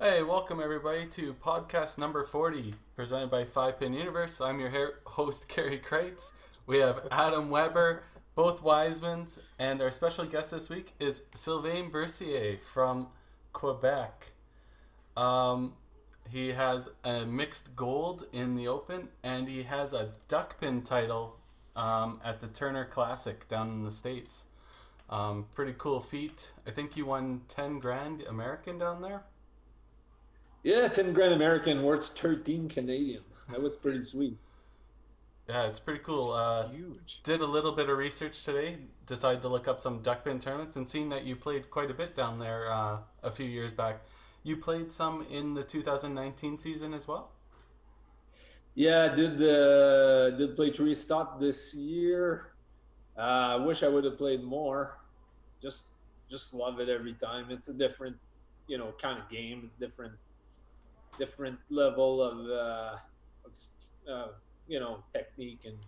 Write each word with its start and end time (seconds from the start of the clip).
Hey, 0.00 0.24
welcome 0.24 0.60
everybody 0.60 1.06
to 1.06 1.34
podcast 1.34 1.98
number 1.98 2.24
40, 2.24 2.74
presented 2.96 3.30
by 3.30 3.44
Five 3.44 3.78
Pin 3.78 3.94
Universe. 3.94 4.40
I'm 4.40 4.58
your 4.58 4.72
host, 5.06 5.46
Kerry 5.48 5.78
Kreitz. 5.78 6.32
We 6.66 6.78
have 6.78 7.06
Adam 7.12 7.48
Weber, 7.48 8.02
both 8.34 8.60
Wisemans, 8.64 9.38
and 9.56 9.80
our 9.80 9.92
special 9.92 10.24
guest 10.24 10.50
this 10.50 10.68
week 10.68 10.94
is 10.98 11.22
Sylvain 11.32 11.92
Bercier 11.92 12.58
from 12.58 13.06
Quebec. 13.52 14.32
Um, 15.16 15.74
he 16.28 16.48
has 16.48 16.88
a 17.04 17.24
mixed 17.24 17.76
gold 17.76 18.26
in 18.32 18.56
the 18.56 18.66
Open, 18.66 19.10
and 19.22 19.48
he 19.48 19.62
has 19.62 19.92
a 19.92 20.10
duck 20.26 20.60
pin 20.60 20.82
title 20.82 21.36
um, 21.76 22.20
at 22.24 22.40
the 22.40 22.48
Turner 22.48 22.84
Classic 22.84 23.46
down 23.46 23.70
in 23.70 23.84
the 23.84 23.92
States. 23.92 24.46
Um, 25.08 25.46
pretty 25.54 25.74
cool 25.78 26.00
feat. 26.00 26.50
I 26.66 26.72
think 26.72 26.96
you 26.96 27.06
won 27.06 27.42
10 27.46 27.78
grand 27.78 28.22
American 28.22 28.76
down 28.76 29.00
there. 29.00 29.22
Yeah, 30.64 30.88
10 30.88 31.12
grand 31.12 31.34
American 31.34 31.82
worth 31.82 32.06
13 32.18 32.70
Canadian. 32.70 33.22
That 33.50 33.62
was 33.62 33.76
pretty 33.76 34.02
sweet. 34.02 34.38
Yeah, 35.46 35.66
it's 35.66 35.78
pretty 35.78 36.00
cool. 36.00 36.32
Uh, 36.32 36.68
Huge. 36.68 37.20
did 37.22 37.42
a 37.42 37.46
little 37.46 37.72
bit 37.72 37.90
of 37.90 37.98
research 37.98 38.42
today. 38.44 38.78
Decided 39.04 39.42
to 39.42 39.48
look 39.48 39.68
up 39.68 39.78
some 39.78 40.00
duckpin 40.00 40.38
tournaments 40.38 40.78
and 40.78 40.88
seeing 40.88 41.10
that 41.10 41.24
you 41.24 41.36
played 41.36 41.70
quite 41.70 41.90
a 41.90 41.94
bit 41.94 42.14
down 42.14 42.38
there 42.38 42.72
uh, 42.72 42.96
a 43.22 43.30
few 43.30 43.44
years 43.44 43.74
back. 43.74 44.00
You 44.42 44.56
played 44.56 44.90
some 44.90 45.26
in 45.30 45.52
the 45.52 45.62
2019 45.62 46.56
season 46.56 46.94
as 46.94 47.06
well. 47.06 47.32
Yeah, 48.74 49.10
I 49.12 49.14
did 49.14 49.42
uh, 49.42 50.30
did 50.30 50.56
play 50.56 50.72
three 50.72 50.94
stop 50.94 51.38
this 51.38 51.74
year. 51.74 52.54
Uh, 53.16 53.20
I 53.20 53.56
wish 53.56 53.82
I 53.82 53.88
would 53.88 54.04
have 54.04 54.16
played 54.16 54.42
more. 54.42 54.98
Just 55.62 55.92
just 56.30 56.54
love 56.54 56.80
it 56.80 56.88
every 56.88 57.12
time. 57.12 57.50
It's 57.50 57.68
a 57.68 57.74
different, 57.74 58.16
you 58.66 58.78
know, 58.78 58.94
kind 59.00 59.20
of 59.22 59.28
game. 59.28 59.62
It's 59.64 59.76
different 59.76 60.14
different 61.18 61.58
level 61.70 62.22
of, 62.22 62.38
uh, 62.50 62.96
of 63.44 63.52
uh, 64.10 64.28
you 64.66 64.80
know 64.80 65.02
technique 65.12 65.60
and 65.64 65.78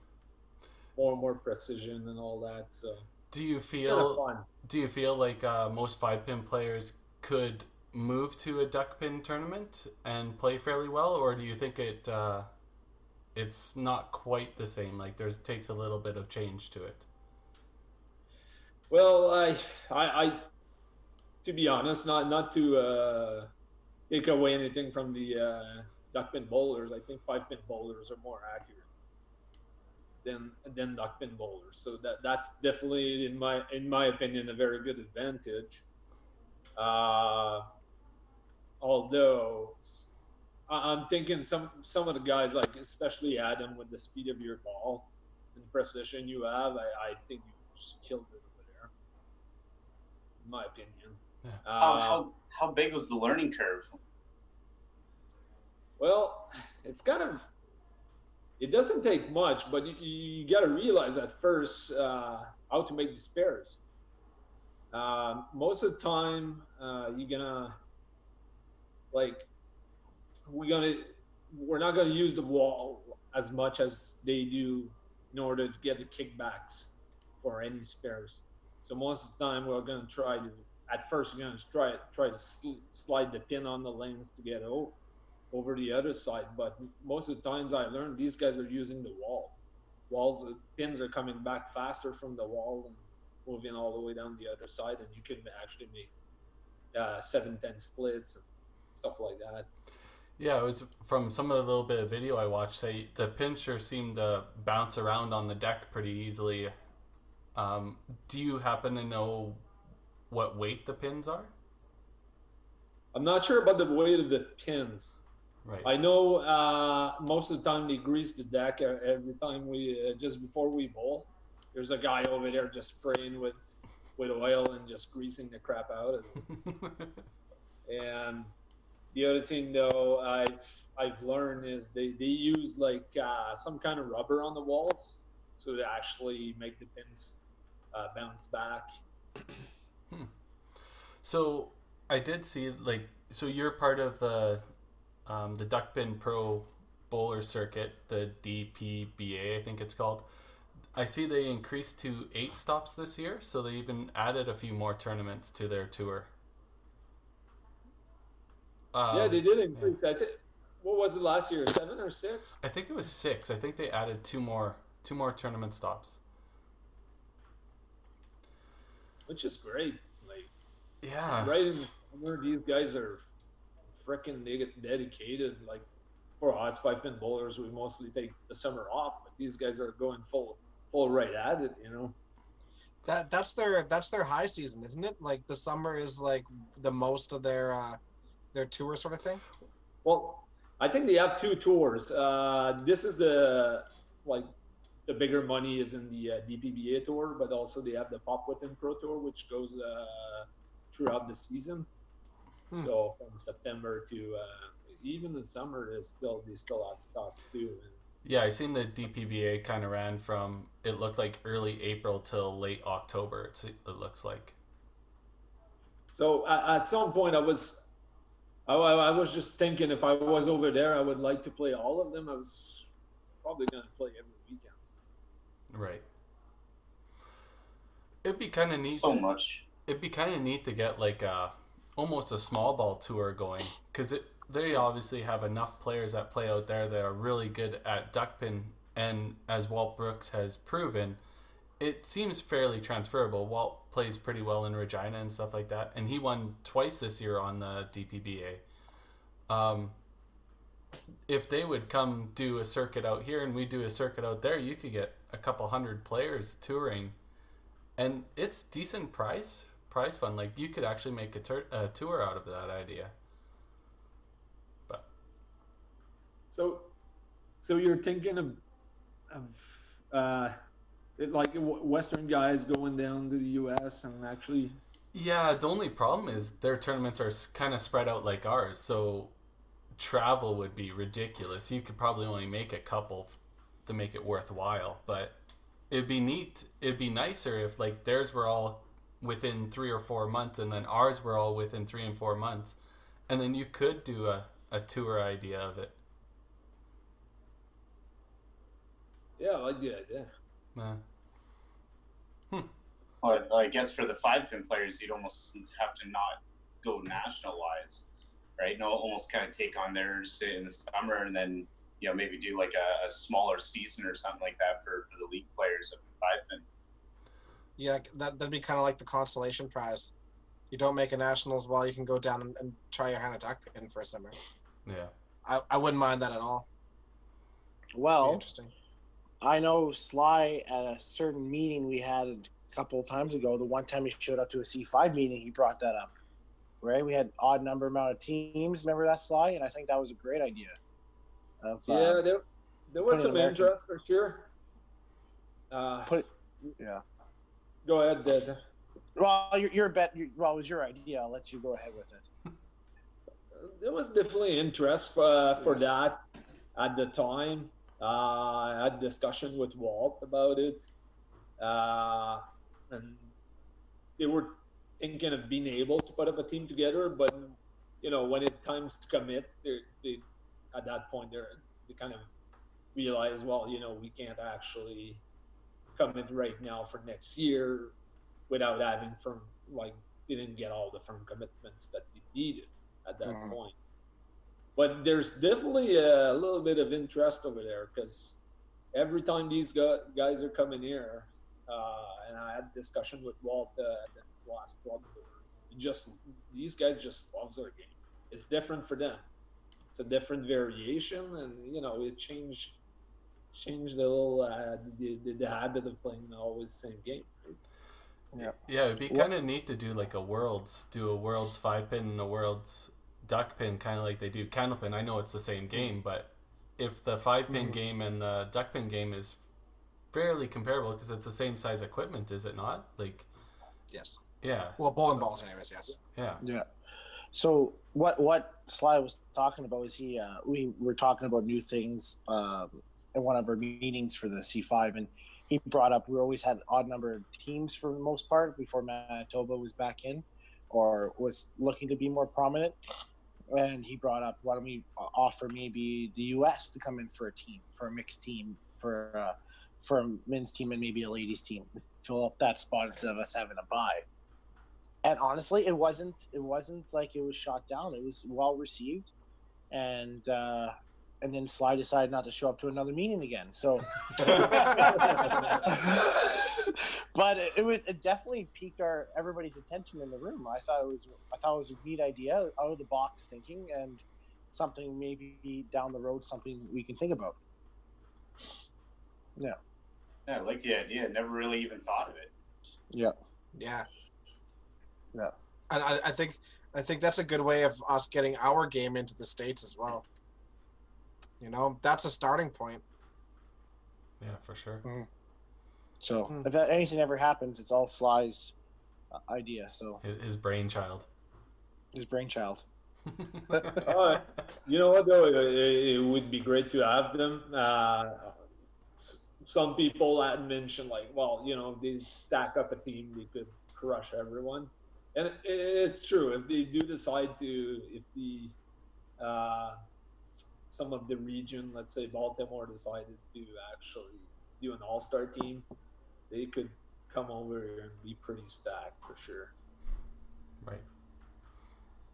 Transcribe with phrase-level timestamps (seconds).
[0.97, 2.67] more and more precision and all that.
[2.71, 2.95] So
[3.31, 4.47] Do you it's kind of feel?
[4.69, 9.23] Do you feel like uh, most five pin players could move to a duck pin
[9.23, 12.43] tournament and play fairly well, or do you think it uh,
[13.35, 14.99] it's not quite the same?
[14.99, 17.05] Like there's takes a little bit of change to it.
[18.89, 19.57] Well, I,
[19.91, 20.41] I, I,
[21.45, 23.47] to be honest, not not to uh,
[24.11, 25.83] take away anything from the uh,
[26.15, 26.93] duck pin bowlers.
[26.93, 28.83] I think five pin bowlers are more accurate
[30.25, 31.77] than than duck pin bowlers.
[31.77, 35.83] So that that's definitely, in my in my opinion, a very good advantage.
[36.77, 37.63] Uh,
[38.83, 39.71] although
[40.69, 44.41] I- I'm thinking some some of the guys, like especially Adam, with the speed of
[44.41, 45.07] your ball
[45.55, 48.91] and the precision you have, I, I think you just killed it over there.
[50.45, 50.93] In my opinion.
[51.45, 51.51] Yeah.
[51.65, 53.85] Uh, How, how, how big was the learning curve?
[55.99, 56.51] Well,
[56.85, 57.43] it's kind of.
[58.59, 62.39] It doesn't take much, but you, you got to realize at first uh,
[62.71, 63.79] how to make these pairs.
[64.95, 67.75] Um, most of the time, uh, you're gonna
[69.13, 69.47] like
[70.51, 70.95] we're gonna
[71.59, 74.89] we're not gonna use the wall as much as they do
[75.35, 76.93] in order to get the kickbacks
[77.43, 78.39] for any spares.
[78.83, 80.51] So most of the time, we're gonna try to
[80.93, 84.43] at first you're gonna try try to sl- slide the pin on the lanes to
[84.43, 84.91] get over
[85.53, 86.45] over the other side.
[86.57, 89.53] But most of the times I learned these guys are using the wall.
[90.11, 92.95] Walls, the pins are coming back faster from the wall and
[93.47, 96.11] moving all the way down the other side, and you can actually make
[96.99, 98.45] uh, seven ten splits and
[98.95, 99.65] stuff like that.
[100.39, 102.75] Yeah, it was from some of the little bit of video I watched.
[102.75, 106.69] Say the pincher seemed to bounce around on the deck pretty easily.
[107.57, 107.97] Um,
[108.29, 109.57] do you happen to know
[110.31, 111.45] what weight the pins are?
[113.15, 115.23] I'm not sure about the weight of the pins.
[115.65, 115.83] Right.
[115.85, 120.11] I know uh, most of the time they grease the deck uh, every time we
[120.11, 121.27] uh, just before we bowl.
[121.75, 123.55] There's a guy over there just spraying with
[124.17, 127.09] with oil and just greasing the crap out of it.
[127.89, 128.45] And
[129.15, 130.61] the other thing though I've
[130.99, 135.27] I've learned is they, they use like uh, some kind of rubber on the walls
[135.59, 137.37] so to actually make the pins
[137.95, 138.89] uh, bounce back.
[141.23, 141.71] So
[142.09, 144.61] I did see like so you're part of the
[145.27, 146.65] um, the Duckpin Pro
[147.11, 150.23] Bowler Circuit, the DPBA I think it's called.
[150.95, 154.73] I see they increased to eight stops this year, so they even added a few
[154.73, 156.27] more tournaments to their tour.
[158.95, 160.05] Um, yeah, they did increase.
[160.05, 160.31] I think
[160.83, 161.67] what was it last year?
[161.67, 162.57] Seven or six?
[162.63, 163.51] I think it was six.
[163.51, 166.21] I think they added two more two more tournament stops.
[169.27, 169.95] Which is great.
[170.27, 170.49] Like
[171.03, 171.47] Yeah.
[171.49, 173.19] right in the summer, these guys are
[174.07, 174.45] freaking
[174.83, 175.57] dedicated.
[175.67, 175.83] Like
[176.41, 179.93] for us five pin bowlers, we mostly take the summer off, but these guys are
[179.93, 180.57] going full
[180.93, 181.73] full right at it.
[181.83, 182.15] You know.
[183.05, 185.17] That that's their that's their high season, isn't it?
[185.21, 186.45] Like the summer is like
[186.83, 187.97] the most of their uh
[188.53, 189.41] their tour sort of thing.
[190.05, 190.45] Well,
[190.81, 192.11] I think they have two tours.
[192.11, 193.85] Uh, this is the
[194.25, 194.45] like
[195.07, 198.77] the bigger money is in the uh, DPBA tour, but also they have the Popwitten
[198.79, 200.45] Pro Tour, which goes uh,
[200.93, 201.87] throughout the season.
[202.71, 202.85] Hmm.
[202.85, 204.67] So from September to uh,
[205.03, 207.71] even the summer is still they still have stops too.
[207.83, 207.93] And
[208.25, 212.59] Yeah, I seen the DPBA kind of ran from it looked like early April till
[212.59, 213.45] late October.
[213.45, 214.55] It's, it looks like.
[216.11, 217.83] So at, at some point, I was,
[218.67, 221.75] I, I was just thinking if I was over there, I would like to play
[221.75, 222.29] all of them.
[222.29, 222.87] I was
[223.43, 224.33] probably gonna play every.
[225.73, 226.03] Right.
[228.25, 229.01] It'd be kind of neat.
[229.01, 229.65] So to- much.
[229.87, 231.53] It'd be kind of neat to get like a
[231.97, 236.49] almost a small ball tour going because it they obviously have enough players that play
[236.49, 238.65] out there that are really good at duckpin,
[238.95, 241.17] and as Walt Brooks has proven,
[241.81, 243.47] it seems fairly transferable.
[243.47, 247.21] Walt plays pretty well in Regina and stuff like that, and he won twice this
[247.21, 248.57] year on the DPBA.
[249.51, 249.91] Um,
[251.29, 254.43] if they would come do a circuit out here and we do a circuit out
[254.43, 257.13] there, you could get a couple hundred players touring,
[257.97, 260.37] and it's decent price prize fund.
[260.37, 263.07] Like you could actually make a, tur- a tour out of that idea.
[264.89, 265.05] But
[266.51, 266.83] So,
[267.61, 268.57] so you're thinking of,
[269.31, 269.45] of
[270.13, 270.49] uh,
[271.19, 274.05] it, like Western guys going down to the U.S.
[274.05, 274.71] and actually.
[275.15, 279.29] yeah, the only problem is their tournaments are kind of spread out like ours, so
[279.99, 281.71] travel would be ridiculous.
[281.71, 283.29] You could probably only make a couple
[283.87, 285.33] to make it worthwhile, but
[285.91, 286.65] it'd be neat.
[286.81, 288.85] It'd be nicer if like theirs were all
[289.23, 292.77] within three or four months, and then ours were all within three and four months,
[293.29, 295.91] and then you could do a, a tour idea of it.
[299.39, 300.27] Yeah, I like the idea.
[300.77, 300.95] Yeah.
[302.51, 302.67] Hmm.
[303.23, 306.43] But I guess for the five pin players, you'd almost have to not
[306.85, 308.05] go national wise,
[308.59, 308.79] right?
[308.79, 311.67] No, almost kind of take on theirs in the summer and then
[312.01, 315.19] you know maybe do like a, a smaller season or something like that for, for
[315.19, 316.61] the league players of the five.
[317.77, 320.13] Yeah, that that'd be kind of like the consolation prize.
[320.71, 323.35] You don't make a nationals, well, you can go down and, and try your hand
[323.35, 324.31] at duckpin for a summer.
[324.87, 325.07] Yeah.
[325.47, 326.67] I, I wouldn't mind that at all.
[327.95, 328.67] Well, interesting.
[329.41, 333.57] I know Sly at a certain meeting we had a couple of times ago.
[333.57, 336.19] The one time he showed up to a C5 meeting, he brought that up.
[336.81, 337.05] Right?
[337.05, 338.83] We had odd number amount of teams.
[338.83, 339.51] Remember that Sly?
[339.51, 340.69] And I think that was a great idea.
[341.67, 342.43] Of, uh, Yeah, there,
[342.93, 344.49] there was some American- interest for sure.
[345.73, 346.27] Uh, Put
[346.79, 347.01] yeah.
[347.87, 348.59] go ahead, Dad.
[349.17, 350.17] Well, your, your bet.
[350.17, 351.21] Your, well, it was your idea.
[351.21, 352.53] I'll let you go ahead with it.
[353.81, 356.21] There was definitely interest uh, for that
[356.79, 357.69] at the time.
[358.01, 360.81] Uh, I had discussion with Walt about it,
[361.61, 362.41] uh,
[362.91, 363.17] and
[364.19, 364.51] they were
[365.01, 367.09] thinking of being able to put up a team together.
[367.09, 367.35] But
[368.03, 370.19] you know, when it times to commit, they, they
[370.77, 371.49] at that point they're
[371.89, 372.21] they kind of
[372.97, 375.21] realize, well, you know, we can't actually
[375.99, 377.93] commit right now for next year
[378.51, 379.95] without having firm like
[380.29, 382.69] they didn't get all the firm commitments that they needed
[383.09, 383.51] at that Mhm.
[383.51, 383.75] point.
[384.77, 388.43] But there's definitely a little bit of interest over there because
[388.95, 391.29] every time these guys are coming here,
[391.69, 393.83] uh, and I had discussion with Walt uh,
[394.15, 395.03] the last club
[395.79, 396.11] just
[396.55, 397.97] these guys just loves their game.
[398.31, 399.19] It's different for them.
[399.99, 402.73] It's a different variation, and you know it changed
[403.55, 407.23] changed the little uh, the, the, the habit of playing the always the same game.
[408.39, 408.51] Yeah.
[408.69, 411.89] Yeah, it'd be kind of neat to do like a worlds, do a worlds five
[411.89, 412.91] pin and a worlds
[413.27, 414.93] duck pin, kind of like they do candlepin.
[414.93, 416.35] I know it's the same game, but
[416.77, 417.73] if the five pin Mhm.
[417.73, 419.37] game and the duck pin game is
[420.13, 422.89] fairly comparable because it's the same size equipment, is it not?
[422.99, 423.25] Like,
[423.91, 424.19] Yes.
[424.43, 425.73] yeah, Well, bowling So- balls, anyways.
[425.73, 425.93] Yes.
[426.19, 426.65] yeah, Yeah.
[427.37, 431.61] So what what Sly was talking about is he uh, we were talking about new
[431.61, 432.71] things um,
[433.15, 435.07] in one of our meetings for the C5, and
[435.49, 438.81] he brought up we always had odd number of teams for the most part before
[438.81, 440.25] Manitoba was back in,
[440.71, 442.73] or was looking to be more prominent.
[443.59, 446.71] And he brought up why don't we offer maybe the U.S.
[446.71, 449.35] to come in for a team for a mixed team for uh,
[449.83, 451.65] for a men's team and maybe a ladies team
[452.01, 454.01] fill up that spot instead of us having a buy
[455.07, 459.13] and honestly it wasn't it wasn't like it was shot down it was well received
[459.71, 460.69] and uh
[461.23, 463.81] and then sly decided not to show up to another meeting again so
[467.15, 470.83] but it, it was it definitely piqued our everybody's attention in the room i thought
[470.83, 474.03] it was i thought it was a neat idea out of the box thinking and
[474.51, 477.37] something maybe down the road something we can think about
[479.39, 479.53] Yeah,
[480.27, 481.09] I like the idea.
[481.11, 482.31] Never really even thought of it.
[482.91, 483.11] yeah
[483.59, 483.85] Yeah.
[485.17, 485.31] Yeah.
[485.71, 486.39] And I, I think
[486.75, 489.77] I think that's a good way of us getting our game into the states as
[489.79, 490.05] well.
[491.41, 492.83] You know, that's a starting point.
[494.23, 494.81] yeah, for sure.
[495.99, 496.41] so Hmm.
[496.47, 498.53] if that, anything ever happens it's all sly's
[499.13, 501.07] uh, idea so His, his brainchild.
[501.95, 502.65] his brainchild
[503.51, 504.19] Uh,
[504.67, 505.27] you know what though?
[505.27, 507.43] It, it would be great to have them.
[507.55, 508.11] Uh,
[509.45, 513.27] some people had mentioned like, well, you know, if they stack up a team, they
[513.33, 514.69] could crush everyone,
[515.17, 516.29] and it's true.
[516.35, 518.49] If they do decide to, if the
[519.25, 519.71] uh,
[520.69, 523.41] some of the region, let's say Baltimore, decided to
[523.73, 524.21] actually
[524.61, 525.63] do an all-star team,
[526.31, 526.69] they could
[527.13, 529.53] come over here and be pretty stacked for sure.
[530.65, 530.83] Right.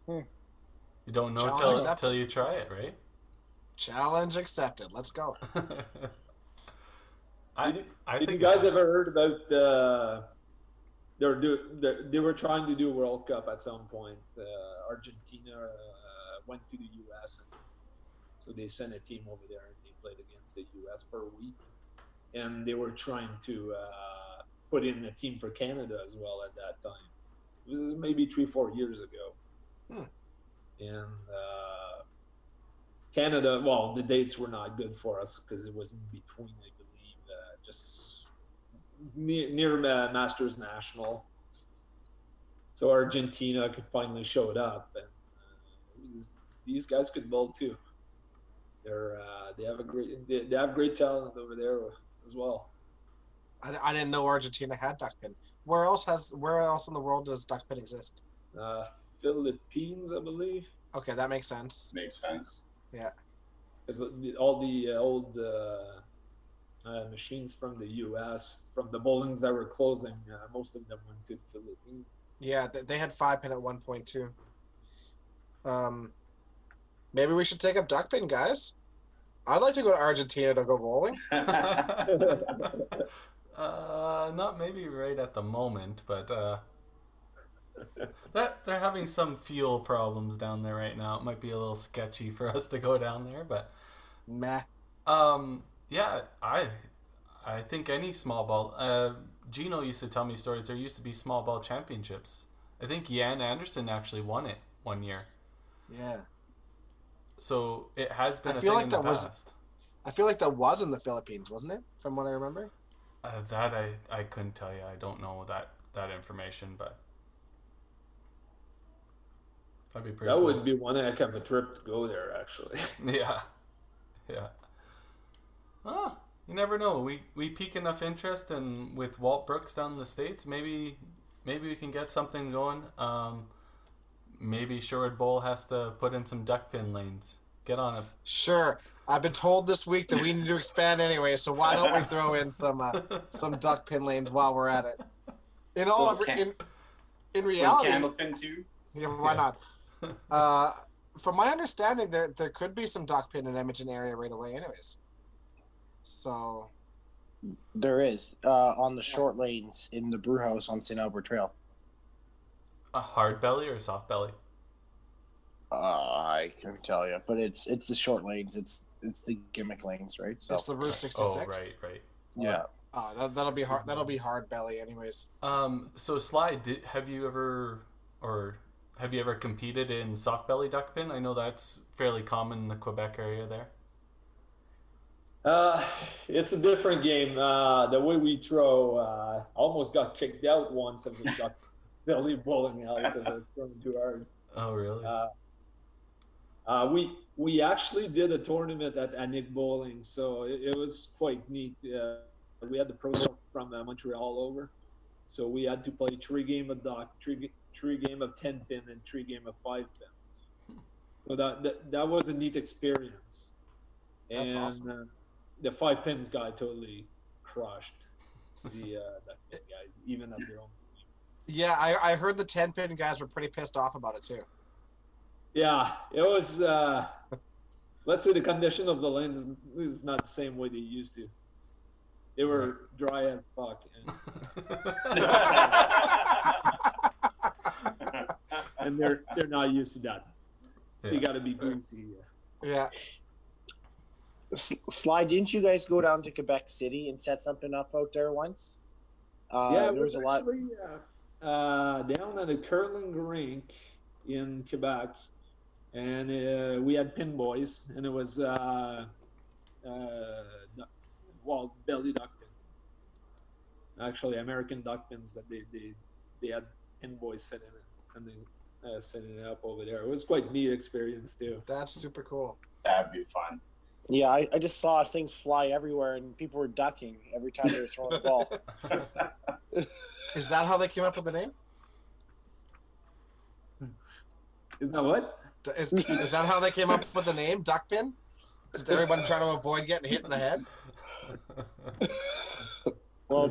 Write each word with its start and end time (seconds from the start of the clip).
You 0.07 1.11
don't 1.11 1.33
know 1.33 1.41
Challenge 1.41 1.83
till 1.83 1.95
till 1.95 2.13
you 2.13 2.25
try 2.25 2.53
it, 2.53 2.69
right? 2.71 2.93
Challenge 3.75 4.37
accepted. 4.37 4.93
Let's 4.93 5.11
go. 5.11 5.35
I 7.57 7.71
Did- 7.71 7.85
I 8.07 8.13
Did 8.19 8.21
you 8.21 8.27
think 8.27 8.41
guys 8.41 8.63
it- 8.63 8.67
ever 8.67 8.85
heard 8.85 9.07
about 9.09 9.49
the? 9.49 10.23
They're 11.19 11.39
do 11.39 11.57
they 11.79 11.95
they 12.11 12.19
were 12.19 12.33
trying 12.33 12.67
to 12.67 12.75
do 12.75 12.89
a 12.89 12.93
World 12.93 13.27
Cup 13.27 13.47
at 13.49 13.61
some 13.61 13.87
point. 13.87 14.19
Uh, 14.37 14.43
Argentina 14.89 15.55
uh, 15.55 16.37
went 16.47 16.67
to 16.69 16.77
the 16.77 16.85
U.S. 17.05 17.39
and 17.39 17.47
so 18.37 18.51
they 18.51 18.67
sent 18.67 18.93
a 18.93 18.99
team 18.99 19.25
over 19.29 19.43
there 19.49 19.65
and 19.67 19.75
they 19.83 19.93
played 20.01 20.19
against 20.19 20.55
the 20.55 20.65
U.S. 20.81 21.03
for 21.09 21.21
a 21.23 21.29
week, 21.29 21.55
and 22.33 22.65
they 22.67 22.73
were 22.75 22.91
trying 22.91 23.29
to 23.45 23.73
uh, 23.73 24.43
put 24.71 24.85
in 24.85 25.05
a 25.05 25.11
team 25.11 25.39
for 25.39 25.49
Canada 25.51 25.99
as 26.03 26.15
well 26.19 26.43
at 26.47 26.55
that 26.55 26.81
time. 26.87 27.09
This 27.67 27.79
is 27.79 27.95
maybe 27.95 28.25
three 28.27 28.45
four 28.45 28.71
years 28.71 29.01
ago, 29.01 29.35
Hmm. 29.91 30.03
and 30.79 31.29
uh, 31.29 32.03
Canada. 33.13 33.61
Well, 33.65 33.93
the 33.95 34.03
dates 34.03 34.37
were 34.39 34.47
not 34.47 34.77
good 34.77 34.95
for 34.95 35.21
us 35.21 35.39
because 35.39 35.65
it 35.65 35.73
was 35.75 35.93
in 35.93 36.01
between, 36.11 36.55
I 36.59 36.71
believe, 36.77 37.21
uh, 37.29 37.57
just 37.65 38.12
near, 39.15 39.49
near 39.49 39.77
uh, 39.85 40.11
Masters 40.11 40.57
National. 40.57 41.25
So 42.73 42.91
Argentina 42.91 43.69
could 43.69 43.85
finally 43.91 44.23
show 44.23 44.49
it 44.49 44.57
up, 44.57 44.89
and 44.95 45.05
uh, 45.05 45.97
it 45.97 46.03
was, 46.11 46.35
these 46.65 46.85
guys 46.85 47.09
could 47.11 47.29
bowl 47.29 47.51
too. 47.51 47.77
They're 48.83 49.19
uh, 49.21 49.53
they 49.57 49.63
have 49.63 49.79
a 49.79 49.83
great 49.83 50.27
they, 50.27 50.45
they 50.45 50.55
have 50.55 50.73
great 50.73 50.95
talent 50.95 51.37
over 51.37 51.55
there 51.55 51.77
as 52.25 52.35
well. 52.35 52.71
I, 53.61 53.77
I 53.81 53.93
didn't 53.93 54.09
know 54.11 54.25
Argentina 54.25 54.75
had 54.75 54.97
duckpin. 54.97 55.35
Where 55.65 55.85
else 55.85 56.03
has 56.05 56.31
where 56.35 56.59
else 56.59 56.87
in 56.87 56.93
the 56.93 56.99
world 56.99 57.25
does 57.27 57.45
duckpin 57.45 57.77
exist? 57.77 58.23
Uh, 58.59 58.83
Philippines, 59.21 60.11
I 60.11 60.19
believe, 60.19 60.67
Okay, 60.95 61.13
that 61.15 61.29
makes 61.29 61.47
sense. 61.47 61.91
Makes 61.95 62.19
sense. 62.21 62.61
Yeah. 62.91 63.09
because 63.85 64.01
all 64.37 64.59
the 64.59 64.91
uh, 64.93 64.99
old 64.99 65.37
uh, 66.85 67.05
machines 67.09 67.53
from 67.53 67.79
the 67.79 67.87
U.S. 67.87 68.63
from 68.75 68.89
the 68.91 68.99
bowlings 68.99 69.41
that 69.41 69.53
were 69.53 69.65
closing, 69.65 70.15
uh, 70.31 70.37
most 70.53 70.75
of 70.75 70.87
them 70.87 70.99
went 71.07 71.25
to 71.27 71.35
the 71.35 71.51
Philippines. 71.51 72.05
Yeah, 72.39 72.67
they, 72.67 72.81
they 72.81 72.97
had 72.97 73.13
five 73.13 73.41
pin 73.41 73.51
at 73.51 73.61
one 73.61 73.79
point 73.79 74.05
too. 74.05 74.29
Um, 75.65 76.11
maybe 77.13 77.33
we 77.33 77.45
should 77.45 77.59
take 77.59 77.77
up 77.77 77.87
duck 77.87 78.11
pin, 78.11 78.27
guys. 78.27 78.73
I'd 79.45 79.61
like 79.61 79.73
to 79.75 79.83
go 79.83 79.91
to 79.91 79.97
Argentina 79.97 80.53
to 80.53 80.63
go 80.63 80.77
bowling. 80.77 81.17
uh, 81.31 82.05
not 84.35 84.57
maybe 84.57 84.87
right 84.87 85.19
at 85.19 85.33
the 85.33 85.41
moment, 85.41 86.03
but 86.07 86.31
uh, 86.31 86.59
that 88.33 88.63
they're 88.65 88.79
having 88.79 89.07
some 89.07 89.35
fuel 89.35 89.79
problems 89.79 90.37
down 90.37 90.63
there 90.63 90.75
right 90.75 90.97
now. 90.97 91.17
It 91.17 91.23
might 91.23 91.41
be 91.41 91.51
a 91.51 91.57
little 91.57 91.75
sketchy 91.75 92.29
for 92.29 92.49
us 92.49 92.67
to 92.69 92.79
go 92.79 92.97
down 92.97 93.29
there, 93.29 93.43
but 93.43 93.71
Meh. 94.27 94.61
um, 95.07 95.63
yeah, 95.93 96.21
I 96.41 96.67
I 97.45 97.61
think 97.61 97.89
any 97.89 98.13
small 98.13 98.43
ball. 98.45 98.73
Uh, 98.77 99.13
Gino 99.51 99.81
used 99.81 99.99
to 99.99 100.09
tell 100.09 100.25
me 100.25 100.35
stories. 100.35 100.67
There 100.67 100.75
used 100.75 100.95
to 100.95 101.01
be 101.01 101.13
small 101.13 101.41
ball 101.43 101.59
championships. 101.59 102.47
I 102.81 102.85
think 102.87 103.07
Jan 103.09 103.41
Anderson 103.41 103.89
actually 103.89 104.21
won 104.21 104.45
it 104.45 104.57
one 104.83 105.03
year. 105.03 105.21
Yeah, 105.89 106.21
So 107.37 107.89
it 107.95 108.11
has 108.13 108.39
been 108.39 108.53
I 108.53 108.57
a 108.57 108.61
feel 108.61 108.71
thing 108.71 108.75
like 108.75 108.83
in 108.85 108.89
the 108.89 109.01
that 109.01 109.09
was- 109.09 109.53
I 110.05 110.11
feel 110.11 110.25
like 110.25 110.39
that 110.39 110.55
was 110.55 110.81
in 110.81 110.91
the 110.91 110.99
Philippines, 110.99 111.49
wasn't 111.51 111.73
it? 111.73 111.81
From 111.99 112.15
what 112.17 112.25
I 112.27 112.31
remember. 112.31 112.71
Uh, 113.23 113.41
that 113.49 113.73
I, 113.73 113.85
I 114.19 114.23
couldn't 114.23 114.55
tell 114.55 114.73
you. 114.73 114.81
I 114.83 114.95
don't 114.95 115.21
know 115.21 115.45
that 115.47 115.69
that 115.93 116.09
information, 116.11 116.75
but 116.77 116.97
that'd 119.93 120.05
be 120.05 120.11
pretty. 120.17 120.29
That 120.31 120.37
cool. 120.37 120.45
would 120.45 120.65
be 120.65 120.73
one 120.73 120.95
heck 120.95 121.19
of 121.21 121.35
a 121.35 121.39
trip 121.39 121.75
to 121.75 121.81
go 121.89 122.07
there, 122.07 122.35
actually. 122.39 122.79
Yeah, 123.05 123.39
yeah. 124.27 124.47
Ah, 125.85 126.15
you 126.47 126.53
never 126.53 126.77
know. 126.77 126.99
We 126.99 127.21
we 127.35 127.49
pique 127.49 127.75
enough 127.75 128.01
interest, 128.01 128.51
and 128.51 128.95
with 128.95 129.19
Walt 129.19 129.45
Brooks 129.47 129.73
down 129.73 129.93
in 129.93 129.97
the 129.97 130.05
states, 130.05 130.45
maybe 130.45 130.97
maybe 131.45 131.67
we 131.67 131.75
can 131.75 131.91
get 131.91 132.09
something 132.09 132.51
going. 132.51 132.83
Um, 132.97 133.47
maybe 134.39 134.79
Sherwood 134.79 135.17
Bowl 135.17 135.39
has 135.41 135.65
to 135.67 135.93
put 135.99 136.13
in 136.13 136.25
some 136.25 136.43
duck 136.43 136.71
pin 136.71 136.93
lanes. 136.93 137.37
Get 137.65 137.79
on 137.79 137.95
it. 137.95 138.03
Sure. 138.23 138.79
I've 139.07 139.21
been 139.21 139.31
told 139.33 139.67
this 139.67 139.85
week 139.87 140.07
that 140.09 140.21
we 140.21 140.33
need 140.33 140.47
to 140.47 140.55
expand 140.55 140.99
anyway, 141.01 141.35
so 141.37 141.51
why 141.53 141.75
don't 141.75 141.93
we 141.93 141.99
throw 142.13 142.33
in 142.35 142.49
some 142.51 142.81
uh, 142.81 142.91
some 143.29 143.53
duck 143.57 143.85
pin 143.87 144.03
lanes 144.05 144.31
while 144.31 144.53
we're 144.53 144.69
at 144.69 144.85
it? 144.85 145.01
In 145.75 145.89
all, 145.89 146.05
Well, 146.07 146.17
can- 146.25 146.39
in, 146.39 146.53
in 147.33 147.45
reality, 147.45 147.89
Candlepin 147.89 148.39
too. 148.39 148.63
yeah, 148.93 149.07
why 149.07 149.33
not? 149.35 149.57
Uh, 150.29 150.73
from 151.17 151.37
my 151.37 151.47
understanding, 151.47 152.09
there 152.09 152.33
there 152.37 152.49
could 152.49 152.75
be 152.75 152.85
some 152.85 153.05
duck 153.05 153.31
pin 153.31 153.47
in 153.47 153.55
Edmonton 153.55 153.87
area 153.87 154.13
right 154.17 154.33
away, 154.33 154.49
anyways. 154.53 154.97
So 156.03 156.67
There 157.75 158.01
is 158.01 158.35
uh, 158.43 158.49
on 158.49 158.95
the 158.95 159.01
short 159.03 159.37
lanes 159.37 159.89
in 159.91 160.09
the 160.09 160.17
brew 160.17 160.39
house 160.39 160.69
on 160.69 160.81
St. 160.81 160.99
Albert 160.99 161.25
Trail. 161.25 161.51
A 162.93 163.01
hard 163.01 163.39
belly 163.39 163.67
or 163.67 163.75
a 163.75 163.79
soft 163.79 164.07
belly? 164.07 164.31
Uh, 165.71 165.75
I 165.75 166.53
can 166.61 166.77
tell 166.83 167.07
you, 167.07 167.17
but 167.25 167.39
it's 167.39 167.65
it's 167.65 167.87
the 167.87 167.95
short 167.95 168.23
lanes. 168.23 168.55
It's 168.55 168.83
it's 169.01 169.23
the 169.23 169.39
gimmick 169.53 169.83
lanes, 169.83 170.19
right? 170.19 170.39
So 170.41 170.53
it's 170.53 170.67
the 170.67 170.75
Route 170.75 170.93
66. 170.93 171.19
Oh, 171.19 171.45
right, 171.45 171.77
right. 171.81 172.01
yeah, 172.35 172.63
Oh, 172.93 173.11
that, 173.17 173.33
that'll 173.33 173.51
be 173.51 173.63
hard. 173.63 173.85
That'll 173.87 174.05
be 174.05 174.17
hard 174.17 174.49
belly, 174.49 174.79
anyways. 174.79 175.27
Um, 175.41 175.89
so 175.95 176.19
Sly, 176.19 176.55
did, 176.55 176.85
have 176.85 177.09
you 177.09 177.25
ever 177.25 177.79
or 178.21 178.57
have 178.99 179.13
you 179.13 179.19
ever 179.19 179.33
competed 179.33 179.89
in 179.89 180.15
soft 180.15 180.47
belly 180.47 180.69
duck 180.69 180.93
pin? 180.93 181.09
I 181.09 181.17
know 181.17 181.33
that's 181.33 181.79
fairly 181.95 182.21
common 182.21 182.59
in 182.59 182.67
the 182.67 182.75
Quebec 182.75 183.15
area 183.17 183.47
there. 183.47 183.67
Uh, 185.45 185.83
it's 186.29 186.53
a 186.53 186.57
different 186.57 187.03
game. 187.03 187.37
Uh, 187.37 187.87
the 187.87 187.99
way 187.99 188.15
we 188.15 188.37
throw, 188.37 188.97
uh, 188.97 189.43
almost 189.55 189.93
got 189.93 190.15
kicked 190.15 190.45
out 190.45 190.73
once 190.73 191.05
of 191.05 191.17
the 191.17 191.31
duck 191.37 191.53
belly 192.05 192.35
bowling 192.35 192.85
out 192.85 193.01
because 193.01 193.25
I 193.25 193.33
was 193.33 193.43
throwing 193.55 193.79
too 193.83 193.95
hard. 193.97 194.25
Oh, 194.55 194.73
really? 194.73 195.05
Uh, 195.05 195.27
uh, 196.65 196.89
we 196.91 197.11
we 197.35 197.61
actually 197.61 198.07
did 198.07 198.31
a 198.31 198.37
tournament 198.37 198.95
at 198.95 199.13
Anik 199.15 199.49
Bowling, 199.49 199.99
so 200.01 200.43
it, 200.43 200.61
it 200.63 200.77
was 200.77 201.09
quite 201.17 201.47
neat. 201.49 201.75
Uh, 201.83 202.17
we 202.69 202.77
had 202.77 202.87
the 202.87 202.93
pros 202.93 203.27
from 203.51 203.73
uh, 203.73 203.83
Montreal 203.83 204.39
over, 204.39 204.69
so 205.25 205.47
we 205.47 205.63
had 205.63 205.83
to 205.85 205.91
play 205.91 206.17
three 206.21 206.43
game 206.43 206.69
of 206.69 206.83
duck, 206.83 207.13
three 207.21 207.51
three 207.73 207.97
game 207.97 208.21
of 208.21 208.39
ten 208.39 208.61
pin, 208.69 208.81
and 208.89 209.01
three 209.05 209.23
game 209.23 209.45
of 209.47 209.55
five 209.57 209.85
pin. 209.99 210.77
So 211.27 211.35
that 211.35 211.63
that, 211.63 211.91
that 211.91 212.07
was 212.07 212.29
a 212.29 212.33
neat 212.33 212.55
experience. 212.55 213.47
That's 214.29 214.53
and 214.53 214.63
awesome. 214.63 215.09
The 215.63 215.71
five 215.71 216.03
pins 216.03 216.27
guy 216.27 216.51
totally 216.51 217.07
crushed 217.41 217.95
the 218.73 218.97
uh, 218.97 218.99
duck 219.25 219.37
pin 219.49 219.59
guys, 219.69 219.93
even 220.05 220.31
at 220.31 220.39
their 220.47 220.59
own. 220.59 220.67
Yeah, 221.47 221.73
I, 221.73 222.11
I 222.11 222.15
heard 222.15 222.37
the 222.37 222.45
10 222.45 222.73
pin 222.73 222.95
guys 222.95 223.19
were 223.19 223.27
pretty 223.27 223.47
pissed 223.47 223.75
off 223.75 223.95
about 223.95 224.15
it 224.15 224.23
too. 224.23 224.43
Yeah, 225.53 225.91
it 226.13 226.21
was. 226.21 226.61
Uh, 226.61 227.07
let's 228.05 228.23
say 228.23 228.33
the 228.33 228.41
condition 228.41 228.87
of 228.87 229.01
the 229.01 229.09
lens 229.09 229.37
is, 229.37 229.47
is 229.77 230.03
not 230.03 230.21
the 230.23 230.29
same 230.29 230.57
way 230.57 230.69
they 230.69 230.77
used 230.77 231.15
to. 231.15 231.27
They 232.35 232.45
were 232.45 232.89
dry 232.97 233.25
as 233.25 233.45
fuck, 233.55 233.83
and, 233.95 234.11
and 238.79 238.97
they're 238.97 239.23
they're 239.35 239.45
not 239.47 239.69
used 239.69 239.93
to 239.93 239.99
that. 239.99 240.25
You 241.03 241.19
got 241.19 241.33
to 241.33 241.39
be 241.39 241.53
greasy. 241.53 242.05
Yeah. 242.63 242.85
S- 242.85 243.19
Sly, 244.55 245.23
didn't 245.23 245.53
you 245.53 245.61
guys 245.61 245.85
go 245.85 246.01
down 246.01 246.21
to 246.23 246.31
Quebec 246.31 246.63
City 246.67 247.09
and 247.09 247.19
set 247.19 247.43
something 247.43 247.73
up 247.73 247.93
out 247.95 248.13
there 248.13 248.31
once? 248.31 248.77
Uh, 249.51 249.69
yeah, 249.73 249.79
there 249.81 249.89
it 249.89 249.93
was 249.93 250.01
was 250.01 250.15
a 250.15 250.19
lot. 250.19 250.39
actually 250.39 250.69
uh, 251.41 251.45
uh, 251.45 252.01
down 252.03 252.39
at 252.39 252.49
a 252.49 252.57
curling 252.57 253.11
rink 253.11 253.63
in 254.27 254.63
Quebec, 254.67 255.15
and 255.93 256.29
uh, 256.31 256.81
we 256.81 256.93
had 256.93 257.15
pin 257.15 257.35
boys, 257.37 257.81
and 257.95 258.05
it 258.05 258.09
was 258.09 258.39
uh, 258.39 259.05
uh, 259.85 260.43
well 261.43 261.75
belly 261.85 262.13
duck 262.13 262.31
pins. 262.39 262.69
Actually, 264.01 264.37
American 264.37 264.81
duck 264.81 265.09
pins 265.09 265.33
that 265.33 265.47
they 265.49 265.63
they, 265.71 265.93
they 266.41 266.47
had 266.47 266.63
pin 267.01 267.15
boys 267.15 267.43
setting 267.43 267.67
it, 267.67 267.83
sending 268.03 268.37
uh, 268.85 268.99
setting 268.99 269.37
it 269.37 269.45
up 269.45 269.59
over 269.63 269.85
there. 269.85 270.01
It 270.01 270.07
was 270.07 270.23
quite 270.23 270.51
neat 270.51 270.71
experience 270.71 271.35
too. 271.35 271.61
That's 271.67 271.93
super 271.93 272.23
cool. 272.23 272.57
That'd 272.83 273.11
be 273.11 273.23
fun. 273.23 273.61
Yeah, 274.09 274.27
I, 274.29 274.47
I 274.53 274.57
just 274.59 274.79
saw 274.79 275.03
things 275.03 275.33
fly 275.33 275.67
everywhere, 275.67 276.15
and 276.15 276.35
people 276.37 276.59
were 276.59 276.67
ducking 276.67 277.15
every 277.33 277.51
time 277.51 277.71
they 277.71 277.79
were 277.79 277.87
throwing 277.87 278.15
a 278.15 278.19
ball. 278.19 278.51
Is 280.35 280.49
that 280.49 280.65
how 280.65 280.77
they 280.77 280.87
came 280.87 281.03
up 281.03 281.15
with 281.15 281.25
the 281.25 281.31
name? 281.31 281.51
Isn't 284.79 284.93
that 284.93 285.03
what? 285.03 285.39
D- 285.63 285.71
Is, 285.77 285.93
is 285.93 286.31
that 286.31 286.45
how 286.45 286.59
they 286.59 286.71
came 286.71 286.89
up 286.89 287.05
with 287.15 287.25
the 287.25 287.33
name 287.33 287.63
Duckpin? 287.63 288.11
Just 288.73 288.89
everyone 288.89 289.23
trying 289.23 289.41
to 289.41 289.51
avoid 289.57 289.87
getting 289.87 290.09
hit 290.11 290.23
in 290.23 290.29
the 290.29 290.37
head? 290.37 290.65
Well. 293.29 293.47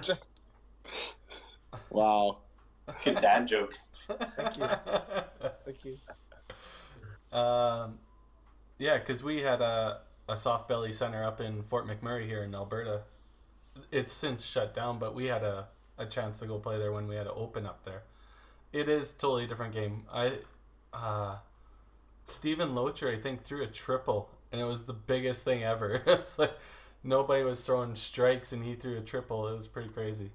Just- 0.00 0.22
Wow. 1.90 2.38
Good 3.04 3.16
dad 3.16 3.46
joke. 3.48 3.74
Thank 4.36 4.56
you. 4.58 4.66
Thank 5.64 5.84
you. 5.84 5.96
Um, 7.32 7.98
yeah, 8.78 8.98
because 8.98 9.22
we 9.22 9.42
had 9.42 9.60
a, 9.60 10.00
a 10.28 10.36
soft 10.36 10.68
belly 10.68 10.92
center 10.92 11.24
up 11.24 11.40
in 11.40 11.62
Fort 11.62 11.86
McMurray 11.86 12.26
here 12.26 12.42
in 12.42 12.54
Alberta. 12.54 13.02
It's 13.92 14.12
since 14.12 14.44
shut 14.44 14.74
down, 14.74 14.98
but 14.98 15.14
we 15.14 15.26
had 15.26 15.42
a, 15.42 15.68
a 15.98 16.06
chance 16.06 16.40
to 16.40 16.46
go 16.46 16.58
play 16.58 16.78
there 16.78 16.92
when 16.92 17.06
we 17.06 17.16
had 17.16 17.24
to 17.24 17.32
open 17.32 17.66
up 17.66 17.84
there. 17.84 18.02
It 18.72 18.88
is 18.88 19.12
totally 19.12 19.46
different 19.46 19.74
game. 19.74 20.04
I, 20.12 20.32
uh, 20.92 21.36
Stephen 22.24 22.70
Locher, 22.74 23.12
I 23.16 23.20
think, 23.20 23.42
threw 23.42 23.62
a 23.62 23.66
triple, 23.66 24.30
and 24.52 24.60
it 24.60 24.64
was 24.64 24.84
the 24.84 24.92
biggest 24.94 25.44
thing 25.44 25.62
ever. 25.62 26.02
it's 26.06 26.38
like 26.38 26.56
nobody 27.02 27.42
was 27.44 27.64
throwing 27.64 27.94
strikes, 27.94 28.52
and 28.52 28.64
he 28.64 28.74
threw 28.74 28.96
a 28.96 29.00
triple. 29.00 29.48
It 29.48 29.54
was 29.54 29.66
pretty 29.66 29.90
crazy. 29.90 30.30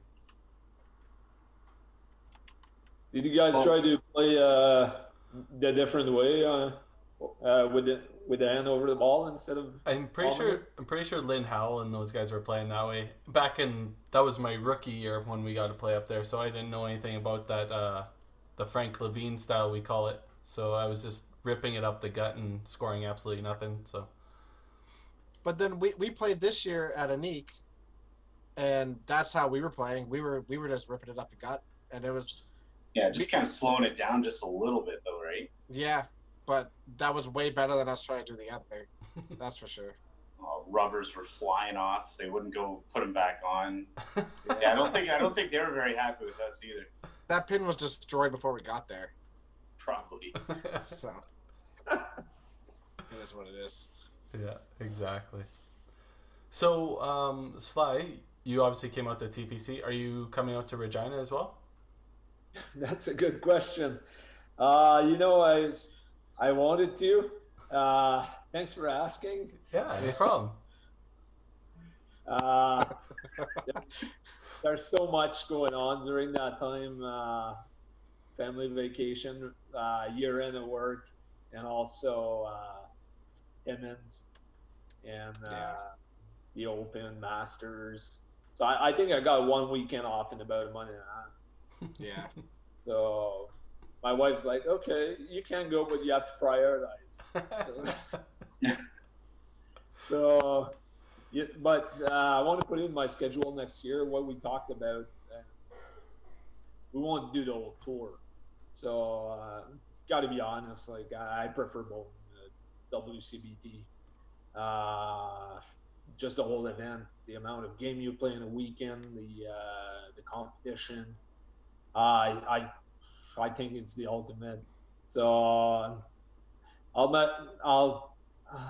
Did 3.13 3.25
you 3.25 3.35
guys 3.35 3.53
Well- 3.53 3.63
try 3.63 3.81
to 3.81 3.97
play 4.13 4.37
uh, 4.37 4.91
the 5.59 5.71
different 5.71 6.11
way 6.13 6.43
uh, 6.43 6.71
uh, 7.21 7.67
with 7.73 7.85
the 7.85 8.01
with 8.27 8.39
the 8.39 8.47
hand 8.47 8.67
over 8.67 8.87
the 8.87 8.95
ball 8.95 9.27
instead 9.27 9.57
of? 9.57 9.79
I'm 9.85 10.07
pretty 10.07 10.35
sure. 10.35 10.53
it? 10.55 10.71
I'm 10.77 10.85
pretty 10.85 11.05
sure 11.05 11.21
Lynn 11.21 11.43
Howell 11.43 11.81
and 11.81 11.93
those 11.93 12.11
guys 12.11 12.31
were 12.31 12.39
playing 12.41 12.69
that 12.69 12.87
way 12.87 13.11
back 13.27 13.59
in. 13.59 13.95
That 14.11 14.19
was 14.23 14.39
my 14.39 14.53
rookie 14.53 14.91
year 14.91 15.21
when 15.21 15.43
we 15.43 15.53
got 15.53 15.67
to 15.67 15.73
play 15.73 15.95
up 15.95 16.07
there, 16.07 16.23
so 16.23 16.39
I 16.39 16.47
didn't 16.49 16.69
know 16.71 16.85
anything 16.85 17.15
about 17.15 17.47
that. 17.47 17.71
Uh, 17.71 18.05
the 18.55 18.65
Frank 18.65 18.99
Levine 19.01 19.37
style 19.37 19.71
we 19.71 19.81
call 19.81 20.07
it. 20.07 20.21
So 20.43 20.73
I 20.73 20.85
was 20.87 21.03
just 21.03 21.25
ripping 21.43 21.75
it 21.75 21.83
up 21.83 22.01
the 22.01 22.09
gut 22.09 22.35
and 22.37 22.67
scoring 22.67 23.05
absolutely 23.05 23.43
nothing. 23.43 23.81
So 23.83 24.07
But 25.43 25.57
then 25.57 25.79
we, 25.79 25.93
we 25.97 26.09
played 26.09 26.41
this 26.41 26.65
year 26.65 26.91
at 26.95 27.09
Anik, 27.09 27.61
and 28.57 28.99
that's 29.05 29.33
how 29.33 29.47
we 29.47 29.61
were 29.61 29.69
playing. 29.69 30.09
We 30.09 30.21
were 30.21 30.41
we 30.47 30.57
were 30.57 30.67
just 30.69 30.89
ripping 30.89 31.09
it 31.09 31.19
up 31.19 31.29
the 31.29 31.35
gut, 31.35 31.63
and 31.91 32.05
it 32.05 32.11
was 32.11 32.55
Yeah, 32.93 33.09
just 33.09 33.31
kind 33.31 33.43
of 33.43 33.49
slowing 33.49 33.83
it 33.83 33.97
down 33.97 34.23
just 34.23 34.43
a 34.43 34.47
little 34.47 34.81
bit, 34.81 35.01
though, 35.05 35.21
right? 35.21 35.49
yeah. 35.69 36.05
But 36.45 36.71
that 36.97 37.13
was 37.13 37.27
way 37.27 37.49
better 37.49 37.75
than 37.75 37.89
us 37.89 38.03
trying 38.03 38.23
to 38.25 38.33
do 38.33 38.37
the 38.37 38.53
other. 38.53 38.87
That's 39.39 39.57
for 39.57 39.67
sure. 39.67 39.95
Uh, 40.39 40.45
rubbers 40.67 41.15
were 41.15 41.23
flying 41.23 41.75
off. 41.77 42.17
They 42.17 42.29
wouldn't 42.29 42.53
go 42.53 42.83
put 42.93 42.99
them 43.01 43.13
back 43.13 43.41
on. 43.47 43.85
Yeah, 44.61 44.73
I 44.73 44.75
don't 44.75 44.93
think 44.93 45.09
I 45.09 45.17
don't 45.17 45.33
think 45.33 45.51
they 45.51 45.57
were 45.59 45.73
very 45.73 45.95
happy 45.95 46.23
with 46.25 46.39
us 46.39 46.59
either. 46.63 46.87
That 47.27 47.47
pin 47.47 47.65
was 47.65 47.75
destroyed 47.75 48.31
before 48.31 48.53
we 48.53 48.61
got 48.61 48.87
there. 48.87 49.11
Probably. 49.79 50.33
So 50.79 51.11
it 51.91 51.99
is 53.23 53.35
what 53.35 53.47
it 53.47 53.55
is. 53.55 53.87
yeah, 54.39 54.53
exactly. 54.79 55.41
So 56.51 57.01
um, 57.01 57.53
Sly, 57.57 58.05
you 58.43 58.63
obviously 58.63 58.89
came 58.89 59.07
out 59.07 59.19
to 59.19 59.25
TPC. 59.25 59.83
Are 59.85 59.91
you 59.91 60.27
coming 60.31 60.55
out 60.55 60.67
to 60.69 60.77
Regina 60.77 61.19
as 61.19 61.31
well? 61.31 61.57
That's 62.75 63.07
a 63.07 63.13
good 63.13 63.41
question. 63.41 63.99
Uh, 64.57 65.05
you 65.09 65.17
know, 65.17 65.41
I 65.41 65.61
was- 65.61 65.94
I 66.37 66.51
wanted 66.51 66.97
to. 66.97 67.31
Uh, 67.71 68.27
thanks 68.51 68.73
for 68.73 68.89
asking. 68.89 69.51
Yeah, 69.73 69.99
no 70.03 70.11
problem. 70.13 70.51
Uh, 72.27 72.85
there's 74.63 74.87
so 74.89 75.11
much 75.11 75.47
going 75.47 75.73
on 75.73 76.05
during 76.05 76.31
that 76.33 76.59
time. 76.59 77.01
Uh, 77.03 77.55
family 78.37 78.67
vacation, 78.67 79.53
uh, 79.73 80.07
year 80.15 80.41
end 80.41 80.57
of 80.57 80.67
work, 80.67 81.05
and 81.53 81.65
also 81.65 82.43
uh, 82.43 82.85
Timmins 83.65 84.23
and 85.03 85.35
uh, 85.43 85.49
Yeah. 85.51 85.75
the 86.55 86.65
Open 86.67 87.19
Masters. 87.19 88.25
So 88.55 88.65
I, 88.65 88.89
I 88.89 88.93
think 88.93 89.11
I 89.11 89.21
got 89.21 89.47
one 89.47 89.69
weekend 89.71 90.05
off 90.05 90.33
in 90.33 90.41
about 90.41 90.65
a 90.67 90.71
month 90.71 90.89
and 90.89 90.99
a 90.99 91.01
half. 91.01 91.31
Yeah. 91.99 92.27
So 92.75 93.49
my 94.05 94.13
wife's 94.13 94.45
like, 94.45 94.67
okay, 94.67 95.15
you 95.31 95.41
can 95.41 95.67
go, 95.67 95.83
but 95.83 96.05
you 96.05 96.11
have 96.13 96.27
to 96.27 96.33
prioritize. 96.39 97.15
So, 98.61 98.71
so 100.09 100.69
yeah, 101.31 101.45
but 101.57 101.91
uh, 102.03 102.39
I 102.39 102.43
want 102.43 102.61
to 102.61 102.67
put 102.67 102.77
in 102.77 102.93
my 102.93 103.07
schedule 103.07 103.55
next 103.55 103.83
year 103.83 104.05
what 104.05 104.27
we 104.27 104.35
talked 104.35 104.69
about. 104.69 105.07
We 106.93 107.01
want 107.01 107.33
to 107.33 107.39
do 107.39 107.45
the 107.45 107.51
whole 107.51 107.77
tour. 107.83 108.11
So 108.73 108.91
uh, 109.39 109.61
got 110.07 110.21
to 110.21 110.27
be 110.27 110.39
honest, 110.39 110.87
like 110.87 111.09
I, 111.17 111.45
I 111.45 111.47
prefer 111.47 111.81
both 111.83 112.07
uh, 112.93 113.01
WCBT. 113.01 113.81
Uh, 114.53 115.59
just 116.15 116.35
the 116.35 116.43
whole 116.43 116.67
event, 116.67 117.01
the 117.25 117.35
amount 117.35 117.65
of 117.65 117.77
game 117.79 117.99
you 117.99 118.13
play 118.13 118.33
in 118.33 118.43
a 118.43 118.47
weekend, 118.47 119.03
the 119.03 119.49
uh, 119.49 120.03
the 120.15 120.21
competition. 120.21 121.05
I 121.95 122.39
I 122.47 122.69
I 123.37 123.49
think 123.49 123.73
it's 123.73 123.93
the 123.93 124.07
ultimate. 124.07 124.63
So 125.05 125.97
I'll 126.95 127.09
met, 127.11 127.29
I'll 127.63 128.15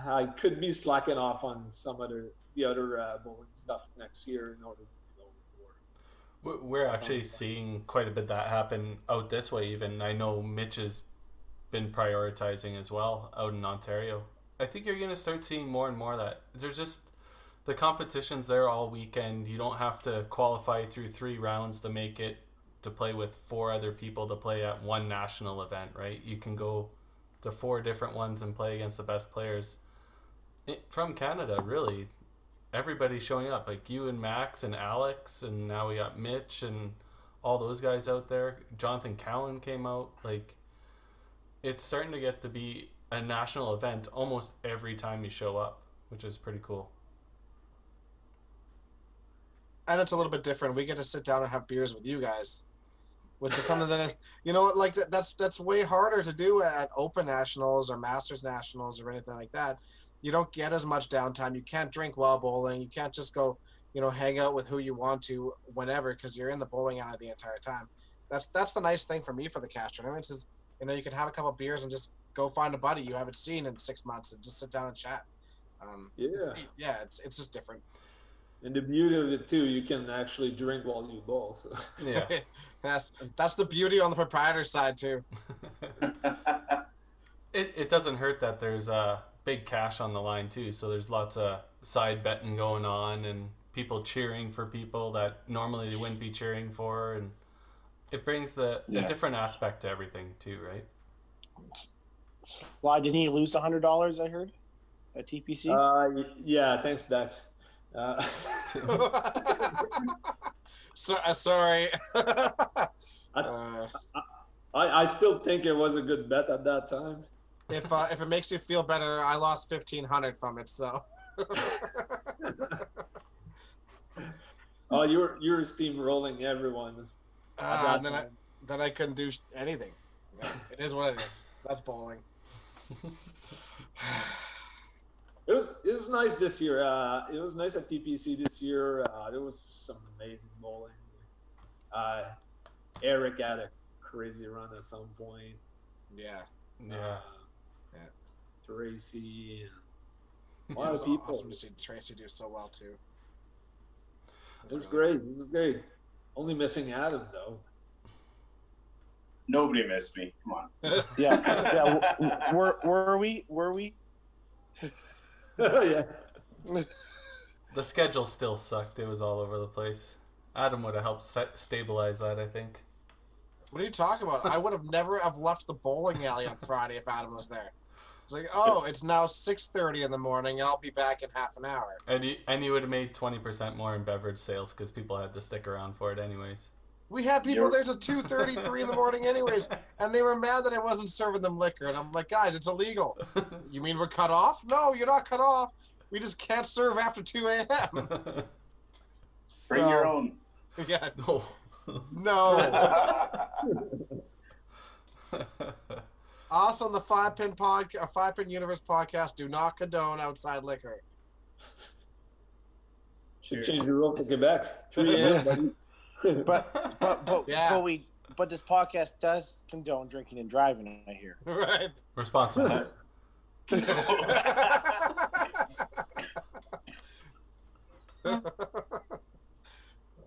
I 0.07 0.25
could 0.37 0.59
be 0.59 0.73
slacking 0.73 1.17
off 1.17 1.43
on 1.43 1.69
some 1.69 2.01
other 2.01 2.27
the 2.55 2.65
other 2.65 2.99
uh, 2.99 3.17
bowling 3.23 3.47
stuff 3.53 3.87
next 3.97 4.27
year 4.27 4.55
in 4.57 4.63
order 4.63 4.81
to 4.81 4.87
go 5.17 5.25
for. 5.51 6.49
We're- 6.49 6.59
We're 6.63 6.85
actually 6.87 7.23
seeing 7.23 7.81
quite 7.85 8.07
a 8.07 8.11
bit 8.11 8.27
that 8.29 8.47
happen 8.47 8.99
out 9.09 9.29
this 9.29 9.51
way. 9.51 9.67
Even 9.67 10.01
I 10.01 10.13
know 10.13 10.41
Mitch 10.41 10.75
has 10.77 11.03
been 11.71 11.91
prioritizing 11.91 12.77
as 12.79 12.91
well 12.91 13.31
out 13.35 13.53
in 13.53 13.65
Ontario. 13.65 14.23
I 14.59 14.65
think 14.65 14.85
you're 14.85 14.97
gonna 14.99 15.17
start 15.17 15.43
seeing 15.43 15.67
more 15.67 15.89
and 15.89 15.97
more 15.97 16.13
of 16.13 16.19
that. 16.19 16.41
There's 16.53 16.77
just 16.77 17.01
the 17.65 17.73
competitions 17.73 18.47
there 18.47 18.69
all 18.69 18.89
weekend. 18.89 19.47
You 19.47 19.57
don't 19.57 19.77
have 19.77 20.01
to 20.03 20.25
qualify 20.29 20.85
through 20.85 21.09
three 21.09 21.37
rounds 21.37 21.81
to 21.81 21.89
make 21.89 22.19
it 22.19 22.37
to 22.85 22.91
play 22.91 23.13
with 23.13 23.35
four 23.35 23.71
other 23.71 23.91
people 23.91 24.27
to 24.27 24.35
play 24.35 24.63
at 24.63 24.81
one 24.81 25.09
national 25.09 25.61
event, 25.61 25.91
right? 25.93 26.21
You 26.23 26.37
can 26.37 26.55
go 26.55 26.89
to 27.41 27.51
four 27.51 27.81
different 27.81 28.15
ones 28.15 28.41
and 28.41 28.55
play 28.55 28.75
against 28.75 28.97
the 28.97 29.03
best 29.03 29.31
players 29.31 29.77
from 30.89 31.13
Canada. 31.13 31.61
Really, 31.63 32.07
everybody's 32.73 33.23
showing 33.23 33.51
up 33.51 33.67
like 33.67 33.89
you 33.89 34.07
and 34.07 34.19
Max 34.21 34.63
and 34.63 34.75
Alex 34.75 35.43
and 35.43 35.67
now 35.67 35.89
we 35.89 35.95
got 35.97 36.17
Mitch 36.19 36.63
and 36.63 36.93
all 37.43 37.57
those 37.57 37.81
guys 37.81 38.07
out 38.09 38.27
there. 38.29 38.57
Jonathan 38.77 39.15
Cowan 39.15 39.59
came 39.59 39.85
out 39.85 40.11
like 40.23 40.55
it's 41.63 41.83
starting 41.83 42.11
to 42.13 42.19
get 42.19 42.41
to 42.43 42.49
be 42.49 42.89
a 43.11 43.21
national 43.21 43.73
event 43.73 44.07
almost 44.13 44.53
every 44.63 44.95
time 44.95 45.23
you 45.23 45.29
show 45.29 45.57
up, 45.57 45.81
which 46.09 46.23
is 46.23 46.37
pretty 46.37 46.59
cool. 46.61 46.91
and 49.87 50.01
it's 50.01 50.11
a 50.11 50.17
little 50.17 50.31
bit 50.31 50.43
different. 50.43 50.75
We 50.75 50.85
get 50.85 50.97
to 50.97 51.03
sit 51.03 51.23
down 51.23 51.41
and 51.43 51.51
have 51.51 51.67
beers 51.67 51.93
with 51.93 52.05
you 52.07 52.19
guys, 52.21 52.63
which 53.39 53.53
is 53.57 53.63
something 53.63 53.89
that 53.89 54.15
you 54.43 54.53
know, 54.53 54.65
like 54.75 54.93
that, 54.95 55.11
that's 55.11 55.33
that's 55.33 55.59
way 55.59 55.81
harder 55.81 56.23
to 56.23 56.33
do 56.33 56.61
at 56.61 56.89
Open 56.95 57.25
Nationals 57.25 57.89
or 57.89 57.97
Masters 57.97 58.43
Nationals 58.43 59.01
or 59.01 59.09
anything 59.11 59.35
like 59.35 59.51
that. 59.51 59.77
You 60.21 60.31
don't 60.31 60.51
get 60.51 60.73
as 60.73 60.85
much 60.85 61.09
downtime. 61.09 61.55
You 61.55 61.61
can't 61.61 61.91
drink 61.91 62.17
while 62.17 62.39
bowling. 62.39 62.81
You 62.81 62.89
can't 62.89 63.13
just 63.13 63.35
go, 63.35 63.57
you 63.93 64.01
know, 64.01 64.09
hang 64.09 64.39
out 64.39 64.55
with 64.55 64.67
who 64.67 64.79
you 64.79 64.95
want 64.95 65.21
to 65.23 65.53
whenever 65.65 66.13
because 66.13 66.35
you're 66.35 66.49
in 66.49 66.59
the 66.59 66.65
bowling 66.65 66.99
alley 66.99 67.17
the 67.19 67.29
entire 67.29 67.59
time. 67.63 67.87
That's 68.31 68.47
that's 68.47 68.73
the 68.73 68.81
nice 68.81 69.05
thing 69.05 69.21
for 69.21 69.33
me 69.33 69.47
for 69.49 69.59
the 69.59 69.67
cash 69.67 69.91
tournaments 69.91 70.31
is 70.31 70.47
you 70.79 70.87
know 70.87 70.93
you 70.93 71.03
can 71.03 71.13
have 71.13 71.27
a 71.27 71.31
couple 71.31 71.51
beers 71.51 71.83
and 71.83 71.91
just 71.91 72.11
go 72.33 72.49
find 72.49 72.73
a 72.73 72.77
buddy 72.77 73.01
you 73.01 73.15
haven't 73.15 73.35
seen 73.35 73.65
in 73.65 73.77
six 73.77 74.05
months 74.05 74.33
and 74.33 74.43
just 74.43 74.59
sit 74.59 74.71
down 74.71 74.87
and 74.87 74.95
chat. 74.95 75.21
Um, 75.81 76.11
Yeah. 76.15 76.27
neat. 76.55 76.69
yeah, 76.77 76.97
it's 77.03 77.19
it's 77.19 77.37
just 77.37 77.53
different. 77.53 77.81
And 78.63 78.75
the 78.75 78.81
beauty 78.81 79.15
of 79.15 79.31
it 79.31 79.47
too, 79.47 79.65
you 79.65 79.83
can 79.83 80.09
actually 80.09 80.51
drink 80.51 80.85
while 80.85 81.07
you 81.07 81.21
bowl. 81.21 81.59
So. 81.61 81.69
Yeah. 82.03 82.25
that's 82.81 83.13
that's 83.37 83.55
the 83.55 83.65
beauty 83.65 83.99
on 83.99 84.09
the 84.09 84.15
proprietor 84.15 84.63
side 84.63 84.97
too. 84.97 85.23
It, 87.53 87.73
it 87.77 87.87
doesn't 87.87 88.17
hurt 88.17 88.41
that 88.41 88.59
there's 88.59 88.89
uh, 88.89 89.17
big 89.45 89.65
cash 89.65 90.01
on 90.01 90.11
the 90.11 90.21
line 90.21 90.49
too, 90.49 90.73
so 90.73 90.89
there's 90.89 91.09
lots 91.09 91.37
of 91.37 91.61
side 91.83 92.21
betting 92.21 92.57
going 92.57 92.83
on 92.83 93.23
and 93.23 93.47
people 93.71 94.03
cheering 94.03 94.51
for 94.51 94.65
people 94.65 95.13
that 95.13 95.37
normally 95.47 95.89
they 95.89 95.95
wouldn't 95.95 96.19
be 96.19 96.31
cheering 96.31 96.69
for, 96.69 97.13
and 97.13 97.31
it 98.11 98.25
brings 98.25 98.55
the 98.55 98.83
Yeah. 98.89 99.05
a 99.05 99.07
different 99.07 99.35
aspect 99.37 99.83
to 99.83 99.89
everything 99.89 100.35
too, 100.37 100.59
right? 100.69 100.83
Why 102.81 102.99
didn't 102.99 103.21
he 103.21 103.29
lose 103.29 103.55
a 103.55 103.61
hundred 103.61 103.79
dollars? 103.81 104.19
I 104.19 104.27
heard 104.27 104.51
at 105.15 105.25
TPC. 105.25 105.69
Uh, 105.71 106.25
yeah, 106.43 106.81
thanks, 106.81 107.05
Dex. 107.05 107.47
Uh, 107.95 108.21
so, 110.95 111.15
uh, 111.25 111.33
sorry. 111.33 111.89
uh, 112.15 112.87
I, 113.35 113.87
I 114.73 115.05
still 115.05 115.39
think 115.39 115.65
it 115.65 115.73
was 115.73 115.95
a 115.95 116.01
good 116.01 116.29
bet 116.29 116.49
at 116.49 116.63
that 116.63 116.89
time. 116.89 117.23
if 117.69 117.91
uh, 117.91 118.07
if 118.11 118.21
it 118.21 118.27
makes 118.27 118.51
you 118.51 118.57
feel 118.57 118.83
better, 118.83 119.21
I 119.21 119.35
lost 119.35 119.69
fifteen 119.69 120.03
hundred 120.03 120.37
from 120.37 120.57
it. 120.57 120.69
So 120.69 121.01
Oh, 124.91 125.03
you 125.03 125.19
were 125.19 125.37
you 125.41 125.51
were 125.51 125.61
steamrolling 125.61 126.41
everyone. 126.41 127.07
uh, 127.57 127.97
then 127.97 128.13
I 128.13 128.23
then 128.65 128.81
I 128.81 128.89
couldn't 128.89 129.15
do 129.15 129.29
anything. 129.55 129.91
It 130.71 130.79
is 130.79 130.93
what 130.93 131.13
it 131.13 131.19
is. 131.19 131.41
That's 131.65 131.81
bowling. 131.81 132.19
It 135.47 135.53
was 135.53 135.79
it 135.85 135.95
was 135.95 136.09
nice 136.09 136.35
this 136.35 136.59
year. 136.59 136.83
Uh, 136.83 137.25
it 137.31 137.39
was 137.39 137.55
nice 137.55 137.75
at 137.75 137.87
TPC 137.89 138.37
this 138.43 138.61
year. 138.61 139.03
Uh, 139.03 139.29
there 139.29 139.41
was 139.41 139.57
some 139.59 139.97
amazing 140.19 140.49
bowling. 140.61 140.91
Uh, 141.93 142.23
Eric 143.03 143.39
had 143.39 143.59
a 143.59 143.69
crazy 144.01 144.47
run 144.47 144.69
at 144.75 144.83
some 144.83 145.07
point. 145.17 145.55
Yeah. 146.15 146.41
Yeah. 146.79 146.95
Uh, 146.95 147.17
Yeah. 147.93 147.99
Tracy. 148.65 149.69
And 150.69 150.77
a 150.77 150.79
It 150.79 150.83
lot 150.83 150.91
was 150.91 151.01
of 151.01 151.07
people. 151.07 151.25
awesome 151.29 151.49
to 151.49 151.55
see 151.55 151.69
Tracy 151.79 152.15
do 152.15 152.27
so 152.27 152.47
well 152.47 152.67
too. 152.69 152.95
It 154.65 154.73
was 154.73 154.87
great. 154.87 155.17
It 155.17 155.37
was 155.37 155.45
great. 155.45 155.83
Only 156.35 156.55
missing 156.55 156.91
Adam 156.91 157.21
though. 157.31 157.59
Nobody 159.47 159.87
missed 159.87 160.17
me. 160.17 160.33
Come 160.43 160.53
on. 160.53 160.69
Yeah, 161.19 161.39
yeah. 162.19 162.51
Were 162.51 162.79
were 162.83 163.17
we? 163.19 163.45
Were 163.47 163.73
we? 163.73 163.93
yeah. 165.59 166.03
The 167.73 167.83
schedule 167.83 168.25
still 168.25 168.55
sucked. 168.55 168.99
It 168.99 169.07
was 169.07 169.21
all 169.21 169.39
over 169.39 169.57
the 169.57 169.67
place. 169.67 170.17
Adam 170.55 170.83
would 170.83 170.95
have 170.95 171.03
helped 171.03 171.21
set, 171.21 171.57
stabilize 171.59 172.19
that, 172.19 172.39
I 172.39 172.47
think. 172.47 172.79
What 173.71 173.81
are 173.81 173.85
you 173.85 173.91
talking 173.91 174.27
about? 174.27 174.45
I 174.45 174.57
would 174.57 174.73
have 174.73 174.89
never 174.89 175.19
have 175.19 175.37
left 175.37 175.67
the 175.67 175.73
bowling 175.73 176.25
alley 176.25 176.47
on 176.47 176.55
Friday 176.57 176.95
if 176.97 177.07
Adam 177.07 177.35
was 177.35 177.49
there. 177.49 177.71
It's 178.23 178.31
like, 178.31 178.47
oh, 178.53 178.85
it's 178.85 179.03
now 179.03 179.25
six 179.27 179.67
thirty 179.67 180.01
in 180.03 180.09
the 180.09 180.17
morning. 180.17 180.61
I'll 180.61 180.79
be 180.79 180.89
back 180.89 181.21
in 181.21 181.29
half 181.35 181.57
an 181.57 181.65
hour. 181.65 181.95
And 182.07 182.23
you, 182.25 182.35
and 182.47 182.63
you 182.63 182.71
would 182.71 182.81
have 182.81 182.89
made 182.89 183.13
20% 183.13 183.75
more 183.75 183.93
in 183.95 184.03
beverage 184.03 184.39
sales 184.39 184.73
because 184.73 184.91
people 184.91 185.17
had 185.17 185.33
to 185.33 185.41
stick 185.41 185.67
around 185.67 185.95
for 185.95 186.11
it 186.11 186.17
anyways. 186.17 186.71
We 187.09 187.23
had 187.23 187.43
people 187.43 187.65
You're- 187.65 187.71
there 187.71 187.83
till 187.83 187.97
two 187.97 188.21
thirty, 188.21 188.55
three 188.55 188.81
in 188.81 188.87
the 188.87 188.93
morning, 188.95 189.25
anyways, 189.27 189.69
and 189.99 190.13
they 190.13 190.21
were 190.23 190.35
mad 190.35 190.63
that 190.65 190.73
I 190.73 190.79
wasn't 190.79 191.09
serving 191.09 191.41
them 191.41 191.57
liquor. 191.57 191.85
And 191.85 191.95
I'm 191.95 192.11
like, 192.11 192.29
guys, 192.29 192.55
it's 192.55 192.67
illegal. 192.67 193.17
You 193.71 193.81
mean 193.81 193.97
we're 193.97 194.07
cut 194.07 194.31
off? 194.31 194.63
No, 194.71 194.93
you're 194.93 195.05
not 195.07 195.29
cut 195.29 195.39
off. 195.41 195.71
We 196.11 196.19
just 196.19 196.37
can't 196.39 196.65
serve 196.65 196.97
after 196.97 197.21
two 197.21 197.47
a.m. 197.47 197.67
Bring 199.69 199.89
your 199.89 200.05
own. 200.05 200.33
Yeah, 200.87 201.09
no. 201.27 201.43
no. 202.13 203.47
Also, 206.51 206.85
on 206.85 206.91
the 206.93 207.01
Five 207.01 207.35
Pin 207.35 207.51
Pod, 207.53 207.87
uh, 207.99 208.05
Five 208.07 208.35
Pin 208.37 208.49
Universe 208.49 208.81
podcast, 208.87 209.35
do 209.35 209.49
not 209.49 209.77
condone 209.77 210.19
outside 210.21 210.63
liquor. 210.63 211.01
Should 213.41 213.63
change 213.63 213.85
the 213.87 213.93
rule 213.93 214.15
for 214.15 214.23
Quebec. 214.23 214.91
3 214.93 215.21
a.m. 215.23 215.75
buddy. 216.33 216.43
But 216.43 216.97
but 216.99 217.25
but, 217.25 217.45
Yeah. 217.47 217.69
but 217.71 217.83
we 217.83 218.05
but 218.35 218.49
this 218.49 218.61
podcast 218.61 219.19
does 219.19 219.59
condone 219.69 220.07
drinking 220.07 220.39
and 220.39 220.49
driving. 220.49 221.01
I 221.07 221.13
hear. 221.13 221.37
Right. 221.45 221.89
Responsible. 222.15 222.85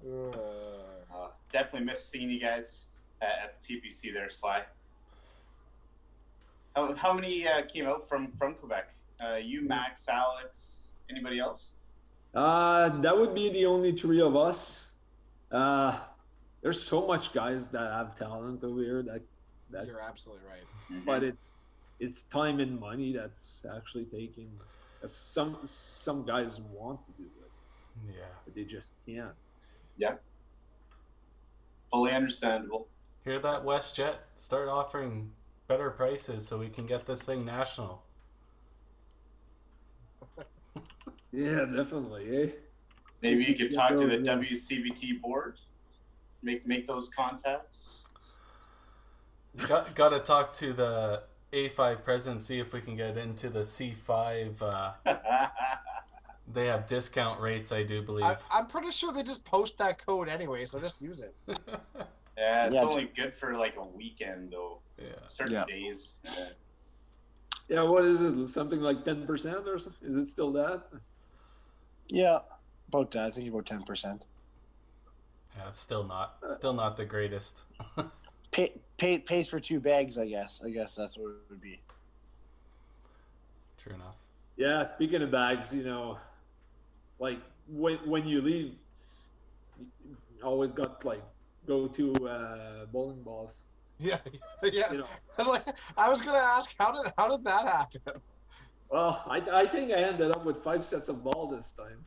Uh, 0.07 1.29
definitely 1.53 1.87
missed 1.87 2.11
seeing 2.11 2.31
you 2.31 2.41
guys 2.41 2.85
at, 3.21 3.29
at 3.45 3.61
the 3.63 3.75
TPC 3.81 4.13
there, 4.13 4.29
Sly. 4.31 4.63
How, 6.77 6.95
how 6.95 7.13
many 7.13 7.47
uh, 7.47 7.63
came 7.67 7.87
out 7.87 8.09
from 8.09 8.33
from 8.39 8.55
Quebec? 8.55 8.89
Uh, 9.25 9.35
you, 9.37 9.63
Max, 9.63 10.09
Alex, 10.09 10.89
anybody 11.11 11.41
else? 11.41 11.71
Uh, 12.35 12.89
that 13.01 13.17
would 13.17 13.35
be 13.35 13.51
the 13.51 13.67
only 13.67 13.93
three 13.93 14.21
of 14.21 14.37
us. 14.37 14.88
Uh, 15.51 15.99
there's 16.63 16.83
so 16.83 17.07
much 17.07 17.33
guys 17.33 17.71
that 17.71 17.93
have 17.93 18.19
talent 18.19 18.63
over 18.65 18.81
here 18.81 19.03
that, 19.03 19.23
that 19.71 19.87
You're 19.87 20.01
absolutely 20.01 20.45
right. 20.47 21.05
but 21.07 21.23
it's 21.23 21.51
it's 22.01 22.23
time 22.23 22.61
and 22.61 22.79
money 22.79 23.13
that's 23.13 23.67
actually 23.75 24.05
taking. 24.05 24.51
Some 25.05 25.57
some 25.65 26.25
guys 26.25 26.61
want 26.61 27.01
to 27.07 27.13
do 27.23 27.25
it, 27.25 28.15
yeah. 28.17 28.25
but 28.45 28.55
they 28.55 28.65
just 28.65 28.95
can't. 29.07 29.31
Yeah, 29.97 30.15
fully 31.91 32.13
understandable. 32.13 32.89
Hear 33.25 33.39
that, 33.41 33.65
WestJet? 33.65 34.15
Start 34.35 34.69
offering 34.69 35.33
better 35.67 35.91
prices 35.91 36.47
so 36.47 36.59
we 36.59 36.69
can 36.69 36.87
get 36.87 37.07
this 37.07 37.23
thing 37.23 37.45
national. 37.45 38.03
Yeah, 41.31 41.67
definitely. 41.67 42.37
Eh? 42.37 42.51
Maybe 43.23 43.45
you 43.45 43.55
could 43.55 43.71
talk 43.75 43.97
to 43.97 44.07
the 44.07 44.19
Yeah. 44.19 44.37
WCBT 44.37 45.21
board, 45.21 45.59
make 46.43 46.67
make 46.67 46.87
those 46.87 47.09
contacts. 47.11 48.05
Got, 49.67 49.95
got 49.97 50.11
to 50.11 50.21
talk 50.21 50.53
to 50.55 50.73
the 50.73 51.25
A5 51.53 52.05
president, 52.05 52.43
see 52.43 52.61
if 52.61 52.73
we 52.73 52.81
can 52.81 52.95
get 52.97 53.17
into 53.17 53.49
the 53.49 53.61
C5. 53.61 54.63
Uh, 54.63 54.93
they 56.53 56.67
have 56.67 56.87
discount 56.87 57.41
rates, 57.41 57.73
I 57.73 57.83
do 57.83 58.01
believe. 58.03 58.25
I, 58.25 58.37
I'm 58.53 58.67
pretty 58.67 58.93
sure 58.93 59.13
they 59.13 59.25
just 59.25 59.45
post 59.45 59.77
that 59.79 60.05
code 60.07 60.29
anyway, 60.29 60.65
so 60.65 60.79
just 60.79 61.03
use 61.03 61.21
it. 61.21 61.35
Yeah, 62.41 62.67
it's 62.67 62.75
Yeah, 62.77 62.83
only 62.83 63.11
good 63.17 63.35
for 63.35 63.57
like 63.57 63.75
a 63.77 63.85
weekend 63.85 64.53
though. 64.53 64.79
yeah. 64.97 65.09
Certain 65.27 65.55
Yeah. 65.55 65.65
days. 65.65 66.15
Yeah. 66.23 66.49
Yeah, 67.69 67.83
what 67.83 68.05
is 68.05 68.23
it? 68.23 68.47
Something 68.47 68.81
like 68.81 69.05
ten 69.05 69.27
percent 69.27 69.67
or 69.67 69.77
something? 69.77 70.09
Is 70.09 70.15
it 70.15 70.27
still 70.27 70.53
that? 70.53 70.85
Yeah, 72.07 72.39
about 72.89 73.11
that. 73.13 73.27
I 73.27 73.31
think 73.31 73.49
about 73.49 73.67
ten 73.67 73.83
percent. 73.83 74.25
Yeah, 75.57 75.71
still 75.71 76.05
not, 76.05 76.39
still 76.47 76.73
not 76.73 76.97
the 76.97 77.05
greatest. 77.05 77.65
Pay, 78.51 78.73
pay 78.97 79.19
pays 79.19 79.47
for 79.47 79.61
two 79.61 79.79
bags. 79.79 80.17
I 80.17 80.27
guess. 80.27 80.63
I 80.65 80.71
guess 80.71 80.95
that's 80.95 81.19
what 81.19 81.29
it 81.29 81.37
would 81.51 81.61
be. 81.61 81.81
True 83.77 83.95
enough. 83.95 84.17
Yeah, 84.57 84.83
speaking 84.85 85.21
of 85.21 85.31
bags, 85.31 85.73
you 85.73 85.85
know, 85.85 86.19
like 87.19 87.39
when 87.69 87.97
when 88.09 88.27
you 88.27 88.41
leave, 88.41 88.73
you 89.79 90.17
always 90.43 90.73
got 90.73 91.05
like 91.05 91.23
go 91.67 91.87
to 91.89 92.13
uh, 92.27 92.87
bowling 92.87 93.23
balls. 93.23 93.65
Yeah, 93.99 94.19
yeah. 94.63 94.91
You 94.93 94.99
know, 94.99 95.07
like, 95.51 95.63
I 95.97 96.09
was 96.09 96.23
gonna 96.23 96.39
ask, 96.39 96.75
how 96.79 96.91
did 96.91 97.13
how 97.19 97.29
did 97.29 97.45
that 97.45 97.67
happen? 97.67 98.23
well, 98.89 99.23
I, 99.29 99.43
I 99.53 99.67
think 99.67 99.93
I 99.93 99.97
ended 99.97 100.31
up 100.31 100.45
with 100.45 100.57
five 100.59 100.83
sets 100.83 101.09
of 101.09 101.23
ball 101.23 101.49
this 101.55 101.73
time. 101.73 102.03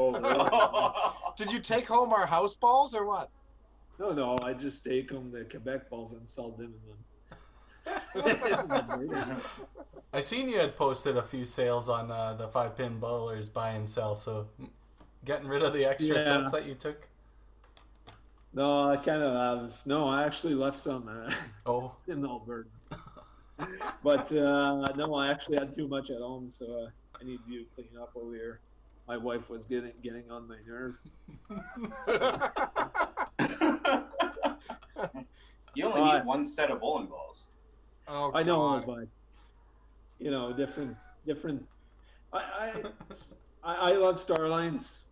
Oh 0.00 0.12
really? 0.12 1.34
Did 1.36 1.52
you 1.52 1.58
take 1.58 1.86
home 1.86 2.12
our 2.12 2.26
house 2.26 2.56
balls 2.56 2.94
or 2.94 3.04
what? 3.04 3.28
no, 3.98 4.12
no, 4.12 4.38
I 4.42 4.54
just 4.54 4.82
take 4.82 5.10
them 5.10 5.30
the 5.30 5.44
Quebec 5.44 5.90
balls 5.90 6.14
and 6.14 6.26
sell 6.26 6.50
them 6.52 6.72
in 7.84 8.22
them. 8.24 9.36
I 10.14 10.20
seen 10.20 10.48
you 10.48 10.58
had 10.58 10.74
posted 10.74 11.18
a 11.18 11.22
few 11.22 11.44
sales 11.44 11.88
on 11.90 12.10
uh, 12.10 12.32
the 12.34 12.48
five 12.48 12.76
pin 12.78 12.98
bowlers 12.98 13.50
buy 13.50 13.70
and 13.70 13.86
sell, 13.88 14.14
so 14.14 14.48
mm, 14.60 14.68
getting 15.26 15.46
rid 15.48 15.62
of 15.62 15.74
the 15.74 15.84
extra 15.84 16.16
Yeah. 16.16 16.22
sets 16.22 16.52
that 16.52 16.64
you 16.66 16.74
took. 16.74 17.08
no, 18.54 18.90
I 18.90 18.96
kind 18.96 19.22
of 19.22 19.34
have. 19.60 19.82
No, 19.86 20.08
I 20.08 20.24
actually 20.24 20.54
left 20.54 20.78
some 20.78 21.06
uh, 21.08 21.30
Oh, 21.66 21.94
in 22.08 22.24
Alberta. 22.24 22.68
but 24.02 24.32
uh, 24.32 24.92
no, 24.96 25.14
I 25.14 25.30
actually 25.30 25.58
had 25.58 25.74
too 25.74 25.86
much 25.88 26.08
at 26.10 26.18
home, 26.22 26.48
so 26.48 26.64
uh, 26.86 26.88
I 27.20 27.24
need 27.24 27.38
to 27.48 27.64
clean 27.74 27.88
up 28.00 28.12
over 28.16 28.32
here. 28.34 28.60
My 29.10 29.16
wife 29.16 29.50
was 29.50 29.66
getting 29.66 29.92
getting 30.04 30.30
on 30.30 30.46
my 30.46 30.58
nerve. 30.64 30.94
you 35.74 35.84
only 35.84 36.00
Uh, 36.00 36.18
need 36.18 36.24
one 36.24 36.46
set 36.46 36.70
of 36.70 36.78
bowling 36.78 37.08
balls. 37.08 37.50
oh, 38.06 38.30
I 38.32 38.44
know, 38.44 38.78
God. 38.78 38.86
but 38.86 39.08
you 40.20 40.30
know, 40.30 40.52
different, 40.52 40.96
different. 41.26 41.66
I, 42.32 42.38
I, 42.38 42.72
I, 43.64 43.74
I 43.90 43.92
love 43.94 44.14
Starlines. 44.14 45.06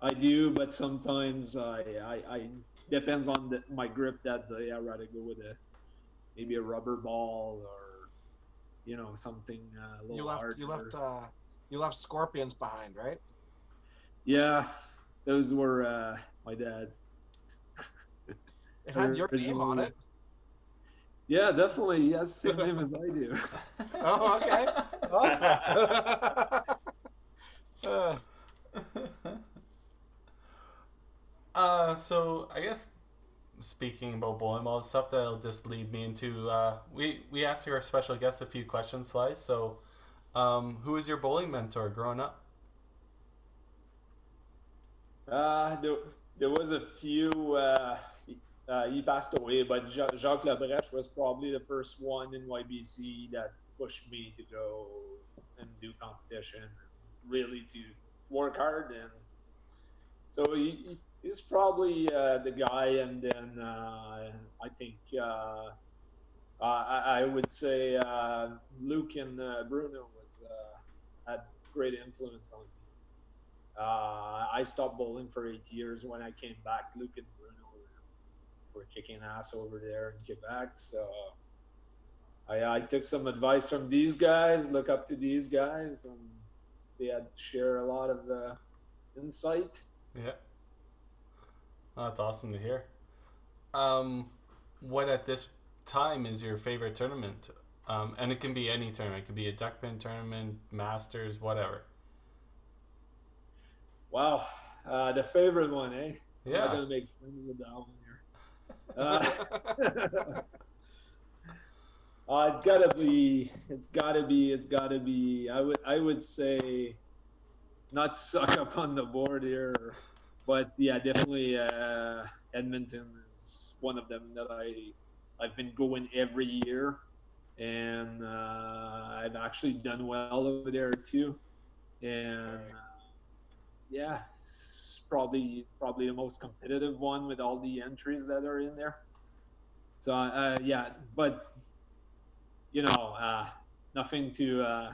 I 0.00 0.14
do, 0.14 0.52
but 0.52 0.72
sometimes 0.72 1.56
I, 1.56 1.80
I, 2.04 2.22
I 2.36 2.50
depends 2.88 3.26
on 3.26 3.50
the, 3.50 3.64
my 3.68 3.88
grip 3.88 4.22
that 4.22 4.48
day. 4.48 4.70
I'd 4.70 4.86
rather 4.86 5.06
go 5.06 5.24
with 5.24 5.38
a 5.38 5.56
maybe 6.36 6.54
a 6.54 6.62
rubber 6.62 6.98
ball 6.98 7.64
or 7.66 8.10
you 8.84 8.96
know 8.96 9.16
something 9.16 9.72
uh, 9.76 9.98
a 9.98 10.02
little 10.02 10.18
You 10.18 10.24
left 10.24 10.40
harder. 10.40 10.56
you 10.56 10.68
left 10.68 10.94
uh 10.94 11.26
you 11.68 11.80
left 11.80 11.96
scorpions 11.96 12.54
behind, 12.54 12.94
right? 12.94 13.18
Yeah, 14.24 14.66
those 15.24 15.52
were 15.52 15.84
uh, 15.84 16.16
my 16.44 16.54
dad's. 16.54 16.98
It 18.86 18.94
had 18.94 19.16
your 19.16 19.28
name 19.32 19.60
on 19.60 19.78
it. 19.78 19.94
Yeah, 21.28 21.52
definitely. 21.52 22.00
He 22.00 22.10
has 22.12 22.42
the 22.42 22.50
same 22.50 22.56
name 22.56 22.78
as 22.78 22.92
I 22.92 23.06
do. 23.06 23.36
Oh, 24.02 24.40
okay. 24.42 24.66
Awesome. 25.12 25.58
Uh, 27.86 28.16
uh, 31.54 31.94
so 31.96 32.48
I 32.54 32.60
guess 32.60 32.88
speaking 33.60 34.14
about 34.14 34.38
bowling 34.38 34.64
balls 34.64 34.84
and 34.84 34.88
stuff, 34.90 35.10
that'll 35.10 35.38
just 35.38 35.66
lead 35.66 35.92
me 35.92 36.04
into 36.04 36.48
uh, 36.50 36.78
we 36.92 37.20
we 37.30 37.44
asked 37.44 37.68
our 37.68 37.80
special 37.80 38.16
guest 38.16 38.42
a 38.42 38.46
few 38.46 38.64
questions, 38.64 39.08
Slice. 39.08 39.38
So, 39.38 39.78
um, 40.34 40.78
who 40.82 40.92
was 40.92 41.08
your 41.08 41.16
bowling 41.18 41.50
mentor 41.50 41.88
growing 41.88 42.20
up? 42.20 42.39
Uh, 45.30 45.80
there, 45.80 45.96
there 46.38 46.50
was 46.50 46.70
a 46.70 46.80
few. 46.80 47.30
Uh, 47.56 47.98
uh, 48.68 48.88
he 48.90 49.02
passed 49.02 49.36
away, 49.36 49.62
but 49.64 49.88
Jacques 49.90 50.42
Labrèche 50.44 50.92
was 50.92 51.08
probably 51.08 51.52
the 51.52 51.60
first 51.68 51.96
one 52.00 52.34
in 52.34 52.46
YBC 52.48 53.30
that 53.32 53.50
pushed 53.78 54.10
me 54.10 54.34
to 54.36 54.44
go 54.52 54.86
and 55.58 55.68
do 55.80 55.92
competition, 56.00 56.68
really 57.26 57.62
to 57.72 57.80
work 58.28 58.56
hard. 58.56 58.92
And 58.92 59.10
so 60.28 60.54
he, 60.54 60.70
he- 60.70 61.00
he's 61.22 61.40
probably 61.42 62.08
uh, 62.14 62.38
the 62.38 62.52
guy, 62.52 62.86
and 63.04 63.20
then 63.22 63.58
uh, 63.60 64.32
I 64.62 64.68
think 64.78 64.96
uh, 65.20 65.70
I, 66.60 67.20
I 67.20 67.24
would 67.24 67.50
say 67.50 67.96
uh, 67.96 68.50
Luke 68.80 69.16
and 69.16 69.40
uh, 69.40 69.64
Bruno 69.68 70.08
was 70.14 70.42
had 71.26 71.40
great 71.72 71.94
influence 71.94 72.52
on 72.52 72.64
me. 72.64 72.79
Uh, 73.78 74.46
I 74.52 74.64
stopped 74.64 74.98
bowling 74.98 75.28
for 75.28 75.48
eight 75.48 75.64
years. 75.70 76.04
When 76.04 76.22
I 76.22 76.30
came 76.32 76.56
back, 76.64 76.90
Luke 76.96 77.10
and 77.16 77.26
Bruno 77.38 77.68
were, 77.72 78.80
were 78.80 78.86
kicking 78.94 79.18
ass 79.22 79.54
over 79.54 79.78
there 79.78 80.14
in 80.18 80.34
Quebec. 80.34 80.72
So 80.74 81.08
I, 82.48 82.76
I 82.76 82.80
took 82.80 83.04
some 83.04 83.26
advice 83.26 83.68
from 83.68 83.88
these 83.88 84.16
guys, 84.16 84.70
look 84.70 84.88
up 84.88 85.08
to 85.08 85.16
these 85.16 85.48
guys, 85.48 86.04
and 86.04 86.18
they 86.98 87.06
had 87.06 87.32
to 87.32 87.38
share 87.38 87.78
a 87.78 87.84
lot 87.84 88.10
of 88.10 88.30
uh, 88.30 88.54
insight. 89.20 89.80
Yeah. 90.14 90.32
That's 91.96 92.20
awesome 92.20 92.52
to 92.52 92.58
hear. 92.58 92.84
Um, 93.72 94.30
what 94.80 95.08
at 95.08 95.24
this 95.24 95.48
time 95.86 96.26
is 96.26 96.42
your 96.42 96.56
favorite 96.56 96.94
tournament? 96.94 97.50
Um, 97.88 98.14
and 98.18 98.30
it 98.30 98.40
can 98.40 98.54
be 98.54 98.70
any 98.70 98.90
tournament. 98.90 99.24
It 99.24 99.26
could 99.26 99.34
be 99.34 99.48
a 99.48 99.52
duckpin 99.52 99.98
tournament, 99.98 100.58
masters, 100.70 101.40
whatever. 101.40 101.82
Wow, 104.10 104.46
uh, 104.88 105.12
the 105.12 105.22
favorite 105.22 105.70
one, 105.70 105.94
eh? 105.94 106.12
Yeah. 106.44 106.56
I'm 106.56 106.60
not 106.64 106.74
gonna 106.74 106.88
make 106.88 107.06
fun 107.20 107.48
of 107.50 107.58
that 107.58 107.72
one 107.72 107.84
here. 108.02 108.20
Uh, 108.96 109.24
uh, 112.28 112.50
it's 112.52 112.60
gotta 112.60 112.92
be. 112.96 113.52
It's 113.68 113.86
gotta 113.86 114.26
be. 114.26 114.52
It's 114.52 114.66
gotta 114.66 114.98
be. 114.98 115.48
I 115.48 115.60
would. 115.60 115.78
I 115.86 115.98
would 115.98 116.22
say, 116.22 116.96
not 117.92 118.18
suck 118.18 118.58
up 118.58 118.78
on 118.78 118.96
the 118.96 119.04
board 119.04 119.44
here, 119.44 119.94
but 120.44 120.72
yeah, 120.76 120.98
definitely. 120.98 121.56
Uh, 121.56 122.24
Edmonton 122.52 123.06
is 123.44 123.74
one 123.80 123.96
of 123.96 124.08
them 124.08 124.22
that 124.34 124.48
I. 124.50 124.92
I've 125.42 125.56
been 125.56 125.72
going 125.76 126.08
every 126.14 126.46
year, 126.66 126.98
and 127.58 128.24
uh, 128.24 129.20
I've 129.22 129.36
actually 129.36 129.74
done 129.74 130.06
well 130.06 130.46
over 130.46 130.70
there 130.72 130.90
too, 130.92 131.36
and. 132.02 132.60
Yeah, 133.90 134.20
probably 135.08 135.66
probably 135.78 136.06
the 136.06 136.14
most 136.14 136.40
competitive 136.40 136.98
one 136.98 137.26
with 137.26 137.40
all 137.40 137.58
the 137.60 137.82
entries 137.82 138.26
that 138.28 138.44
are 138.44 138.60
in 138.60 138.76
there. 138.76 138.96
So 139.98 140.14
uh, 140.14 140.56
yeah, 140.62 140.90
but 141.14 141.46
you 142.72 142.82
know, 142.82 143.16
uh, 143.20 143.46
nothing 143.94 144.32
to. 144.34 144.62
Uh, 144.62 144.92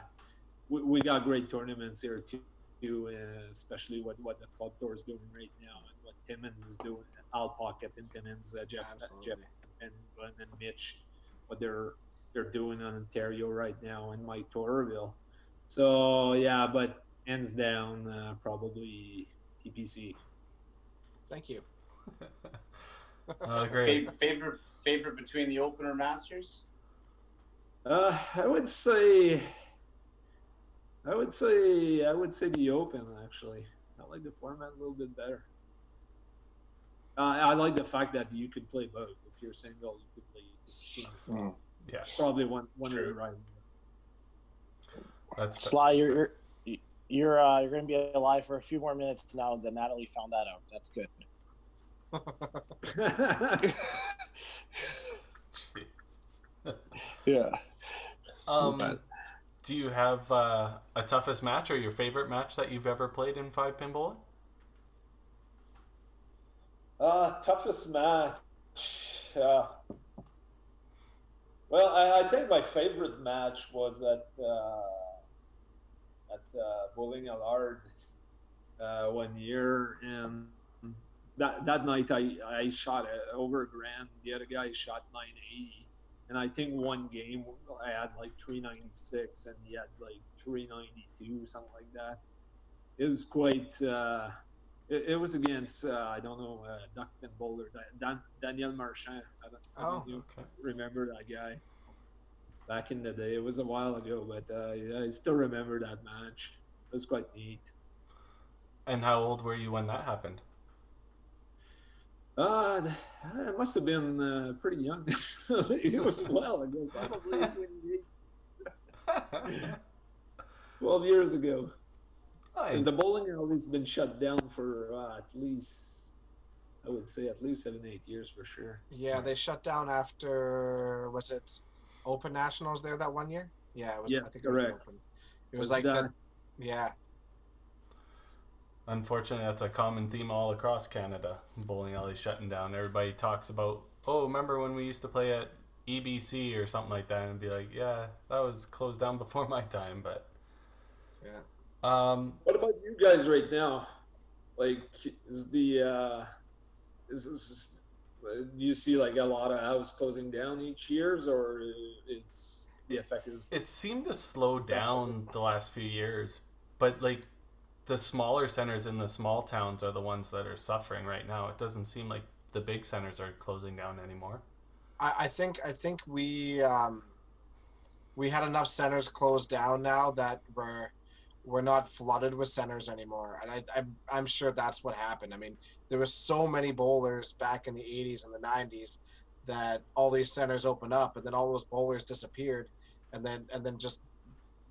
we, 0.68 0.82
we 0.82 1.00
got 1.00 1.24
great 1.24 1.48
tournaments 1.50 2.00
here 2.00 2.18
too, 2.18 2.40
too 2.82 3.11
uh, 3.12 3.50
especially 3.52 4.02
what 4.02 4.16
what 4.18 4.40
the 4.40 4.46
club 4.56 4.72
tour 4.80 4.94
is 4.94 5.02
doing 5.02 5.20
right 5.35 5.52
now 5.61 5.76
and 5.88 5.96
what 6.02 6.14
Timmins 6.26 6.64
is 6.64 6.76
doing, 6.78 7.04
Al 7.35 7.50
Pocket 7.50 7.92
and 7.98 8.11
Timmins, 8.11 8.54
uh, 8.61 8.64
Jeff 8.64 8.90
Absolutely. 8.92 9.26
Jeff 9.26 9.38
and 9.82 9.92
and 10.40 10.50
Mitch, 10.59 11.02
what 11.46 11.61
they're 11.61 11.92
they're 12.35 12.50
doing 12.50 12.80
in 12.80 12.87
Ontario 12.87 13.48
right 13.48 13.80
now 13.82 14.11
and 14.11 14.24
Mike 14.24 14.50
Torville. 14.50 15.14
So 15.66 16.32
yeah, 16.32 16.66
but 16.66 17.06
hands 17.27 17.53
down, 17.53 18.09
uh, 18.09 18.35
probably 18.43 19.27
TPC. 19.65 20.15
Thank 21.29 21.49
you. 21.51 21.61
Oh, 23.43 23.67
great. 23.71 24.09
Fa- 24.09 24.17
favorite 24.19 24.61
favorite 24.85 25.17
between 25.17 25.49
the 25.49 25.59
Open 25.59 25.87
or 25.87 25.95
Masters? 25.95 26.62
Uh, 27.85 28.17
I 28.35 28.47
would 28.47 28.69
say, 28.69 29.43
I 31.05 31.15
would 31.15 31.33
say, 31.33 32.05
I 32.05 32.12
would 32.12 32.33
say 32.33 32.49
the 32.51 32.71
Open 32.71 33.05
actually. 33.25 33.65
I 34.01 34.09
like 34.09 34.23
the 34.23 34.31
format 34.31 34.71
a 34.77 34.79
little 34.79 34.95
bit 34.95 35.17
better. 35.17 35.43
Uh, 37.19 37.39
I 37.41 37.55
like 37.55 37.75
the 37.75 37.85
fact 37.85 38.12
that 38.12 38.27
you 38.33 38.49
could 38.49 38.71
play 38.71 38.91
both. 38.93 39.17
If 39.27 39.43
you're 39.43 39.55
single, 39.55 39.99
you 39.99 40.07
could 40.15 40.33
play 40.33 40.43
teams. 40.67 41.09
Hmm. 41.27 41.49
Yeah, 41.93 42.03
Probably 42.17 42.45
one 42.45 42.67
one 42.77 42.93
of 42.93 42.99
the 42.99 43.12
right. 43.12 43.33
that's 45.37 45.62
Sly, 45.62 45.93
you're 45.93 46.15
you're 46.15 46.33
you're 47.09 47.40
uh, 47.40 47.61
you're 47.61 47.71
gonna 47.71 47.83
be 47.85 48.11
alive 48.14 48.47
for 48.47 48.57
a 48.57 48.62
few 48.62 48.81
more 48.81 48.95
minutes 48.95 49.35
now 49.35 49.57
that 49.57 49.75
Natalie 49.75 50.07
found 50.14 50.33
that 50.33 50.47
out. 50.49 50.62
That's 50.73 50.90
good. 50.90 51.09
Yeah. 57.27 57.51
Um, 58.47 59.01
do 59.64 59.75
you 59.75 59.88
have 59.88 60.31
uh, 60.31 60.79
a 60.95 61.03
toughest 61.03 61.42
match 61.42 61.71
or 61.71 61.77
your 61.77 61.90
favorite 61.90 62.31
match 62.31 62.57
that 62.57 62.71
you've 62.71 62.87
ever 62.87 63.09
played 63.09 63.37
in 63.37 63.51
five 63.51 63.77
pin 63.77 63.92
bowling? 63.92 64.19
Uh, 67.01 67.33
toughest 67.42 67.92
match. 67.92 69.33
Uh, 69.35 69.66
well, 71.69 71.88
I, 71.88 72.21
I 72.21 72.29
think 72.29 72.49
my 72.49 72.62
favorite 72.62 73.21
match 73.21 73.73
was 73.75 74.03
at 74.03 74.29
uh, 74.42 74.83
at 76.37 76.61
uh, 76.61 76.88
Bowling 76.96 77.29
Allard 77.29 77.81
uh, 78.81 79.09
one 79.11 79.37
year, 79.37 79.99
and 80.03 80.46
that 81.37 81.64
that 81.66 81.85
night 81.87 82.11
I 82.11 82.37
I 82.46 82.70
shot 82.70 83.07
over 83.33 83.62
a 83.62 83.68
grand. 83.68 84.09
The 84.25 84.35
other 84.35 84.46
guy 84.46 84.70
shot 84.72 85.05
980, 85.12 85.87
and 86.29 86.38
I 86.38 86.49
think 86.49 86.75
one 86.75 87.09
game 87.12 87.44
I 87.85 87.90
had 87.90 88.11
like 88.18 88.33
396, 88.38 89.46
and 89.46 89.57
he 89.64 89.75
had 89.75 89.88
like 90.01 90.20
392, 90.42 91.46
something 91.46 91.70
like 91.75 91.92
that. 91.94 92.20
It 92.99 93.07
was 93.07 93.25
quite. 93.25 93.81
Uh, 93.83 94.31
it, 94.88 95.05
it 95.09 95.16
was 95.16 95.35
against 95.35 95.85
uh, 95.85 96.09
I 96.16 96.20
don't 96.20 96.38
know 96.38 96.64
uh, 96.68 96.79
Duckpin 96.96 97.31
bowler 97.38 97.70
Dan, 98.01 98.20
Daniel 98.40 98.72
Marchand. 98.72 99.22
I 99.44 99.49
don't, 99.51 99.62
I 99.77 99.83
Oh, 99.83 99.99
don't 99.99 100.09
know 100.09 100.18
if 100.18 100.38
okay. 100.38 100.49
remember 100.62 101.07
that 101.07 101.29
guy 101.29 101.61
back 102.66 102.90
in 102.90 103.02
the 103.02 103.12
day. 103.12 103.35
It 103.35 103.42
was 103.42 103.59
a 103.59 103.64
while 103.64 103.96
ago, 103.96 104.26
but 104.29 104.44
uh, 104.55 104.72
yeah, 104.72 105.05
I 105.05 105.09
still 105.09 105.35
remember 105.35 105.79
that 105.81 106.05
match. 106.05 106.55
It 106.90 106.94
was 106.94 107.07
quite 107.07 107.26
neat. 107.35 107.61
And 108.87 109.02
how 109.02 109.20
old 109.20 109.42
were 109.42 109.55
you 109.55 109.72
when 109.72 109.87
that 109.88 110.05
happened? 110.05 110.40
Uh, 112.38 112.83
th- 112.83 112.94
I 113.24 113.50
must 113.52 113.74
have 113.74 113.85
been 113.85 114.20
uh, 114.20 114.52
pretty 114.61 114.83
young. 114.83 115.05
it 115.48 116.05
was 116.05 116.29
a 116.29 116.33
while 116.33 116.62
ago, 116.62 116.87
probably 116.92 117.46
12 120.79 121.05
years 121.07 121.33
ago. 121.33 121.70
Hi. 122.55 122.70
Because 122.70 122.85
the 122.85 122.92
bowling 122.92 123.31
alley's 123.31 123.68
been 123.68 123.85
shut 123.85 124.20
down 124.20 124.48
for 124.48 124.90
uh, 124.94 125.18
at 125.18 125.26
least, 125.35 126.12
I 126.87 126.90
would 126.90 127.09
say, 127.09 127.29
at 127.29 127.42
least 127.42 127.64
seven, 127.64 127.81
eight 127.87 128.02
years 128.07 128.31
for 128.31 128.44
sure. 128.44 128.81
Yeah, 128.90 129.20
they 129.20 129.35
shut 129.35 129.62
down 129.62 129.88
after 129.88 131.11
was 131.12 131.31
it 131.31 131.50
Open 132.07 132.33
Nationals 132.33 132.83
there 132.83 132.97
that 132.97 133.12
one 133.12 133.31
year? 133.31 133.51
Yeah, 133.75 133.97
it 133.97 134.03
was. 134.03 134.12
Yeah, 134.12 134.21
I 134.25 134.29
think 134.29 134.45
it 134.45 134.49
was 134.51 134.59
the. 134.64 134.73
Open. 134.73 134.95
It 135.53 135.57
was 135.59 135.64
Was 135.66 135.71
like 135.71 135.85
that- 135.85 136.03
that. 136.05 136.11
Yeah, 136.59 136.92
Unfortunately, 138.88 139.45
that's 139.45 139.62
a 139.62 139.69
common 139.69 140.09
theme 140.09 140.31
all 140.31 140.53
across 140.53 140.87
Canada. 140.87 141.38
Bowling 141.57 141.95
alley 141.95 142.14
shutting 142.14 142.49
down. 142.49 142.73
Everybody 142.75 143.12
talks 143.12 143.51
about, 143.51 143.83
oh, 144.07 144.23
remember 144.23 144.61
when 144.61 144.75
we 144.75 144.85
used 144.85 145.03
to 145.03 145.09
play 145.09 145.33
at 145.33 145.49
EBC 145.88 146.57
or 146.57 146.66
something 146.66 146.90
like 146.90 147.09
that, 147.09 147.29
and 147.29 147.40
be 147.40 147.51
like, 147.51 147.75
yeah, 147.75 148.07
that 148.31 148.38
was 148.38 148.64
closed 148.64 149.01
down 149.01 149.19
before 149.25 149.49
my 149.49 149.61
time. 149.62 150.03
But 150.03 150.29
yeah. 151.23 151.40
um, 151.83 152.35
What 152.45 152.55
about 152.57 152.75
you 152.85 152.97
guys 152.99 153.29
right 153.29 153.51
now? 153.51 153.88
Like, 154.57 154.79
is 155.29 155.51
the 155.51 155.83
uh, 155.83 156.25
is, 157.11 157.27
is 157.27 157.77
uh, 157.77 157.81
do 158.35 158.65
you 158.65 158.75
see 158.75 158.97
like 158.97 159.17
a 159.17 159.25
lot 159.25 159.51
of 159.51 159.61
houses 159.61 159.93
closing 159.93 160.31
down 160.31 160.61
each 160.61 160.91
years, 160.91 161.29
or 161.29 161.62
it's 162.07 162.69
the 162.89 162.97
effect 162.97 163.27
is 163.27 163.49
it 163.51 163.67
seemed 163.67 164.07
to 164.07 164.15
slow 164.15 164.59
down 164.59 165.29
the 165.33 165.41
last 165.41 165.73
few 165.73 165.85
years, 165.85 166.41
but 166.79 167.03
like 167.03 167.23
the 167.87 167.99
smaller 167.99 168.49
centers 168.49 168.87
in 168.87 168.99
the 168.99 169.09
small 169.09 169.43
towns 169.43 169.83
are 169.83 169.93
the 169.93 170.01
ones 170.01 170.31
that 170.31 170.47
are 170.47 170.57
suffering 170.57 171.07
right 171.07 171.27
now. 171.27 171.49
It 171.49 171.59
doesn't 171.59 171.85
seem 171.87 172.09
like 172.09 172.23
the 172.53 172.61
big 172.61 172.85
centers 172.85 173.21
are 173.21 173.33
closing 173.33 173.77
down 173.77 173.99
anymore. 174.01 174.41
I, 174.99 175.12
I 175.21 175.29
think 175.29 175.59
I 175.65 175.73
think 175.73 176.01
we 176.07 176.62
um, 176.62 177.03
we 178.17 178.31
had 178.31 178.45
enough 178.45 178.69
centers 178.69 179.09
closed 179.09 179.51
down 179.51 179.83
now 179.83 180.11
that 180.12 180.43
we're 180.55 180.89
we're 181.46 181.62
not 181.62 181.88
flooded 181.88 182.35
with 182.35 182.48
centers 182.48 182.88
anymore, 182.88 183.38
and 183.40 183.50
I, 183.50 183.62
I'm 183.74 183.96
I'm 184.12 184.26
sure 184.26 184.50
that's 184.50 184.82
what 184.82 184.96
happened. 184.96 185.32
I 185.32 185.37
mean, 185.37 185.56
there 185.88 185.98
was 185.98 186.12
so 186.12 186.46
many 186.46 186.72
bowlers 186.72 187.35
back 187.35 187.68
in 187.68 187.74
the 187.74 187.82
'80s 187.82 188.24
and 188.24 188.35
the 188.35 188.46
'90s 188.46 188.98
that 189.46 189.82
all 189.94 190.11
these 190.11 190.32
centers 190.32 190.66
opened 190.66 190.92
up, 190.92 191.16
and 191.16 191.24
then 191.24 191.35
all 191.35 191.52
those 191.52 191.64
bowlers 191.64 192.02
disappeared, 192.02 192.68
and 193.12 193.24
then 193.24 193.46
and 193.54 193.64
then 193.64 193.78
just 193.78 194.02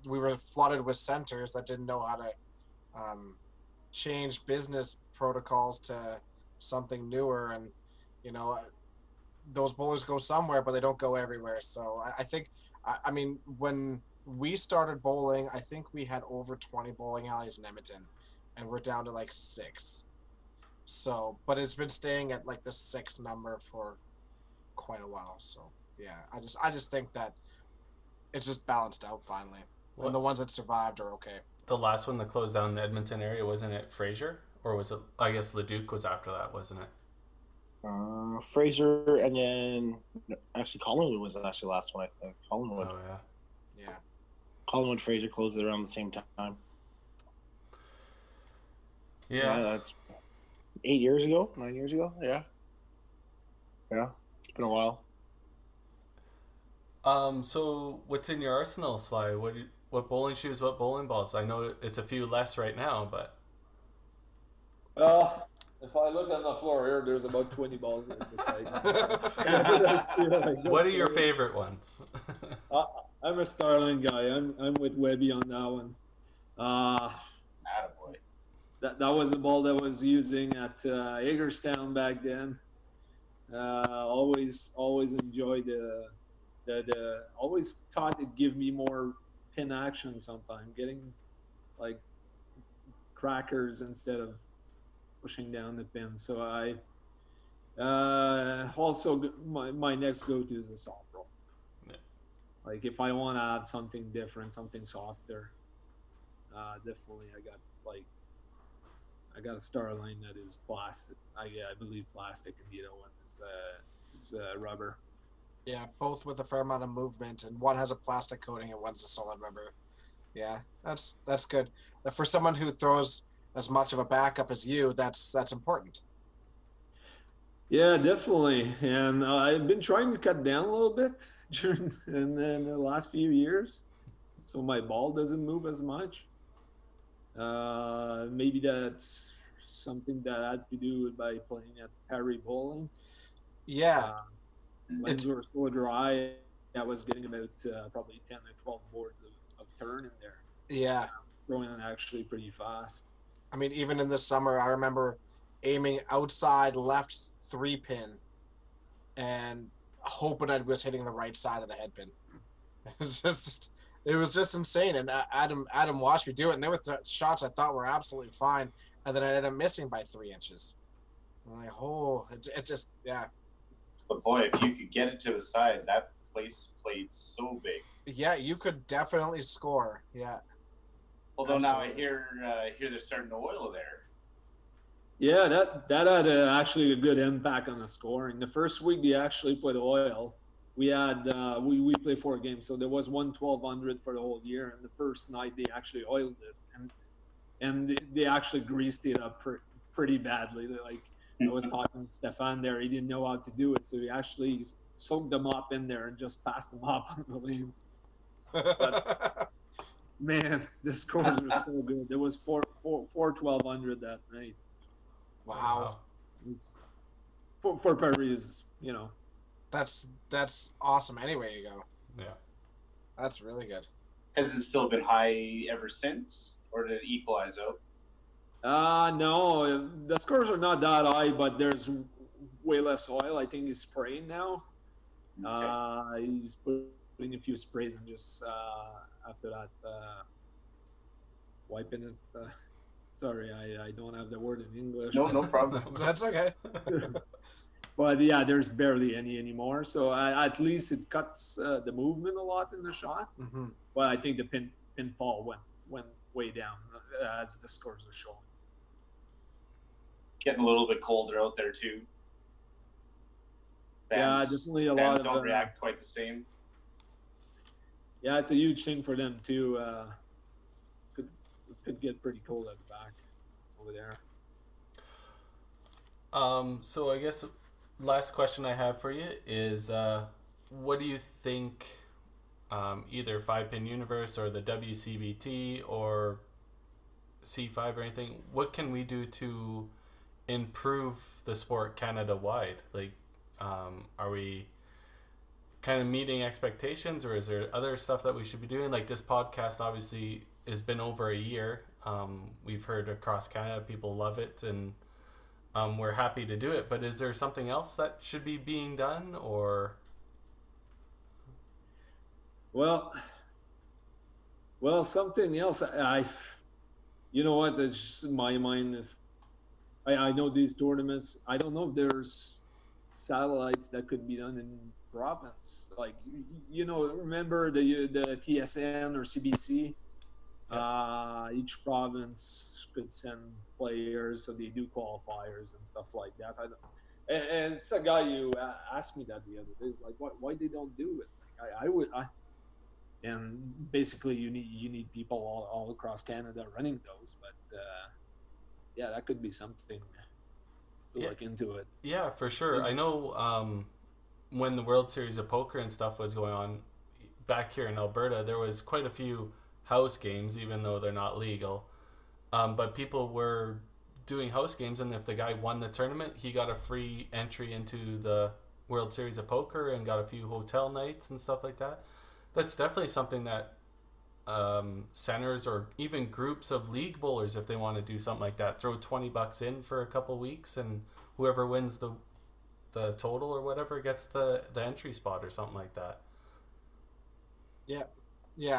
we 0.04 0.18
were 0.18 0.36
flooded 0.36 0.84
with 0.84 0.96
centers 0.96 1.52
that 1.54 1.66
didn't 1.66 1.86
know 1.86 2.00
how 2.00 2.16
to 2.16 2.30
um, 2.94 3.34
change 3.90 4.44
business 4.44 4.98
protocols 5.14 5.80
to 5.80 6.20
something 6.58 7.08
newer, 7.08 7.52
and 7.52 7.68
you 8.22 8.32
know 8.32 8.58
those 9.52 9.72
bowlers 9.72 10.04
go 10.04 10.18
somewhere, 10.18 10.60
but 10.60 10.72
they 10.72 10.80
don't 10.80 10.98
go 10.98 11.14
everywhere. 11.14 11.60
So 11.60 12.02
I, 12.04 12.20
I 12.20 12.22
think, 12.22 12.50
I, 12.84 12.96
I 13.06 13.10
mean, 13.10 13.38
when 13.58 14.00
we 14.26 14.56
started 14.56 15.02
bowling, 15.02 15.48
I 15.54 15.60
think 15.60 15.86
we 15.94 16.04
had 16.04 16.22
over 16.28 16.56
20 16.56 16.90
bowling 16.92 17.28
alleys 17.28 17.58
in 17.58 17.64
Edmonton, 17.64 18.04
and 18.56 18.68
we're 18.68 18.80
down 18.80 19.04
to 19.04 19.12
like 19.12 19.30
six. 19.30 20.04
So, 20.84 21.38
but 21.46 21.58
it's 21.58 21.74
been 21.74 21.88
staying 21.88 22.32
at 22.32 22.44
like 22.46 22.62
the 22.64 22.72
six 22.72 23.20
number 23.20 23.58
for 23.58 23.96
quite 24.74 25.00
a 25.00 25.06
while. 25.06 25.36
So, 25.38 25.70
yeah, 25.98 26.18
I 26.32 26.40
just 26.40 26.56
I 26.62 26.70
just 26.70 26.90
think 26.90 27.12
that 27.12 27.34
it's 28.34 28.46
just 28.46 28.66
balanced 28.66 29.04
out 29.04 29.24
finally, 29.24 29.60
What- 29.94 30.06
and 30.06 30.14
the 30.14 30.20
ones 30.20 30.38
that 30.40 30.50
survived 30.50 31.00
are 31.00 31.12
okay. 31.14 31.38
The 31.66 31.78
last 31.78 32.06
one 32.06 32.18
that 32.18 32.28
closed 32.28 32.54
down 32.54 32.70
in 32.70 32.74
the 32.76 32.82
Edmonton 32.82 33.20
area 33.22 33.44
wasn't 33.44 33.72
it 33.72 33.90
Fraser 33.90 34.40
or 34.62 34.76
was 34.76 34.92
it? 34.92 35.00
I 35.18 35.32
guess 35.32 35.54
Leduc 35.54 35.90
was 35.90 36.04
after 36.04 36.30
that, 36.30 36.52
wasn't 36.54 36.80
it? 36.80 36.88
Uh, 37.84 38.40
Fraser 38.40 39.16
and 39.16 39.36
then 39.36 39.96
actually 40.54 40.80
Collingwood 40.80 41.20
was 41.20 41.36
actually 41.36 41.66
the 41.66 41.70
last 41.72 41.94
one 41.94 42.04
I 42.04 42.24
think. 42.24 42.36
Collingwood, 42.48 42.88
Oh 42.90 42.98
yeah. 43.08 43.16
Yeah, 43.78 43.96
Collingwood, 44.66 45.00
Fraser 45.00 45.28
closed 45.28 45.58
it 45.58 45.64
around 45.64 45.82
the 45.82 45.88
same 45.88 46.10
time. 46.10 46.56
Yeah. 49.28 49.60
that's 49.60 49.94
eight 50.84 51.00
years 51.00 51.24
ago, 51.24 51.50
nine 51.56 51.74
years 51.74 51.92
ago. 51.92 52.12
Yeah, 52.22 52.42
yeah, 53.90 54.08
it's 54.44 54.52
been 54.52 54.64
a 54.64 54.68
while. 54.68 55.00
Um. 57.04 57.42
So 57.42 58.00
what's 58.06 58.28
in 58.28 58.40
your 58.40 58.54
arsenal, 58.54 58.98
Sly? 58.98 59.34
What 59.34 59.54
you- 59.56 59.68
what 59.90 60.08
bowling 60.08 60.34
shoes? 60.34 60.60
What 60.60 60.78
bowling 60.78 61.06
balls? 61.06 61.34
I 61.34 61.44
know 61.44 61.74
it's 61.80 61.98
a 61.98 62.02
few 62.02 62.26
less 62.26 62.58
right 62.58 62.76
now, 62.76 63.04
but 63.08 63.36
Well, 64.96 65.48
if 65.80 65.94
I 65.96 66.08
look 66.08 66.30
on 66.30 66.42
the 66.42 66.54
floor 66.56 66.86
here, 66.86 67.02
there's 67.04 67.24
about 67.24 67.50
20 67.52 67.76
balls 67.76 68.08
in 68.08 68.18
the 68.18 68.42
side. 68.42 68.66
what 70.70 70.84
are 70.86 70.90
your 70.90 71.08
favorite 71.08 71.54
ones? 71.54 72.00
I'm 73.22 73.38
a 73.38 73.46
Starling 73.46 74.00
guy. 74.00 74.22
I'm 74.22 74.54
I'm 74.58 74.74
with 74.74 74.94
Webby 74.94 75.32
on 75.32 75.42
that 75.48 75.70
one. 75.70 75.94
Uh, 76.58 77.08
Attaboy. 77.66 78.16
that 78.80 78.98
that 78.98 79.08
was 79.08 79.30
the 79.30 79.38
ball 79.38 79.62
that 79.62 79.74
was 79.74 80.04
using 80.04 80.54
at 80.56 80.84
uh, 80.86 81.16
Hagerstown 81.18 81.94
back 81.94 82.22
then. 82.22 82.58
Uh, 83.52 84.06
always 84.06 84.72
always 84.76 85.12
enjoyed 85.14 85.66
the, 85.66 86.06
the 86.66 86.84
the 86.86 87.24
always 87.36 87.84
thought 87.92 88.20
it'd 88.20 88.34
give 88.36 88.56
me 88.56 88.70
more 88.70 89.14
pin 89.54 89.72
action 89.72 90.18
sometime, 90.18 90.72
getting 90.76 91.00
like 91.78 91.98
crackers 93.14 93.82
instead 93.82 94.20
of 94.20 94.34
pushing 95.22 95.50
down 95.50 95.76
the 95.76 95.84
pin. 95.84 96.16
So 96.16 96.42
I 96.42 96.74
uh, 97.80 98.70
also 98.76 99.32
my 99.44 99.70
my 99.70 99.94
next 99.94 100.22
go 100.24 100.42
to 100.42 100.54
is 100.54 100.70
the 100.70 100.76
soft. 100.76 101.05
Like 102.66 102.84
if 102.84 103.00
I 103.00 103.12
want 103.12 103.38
to 103.38 103.42
add 103.42 103.66
something 103.66 104.12
different, 104.12 104.52
something 104.52 104.84
softer, 104.86 105.52
uh, 106.54 106.76
definitely 106.84 107.28
I 107.36 107.40
got 107.42 107.60
like 107.84 108.06
I 109.36 109.40
got 109.40 109.56
a 109.56 109.60
star 109.60 109.94
line 109.94 110.20
that 110.22 110.36
is 110.40 110.58
plastic. 110.66 111.18
I, 111.36 111.44
I 111.44 111.74
believe 111.78 112.06
plastic, 112.12 112.56
and 112.60 112.70
the 112.70 112.80
other 112.86 112.96
one 112.98 113.10
is 113.24 113.40
uh, 113.44 114.16
is 114.16 114.34
uh, 114.36 114.58
rubber. 114.58 114.98
yeah, 115.66 115.86
both 116.00 116.24
with 116.26 116.40
a 116.40 116.44
fair 116.44 116.60
amount 116.60 116.84
of 116.84 116.90
movement, 116.90 117.44
and 117.44 117.60
one 117.60 117.76
has 117.76 117.90
a 117.90 117.96
plastic 117.96 118.40
coating 118.40 118.72
and 118.72 118.80
one's 118.80 119.04
a 119.04 119.08
solid 119.08 119.40
rubber. 119.42 119.74
Yeah, 120.34 120.60
that's 120.84 121.18
that's 121.26 121.46
good. 121.46 121.70
Uh, 122.06 122.10
For 122.10 122.24
someone 122.24 122.54
who 122.54 122.70
throws 122.70 123.24
as 123.56 123.70
much 123.70 123.92
of 123.92 123.98
a 123.98 124.04
backup 124.04 124.50
as 124.50 124.66
you, 124.66 124.94
that's 124.94 125.32
that's 125.32 125.52
important. 125.52 126.00
Yeah, 127.68 127.96
definitely. 127.96 128.74
And 128.80 129.22
uh, 129.24 129.36
I've 129.36 129.66
been 129.66 129.80
trying 129.80 130.12
to 130.12 130.18
cut 130.18 130.44
down 130.44 130.64
a 130.64 130.72
little 130.72 130.94
bit 130.94 131.26
during 131.50 131.90
and 132.06 132.36
then 132.38 132.64
the 132.64 132.78
last 132.78 133.10
few 133.10 133.30
years, 133.30 133.82
so 134.44 134.62
my 134.62 134.80
ball 134.80 135.12
doesn't 135.12 135.44
move 135.44 135.66
as 135.66 135.82
much. 135.82 136.28
Uh, 137.36 138.26
maybe 138.30 138.60
that's 138.60 139.34
something 139.56 140.22
that 140.24 140.38
had 140.50 140.68
to 140.70 140.76
do 140.76 141.02
with 141.04 141.16
by 141.16 141.38
playing 141.48 141.78
at 141.82 141.90
Perry 142.08 142.38
Bowling. 142.38 142.88
Yeah, 143.66 144.12
Uh, 144.12 144.22
lanes 145.00 145.26
were 145.26 145.42
so 145.42 145.68
dry. 145.68 146.32
I 146.32 146.40
was 146.40 146.54
getting 147.02 147.24
about 147.24 147.50
uh, 147.66 147.88
probably 147.90 148.22
10 148.28 148.38
or 148.38 148.52
12 148.62 148.80
boards 148.92 149.22
of, 149.22 149.32
of 149.32 149.34
turn 149.78 150.04
in 150.04 150.10
there, 150.20 150.44
yeah. 150.68 151.06
throwing 151.46 151.70
it 151.70 151.80
actually 151.82 152.24
pretty 152.24 152.50
fast. 152.50 153.12
I 153.52 153.56
mean, 153.56 153.72
even 153.72 153.98
in 154.00 154.08
the 154.08 154.18
summer, 154.18 154.58
I 154.58 154.66
remember 154.68 155.18
aiming 155.62 156.00
outside 156.10 156.76
left 156.76 157.16
three 157.50 157.76
pin 157.76 158.12
and 159.16 159.68
hoping 160.00 160.50
I 160.50 160.58
was 160.58 160.82
hitting 160.82 161.04
the 161.04 161.10
right 161.10 161.36
side 161.36 161.62
of 161.62 161.68
the 161.68 161.74
head 161.74 161.94
pin. 161.94 162.10
It 162.86 162.94
was 163.00 163.20
just, 163.20 163.72
it 164.04 164.14
was 164.14 164.32
just 164.32 164.54
insane. 164.54 164.94
And 164.94 165.10
Adam, 165.32 165.66
Adam 165.72 165.98
watched 165.98 166.28
me 166.28 166.32
do 166.32 166.50
it, 166.50 166.54
and 166.54 166.62
there 166.62 166.70
were 166.70 166.76
th- 166.78 167.04
shots 167.04 167.42
I 167.42 167.48
thought 167.48 167.74
were 167.74 167.84
absolutely 167.84 168.30
fine, 168.30 168.70
and 169.04 169.16
then 169.16 169.24
I 169.24 169.28
ended 169.30 169.44
up 169.46 169.54
missing 169.54 169.88
by 169.88 170.04
three 170.04 170.32
inches. 170.32 170.76
I'm 171.50 171.58
like, 171.64 171.72
oh, 171.82 172.28
it, 172.30 172.46
it 172.56 172.64
just, 172.64 172.90
yeah, 173.04 173.24
But 174.08 174.22
boy, 174.22 174.48
if 174.52 174.62
you 174.62 174.70
could 174.70 174.92
get 174.92 175.08
it 175.08 175.18
to 175.22 175.32
the 175.32 175.40
side, 175.40 175.80
that 175.88 176.12
place 176.32 176.68
played 176.80 177.12
so 177.12 177.60
big. 177.64 177.82
yeah, 178.06 178.36
you 178.36 178.54
could 178.56 178.86
definitely 178.86 179.40
score. 179.40 180.04
Yeah, 180.14 180.38
Although 181.38 181.58
now 181.58 181.80
I 181.80 181.92
hear 181.92 182.28
uh, 182.46 182.70
hear 182.78 182.88
they're 182.88 183.00
starting 183.00 183.30
to 183.30 183.36
oil 183.36 183.72
there. 183.72 184.05
Yeah, 185.18 185.48
that 185.48 185.88
that 185.88 186.06
had 186.06 186.26
a, 186.26 186.50
actually 186.50 186.92
a 186.92 186.96
good 186.96 187.18
impact 187.18 187.68
on 187.68 187.78
the 187.78 187.88
scoring. 187.88 188.38
The 188.38 188.46
first 188.46 188.82
week 188.82 189.02
they 189.02 189.14
actually 189.14 189.56
put 189.56 189.74
oil. 189.76 190.36
We 190.76 190.88
had 190.88 191.26
uh, 191.28 191.58
we 191.62 191.80
we 191.80 191.94
played 191.96 192.18
four 192.18 192.38
games, 192.38 192.66
so 192.66 192.76
there 192.76 192.88
was 192.88 193.08
one 193.08 193.32
twelve 193.32 193.62
hundred 193.62 194.02
for 194.02 194.12
the 194.12 194.20
whole 194.20 194.42
year. 194.44 194.74
And 194.76 194.84
the 194.84 194.90
first 194.96 195.30
night 195.30 195.54
they 195.56 195.66
actually 195.74 196.04
oiled 196.10 196.36
it, 196.42 196.54
and 196.74 196.90
and 197.60 197.88
they, 197.88 197.96
they 198.12 198.26
actually 198.26 198.60
greased 198.60 199.06
it 199.06 199.18
up 199.18 199.40
pre- 199.40 199.58
pretty 199.92 200.18
badly. 200.18 200.66
They, 200.66 200.78
like 200.84 201.02
I 201.40 201.46
was 201.48 201.66
talking 201.66 202.06
to 202.06 202.12
Stefan 202.12 202.60
there, 202.60 202.80
he 202.80 202.88
didn't 202.88 203.08
know 203.08 203.26
how 203.26 203.36
to 203.36 203.50
do 203.52 203.74
it, 203.74 203.86
so 203.86 203.96
he 203.98 204.10
actually 204.10 204.62
soaked 204.96 205.30
them 205.30 205.46
up 205.46 205.72
in 205.72 205.86
there 205.86 206.08
and 206.08 206.18
just 206.18 206.44
passed 206.44 206.70
them 206.70 206.84
up 206.84 207.06
on 207.16 207.24
the 207.28 207.38
lanes. 207.38 207.86
Man, 210.20 210.66
the 210.82 210.94
scores 210.94 211.40
were 211.40 211.50
so 211.50 211.82
good. 211.82 212.06
There 212.08 212.18
was 212.18 212.36
four 212.36 212.62
four 212.82 213.06
four 213.06 213.32
twelve 213.32 213.64
hundred 213.66 214.00
that 214.00 214.20
night. 214.32 214.56
Wow. 215.46 215.98
It's- 216.46 216.70
for 217.60 217.76
for 217.78 217.96
Paris, 217.96 218.64
you 218.80 218.92
know. 218.92 219.10
That's 219.70 220.08
that's 220.30 220.72
awesome. 220.80 221.18
Anyway, 221.18 221.56
you 221.58 221.64
go. 221.68 221.84
Yeah. 222.18 222.34
That's 223.18 223.40
really 223.40 223.66
good. 223.66 223.86
Has 224.36 224.54
it 224.54 224.62
still 224.62 224.88
been 224.88 225.02
high 225.02 225.64
ever 225.70 225.88
since, 225.88 226.50
or 226.70 226.84
did 226.86 226.98
it 226.98 227.04
equalize 227.04 227.58
out? 227.58 227.80
Uh 228.62 229.10
no, 229.16 229.88
the 230.06 230.18
scores 230.18 230.50
are 230.50 230.56
not 230.58 230.80
that 230.82 231.04
high, 231.04 231.30
but 231.30 231.58
there's 231.58 231.90
way 232.64 232.80
less 232.80 233.08
oil. 233.08 233.38
I 233.38 233.46
think 233.46 233.66
he's 233.66 233.80
spraying 233.80 234.26
now. 234.26 234.62
Okay. 235.44 235.66
Uh, 235.68 236.14
he's 236.16 236.58
putting 236.64 237.34
a 237.34 237.38
few 237.38 237.56
sprays 237.56 237.94
and 237.96 238.06
just 238.06 238.42
uh, 238.42 239.28
after 239.28 239.50
that 239.50 239.68
uh, 239.86 240.22
wiping 241.68 242.02
it. 242.02 242.14
Uh, 243.16 243.20
sorry, 243.20 243.50
I, 243.52 243.86
I 243.86 243.90
don't 243.92 244.14
have 244.14 244.30
the 244.30 244.38
word 244.38 244.60
in 244.60 244.78
English. 244.78 245.14
no, 245.14 245.26
no 245.28 245.42
problem. 245.42 245.82
That's 245.98 246.22
okay. 246.24 246.52
But 247.98 248.20
yeah, 248.20 248.44
there's 248.44 248.68
barely 248.68 249.16
any 249.16 249.38
anymore. 249.38 249.82
So 249.82 250.10
uh, 250.12 250.44
at 250.44 250.60
least 250.60 250.92
it 250.92 251.08
cuts 251.08 251.58
uh, 251.58 251.80
the 251.82 251.92
movement 251.92 252.36
a 252.36 252.42
lot 252.42 252.74
in 252.74 252.82
the 252.82 252.92
shot. 252.92 253.30
hmm 253.38 253.68
Well, 253.94 254.06
I 254.06 254.18
think 254.18 254.36
the 254.36 254.44
pin 254.44 254.70
pinfall 254.98 255.44
went 255.46 255.60
went 255.88 256.04
way 256.34 256.50
down 256.50 256.76
uh, 257.22 257.42
as 257.42 257.56
the 257.56 257.68
scores 257.68 258.02
are 258.06 258.12
showing. 258.12 258.36
Getting 260.44 260.60
a 260.60 260.66
little 260.66 260.86
bit 260.86 261.00
colder 261.00 261.40
out 261.40 261.56
there 261.56 261.72
too. 261.72 262.02
yeah, 264.10 264.42
definitely 264.42 264.88
a 264.88 264.94
fans 264.94 265.00
lot 265.00 265.18
of 265.20 265.24
don't 265.24 265.38
uh, 265.38 265.40
react 265.40 265.80
quite 265.80 265.98
the 265.98 266.04
same. 266.04 266.44
yeah, 268.20 268.38
it's 268.38 268.50
a 268.50 268.54
huge 268.54 268.84
thing 268.84 269.02
for 269.02 269.16
them 269.16 269.40
too. 269.42 269.78
Could 271.86 271.94
could 271.94 272.00
get 272.00 272.20
pretty 272.20 272.40
cold 272.44 272.66
at 272.66 272.76
the 272.78 272.84
back 272.92 273.12
over 273.80 273.92
there. 273.92 274.18
Um, 276.32 276.80
so 276.82 277.10
I 277.12 277.18
guess 277.18 277.44
last 278.00 278.34
question 278.34 278.66
I 278.66 278.74
have 278.74 279.00
for 279.00 279.12
you 279.12 279.24
is, 279.46 279.88
uh, 279.88 280.24
what 280.68 280.98
do 280.98 281.06
you 281.06 281.16
think, 281.16 281.86
um, 282.72 283.04
either 283.10 283.38
Five 283.38 283.70
Pin 283.70 283.86
Universe 283.86 284.36
or 284.36 284.50
the 284.50 284.60
WCBT 284.60 285.82
or 285.86 286.40
C5 287.44 287.96
or 287.96 288.02
anything, 288.02 288.42
what 288.52 288.72
can 288.72 288.90
we 288.90 289.04
do 289.04 289.24
to 289.24 289.88
improve 290.48 291.40
the 291.44 291.54
sport 291.54 291.94
Canada 291.94 292.34
wide? 292.34 292.82
Like, 292.92 293.12
um, 293.60 294.06
are 294.18 294.30
we 294.30 294.66
kind 295.82 296.00
of 296.00 296.08
meeting 296.08 296.42
expectations 296.42 297.24
or 297.24 297.36
is 297.36 297.46
there 297.46 297.68
other 297.72 297.96
stuff 297.96 298.24
that 298.24 298.34
we 298.34 298.42
should 298.42 298.60
be 298.60 298.66
doing? 298.66 298.90
Like 298.90 299.06
this 299.06 299.22
podcast 299.22 299.78
obviously 299.80 300.42
has 300.66 300.82
been 300.82 301.00
over 301.00 301.30
a 301.30 301.36
year. 301.36 301.82
Um, 302.04 302.50
we've 302.64 302.84
heard 302.84 303.08
across 303.08 303.48
Canada 303.48 303.80
people 303.80 304.14
love 304.14 304.38
it 304.38 304.62
and 304.62 304.94
um, 305.76 305.98
we're 305.98 306.12
happy 306.12 306.46
to 306.46 306.56
do 306.56 306.72
it. 306.72 306.88
But 306.88 307.04
is 307.04 307.18
there 307.18 307.34
something 307.34 307.68
else 307.68 307.96
that 307.96 308.16
should 308.20 308.44
be 308.44 308.56
being 308.56 308.96
done, 308.96 309.34
or 309.34 309.96
Well, 312.72 313.12
well, 314.80 315.04
something 315.04 315.58
else. 315.58 315.82
I, 315.82 316.20
I 316.20 316.24
you 317.30 317.44
know 317.44 317.58
what? 317.58 317.78
In 317.78 317.92
my 318.34 318.56
mind. 318.56 318.96
If 318.96 319.14
I, 320.06 320.28
I 320.28 320.32
know 320.32 320.48
these 320.48 320.74
tournaments. 320.74 321.40
I 321.46 321.58
don't 321.58 321.74
know 321.74 321.90
if 321.90 321.94
there's 321.94 322.58
satellites 323.12 323.88
that 323.90 324.08
could 324.08 324.26
be 324.26 324.36
done 324.36 324.56
in 324.56 324.78
province. 325.12 325.92
Like 325.98 326.14
you 326.70 326.86
know, 326.86 327.04
remember 327.04 327.70
the 327.70 328.06
the 328.06 328.38
TSN 328.38 329.14
or 329.14 329.24
CBC? 329.24 329.94
Uh, 330.70 331.48
each 331.52 331.84
province 331.84 332.88
could 332.94 333.12
send 333.12 333.38
players, 333.78 334.44
so 334.44 334.52
they 334.52 334.66
do 334.66 334.86
qualifiers 334.96 335.76
and 335.76 335.84
stuff 335.84 336.14
like 336.14 336.36
that. 336.38 336.56
I 336.58 336.62
don't, 336.62 336.74
and, 337.28 337.44
and 337.44 337.74
it's 337.74 337.92
a 337.92 338.00
guy 338.00 338.22
you 338.22 338.52
asked 338.92 339.16
me 339.16 339.24
that 339.28 339.42
the 339.46 339.58
other 339.60 339.70
day. 339.80 339.86
It's 339.86 340.00
like, 340.00 340.14
why, 340.18 340.30
why 340.40 340.54
they 340.54 340.66
don't 340.66 340.96
do 340.96 341.22
it? 341.22 341.28
Like, 341.60 341.70
I, 341.80 341.86
I 341.86 341.88
would, 341.88 342.08
I, 342.14 342.24
and 343.22 343.90
basically 343.92 344.34
you 344.34 344.50
need 344.50 344.66
you 344.68 344.88
need 344.88 345.12
people 345.12 345.38
all, 345.38 345.68
all 345.72 345.90
across 345.92 346.22
Canada 346.22 346.66
running 346.76 347.00
those. 347.06 347.36
But 347.40 347.76
uh, 347.76 348.08
yeah, 348.96 349.10
that 349.10 349.24
could 349.26 349.40
be 349.40 349.50
something 349.50 350.00
to 351.14 351.20
Yeah. 351.20 351.28
look 351.28 351.42
into 351.42 351.76
it. 351.76 351.86
Yeah, 352.02 352.30
for 352.30 352.50
sure. 352.50 352.82
I 352.82 352.92
know 352.92 353.32
um, 353.34 353.86
when 354.50 354.74
the 354.74 354.82
World 354.82 355.08
Series 355.08 355.38
of 355.38 355.48
Poker 355.48 355.78
and 355.78 355.92
stuff 355.92 356.18
was 356.18 356.34
going 356.34 356.52
on 356.52 356.82
back 357.46 357.72
here 357.72 357.86
in 357.86 357.96
Alberta, 357.96 358.42
there 358.44 358.58
was 358.58 358.82
quite 358.82 359.06
a 359.06 359.10
few 359.10 359.52
house 359.86 360.16
games, 360.18 360.58
even 360.58 360.82
though 360.82 360.98
they're 360.98 361.12
not 361.12 361.38
legal. 361.38 361.86
Um, 362.52 362.76
but 362.76 362.94
people 362.94 363.28
were 363.28 363.78
doing 364.26 364.50
house 364.50 364.74
games, 364.74 365.00
and 365.00 365.12
if 365.14 365.24
the 365.24 365.34
guy 365.34 365.54
won 365.54 365.80
the 365.80 365.88
tournament, 365.88 366.34
he 366.36 366.52
got 366.52 366.70
a 366.70 366.74
free 366.74 367.28
entry 367.32 367.72
into 367.72 368.18
the 368.18 368.52
World 368.88 369.12
Series 369.12 369.38
of 369.38 369.48
Poker 369.48 369.90
and 369.90 370.06
got 370.06 370.18
a 370.20 370.26
few 370.26 370.48
hotel 370.48 370.88
nights 370.88 371.30
and 371.30 371.40
stuff 371.40 371.64
like 371.64 371.76
that. 371.78 372.04
That's 372.54 372.76
definitely 372.76 373.08
something 373.08 373.44
that 373.44 373.74
um, 374.46 375.06
centers 375.12 375.66
or 375.66 375.88
even 375.98 376.30
groups 376.30 376.70
of 376.70 376.88
league 376.88 377.18
bowlers, 377.20 377.56
if 377.56 377.66
they 377.66 377.76
want 377.76 377.96
to 377.96 378.02
do 378.02 378.18
something 378.18 378.44
like 378.44 378.56
that, 378.58 378.80
throw 378.80 378.96
twenty 378.96 379.28
bucks 379.28 379.60
in 379.60 379.82
for 379.82 380.02
a 380.02 380.06
couple 380.06 380.38
weeks, 380.38 380.76
and 380.76 381.02
whoever 381.36 381.66
wins 381.66 381.98
the 381.98 382.12
the 382.92 383.12
total 383.12 383.52
or 383.52 383.60
whatever 383.60 384.00
gets 384.00 384.24
the 384.24 384.64
the 384.72 384.82
entry 384.84 385.12
spot 385.12 385.44
or 385.44 385.50
something 385.50 385.74
like 385.74 385.94
that. 385.94 386.20
Yeah, 387.86 388.04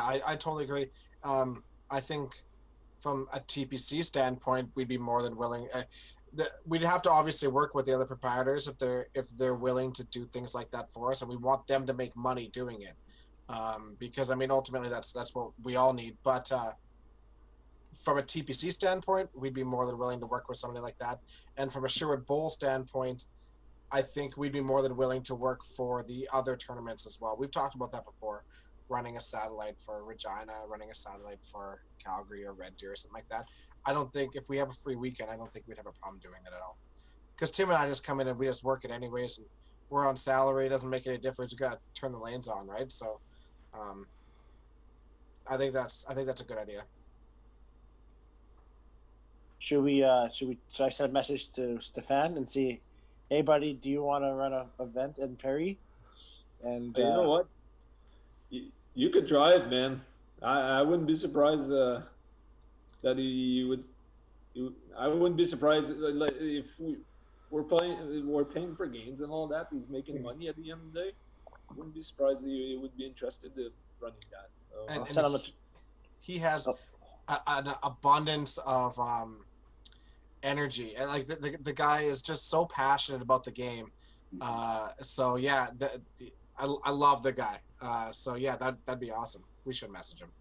I, 0.01 0.21
I 0.25 0.35
totally 0.35 0.63
agree. 0.63 0.89
Um, 1.23 1.63
I 1.89 1.99
think 1.99 2.43
from 2.99 3.27
a 3.33 3.39
TPC 3.39 4.03
standpoint, 4.03 4.69
we'd 4.75 4.87
be 4.87 4.97
more 4.97 5.21
than 5.21 5.35
willing. 5.35 5.67
Uh, 5.73 5.83
the, 6.33 6.49
we'd 6.65 6.83
have 6.83 7.01
to 7.03 7.11
obviously 7.11 7.47
work 7.47 7.73
with 7.73 7.85
the 7.85 7.93
other 7.93 8.05
proprietors 8.05 8.67
if 8.67 8.77
they're 8.77 9.07
if 9.13 9.29
they're 9.37 9.55
willing 9.55 9.91
to 9.93 10.03
do 10.05 10.25
things 10.25 10.53
like 10.53 10.69
that 10.71 10.91
for 10.91 11.11
us, 11.11 11.21
and 11.21 11.29
we 11.29 11.37
want 11.37 11.65
them 11.67 11.85
to 11.87 11.93
make 11.93 12.15
money 12.15 12.49
doing 12.49 12.81
it. 12.81 12.95
Um, 13.49 13.95
because 13.99 14.29
I 14.29 14.35
mean, 14.35 14.51
ultimately, 14.51 14.89
that's 14.89 15.13
that's 15.13 15.33
what 15.33 15.51
we 15.63 15.75
all 15.75 15.93
need. 15.93 16.17
But 16.23 16.51
uh, 16.51 16.71
from 18.03 18.17
a 18.17 18.23
TPC 18.23 18.71
standpoint, 18.71 19.29
we'd 19.33 19.53
be 19.53 19.63
more 19.63 19.85
than 19.85 19.97
willing 19.97 20.19
to 20.19 20.25
work 20.25 20.49
with 20.49 20.57
somebody 20.57 20.81
like 20.81 20.97
that. 20.97 21.19
And 21.57 21.71
from 21.71 21.85
a 21.85 21.89
Sherwood 21.89 22.25
Bowl 22.25 22.49
standpoint, 22.49 23.25
I 23.91 24.01
think 24.01 24.37
we'd 24.37 24.51
be 24.51 24.61
more 24.61 24.81
than 24.81 24.97
willing 24.97 25.23
to 25.23 25.35
work 25.35 25.63
for 25.63 26.03
the 26.03 26.27
other 26.33 26.57
tournaments 26.57 27.05
as 27.05 27.19
well. 27.21 27.37
We've 27.39 27.51
talked 27.51 27.75
about 27.75 27.91
that 27.93 28.05
before 28.05 28.43
running 28.89 29.17
a 29.17 29.21
satellite 29.21 29.75
for 29.83 30.03
Regina, 30.03 30.53
running 30.67 30.89
a 30.89 30.95
satellite 30.95 31.39
for 31.51 31.81
Calgary 32.03 32.45
or 32.45 32.53
Red 32.53 32.75
Deer 32.77 32.91
or 32.91 32.95
something 32.95 33.15
like 33.15 33.29
that. 33.29 33.45
I 33.85 33.93
don't 33.93 34.11
think 34.11 34.35
if 34.35 34.49
we 34.49 34.57
have 34.57 34.69
a 34.69 34.73
free 34.73 34.95
weekend, 34.95 35.29
I 35.29 35.37
don't 35.37 35.51
think 35.51 35.65
we'd 35.67 35.77
have 35.77 35.87
a 35.87 35.91
problem 35.99 36.19
doing 36.21 36.41
it 36.45 36.53
at 36.53 36.61
all. 36.61 36.77
Because 37.35 37.51
Tim 37.51 37.69
and 37.69 37.77
I 37.77 37.87
just 37.87 38.05
come 38.05 38.19
in 38.19 38.27
and 38.27 38.37
we 38.37 38.47
just 38.47 38.63
work 38.63 38.83
it 38.83 38.91
anyways, 38.91 39.37
and 39.37 39.47
we're 39.89 40.07
on 40.07 40.17
salary. 40.17 40.65
It 40.65 40.69
doesn't 40.69 40.89
make 40.89 41.05
any 41.07 41.17
difference. 41.17 41.51
You 41.51 41.57
got 41.57 41.73
to 41.73 42.01
turn 42.01 42.11
the 42.11 42.17
lanes 42.17 42.47
on, 42.47 42.67
right? 42.67 42.91
So, 42.91 43.19
um, 43.73 44.07
I 45.49 45.55
think 45.57 45.73
that's 45.73 46.05
I 46.09 46.13
think 46.13 46.27
that's 46.27 46.41
a 46.41 46.45
good 46.45 46.57
idea. 46.57 46.83
Should 49.59 49.83
we? 49.83 50.03
Uh, 50.03 50.29
should 50.29 50.49
we? 50.49 50.57
Should 50.71 50.85
I 50.85 50.89
send 50.89 51.11
a 51.11 51.13
message 51.13 51.51
to 51.51 51.79
Stefan 51.81 52.37
and 52.37 52.47
see? 52.47 52.81
Hey, 53.29 53.41
buddy, 53.41 53.73
do 53.73 53.89
you 53.89 54.01
want 54.01 54.23
to 54.23 54.33
run 54.33 54.53
an 54.53 54.67
event 54.79 55.19
in 55.19 55.35
Perry? 55.35 55.77
And 56.63 56.95
Hey, 56.95 57.03
you 57.03 57.09
know 57.09 57.23
uh, 57.23 57.27
what? 57.27 57.47
You, 58.97 59.05
you 59.05 59.09
could 59.09 59.27
try 59.27 59.53
it, 59.53 59.69
man. 59.69 60.01
I, 60.41 60.79
I 60.79 60.81
wouldn't 60.81 61.07
be 61.07 61.15
surprised 61.15 61.71
uh, 61.71 62.01
that 63.03 63.17
he 63.17 63.65
would. 63.67 63.85
You, 64.53 64.75
I 64.97 65.07
wouldn't 65.07 65.37
be 65.37 65.45
surprised 65.45 65.91
uh, 65.91 66.07
if 66.39 66.79
we, 66.79 66.97
we're 67.51 67.63
playing, 67.63 68.27
we're 68.27 68.45
paying 68.45 68.75
for 68.75 68.87
games 68.87 69.21
and 69.21 69.31
all 69.31 69.47
that. 69.49 69.67
He's 69.71 69.89
making 69.89 70.21
money 70.21 70.47
at 70.47 70.55
the 70.55 70.71
end 70.71 70.81
of 70.81 70.93
the 70.93 70.99
day. 70.99 71.11
I 71.69 71.73
wouldn't 71.75 71.95
be 71.95 72.01
surprised 72.01 72.43
that 72.43 72.49
he 72.49 72.77
would 72.81 72.95
be 72.97 73.05
interested 73.05 73.51
in 73.57 73.71
running 74.01 74.19
that. 74.31 74.49
So 74.57 74.85
And, 74.89 74.91
I'll 74.91 75.05
and 75.05 75.07
send 75.07 75.27
him 75.27 75.41
he, 75.41 76.33
he 76.33 76.39
has 76.39 76.67
Oh. 76.67 76.77
a, 77.27 77.41
an 77.47 77.75
abundance 77.83 78.57
of 78.59 78.97
um, 78.99 79.45
energy, 80.43 80.95
and 80.95 81.07
like 81.09 81.27
the, 81.27 81.35
the, 81.35 81.57
the 81.61 81.73
guy 81.73 82.01
is 82.01 82.21
just 82.21 82.49
so 82.49 82.65
passionate 82.65 83.21
about 83.21 83.43
the 83.43 83.51
game. 83.51 83.91
Uh, 84.41 84.89
so 85.01 85.35
yeah, 85.35 85.69
the, 85.77 86.01
the, 86.17 86.33
I, 86.57 86.65
I 86.85 86.91
love 86.91 87.23
the 87.23 87.33
guy. 87.33 87.61
Uh, 87.81 88.11
so 88.11 88.35
yeah, 88.35 88.57
that 88.57 88.85
that'd 88.85 88.99
be 88.99 89.11
awesome. 89.11 89.43
We 89.65 89.73
should 89.73 89.91
message 89.91 90.21
him 90.21 90.33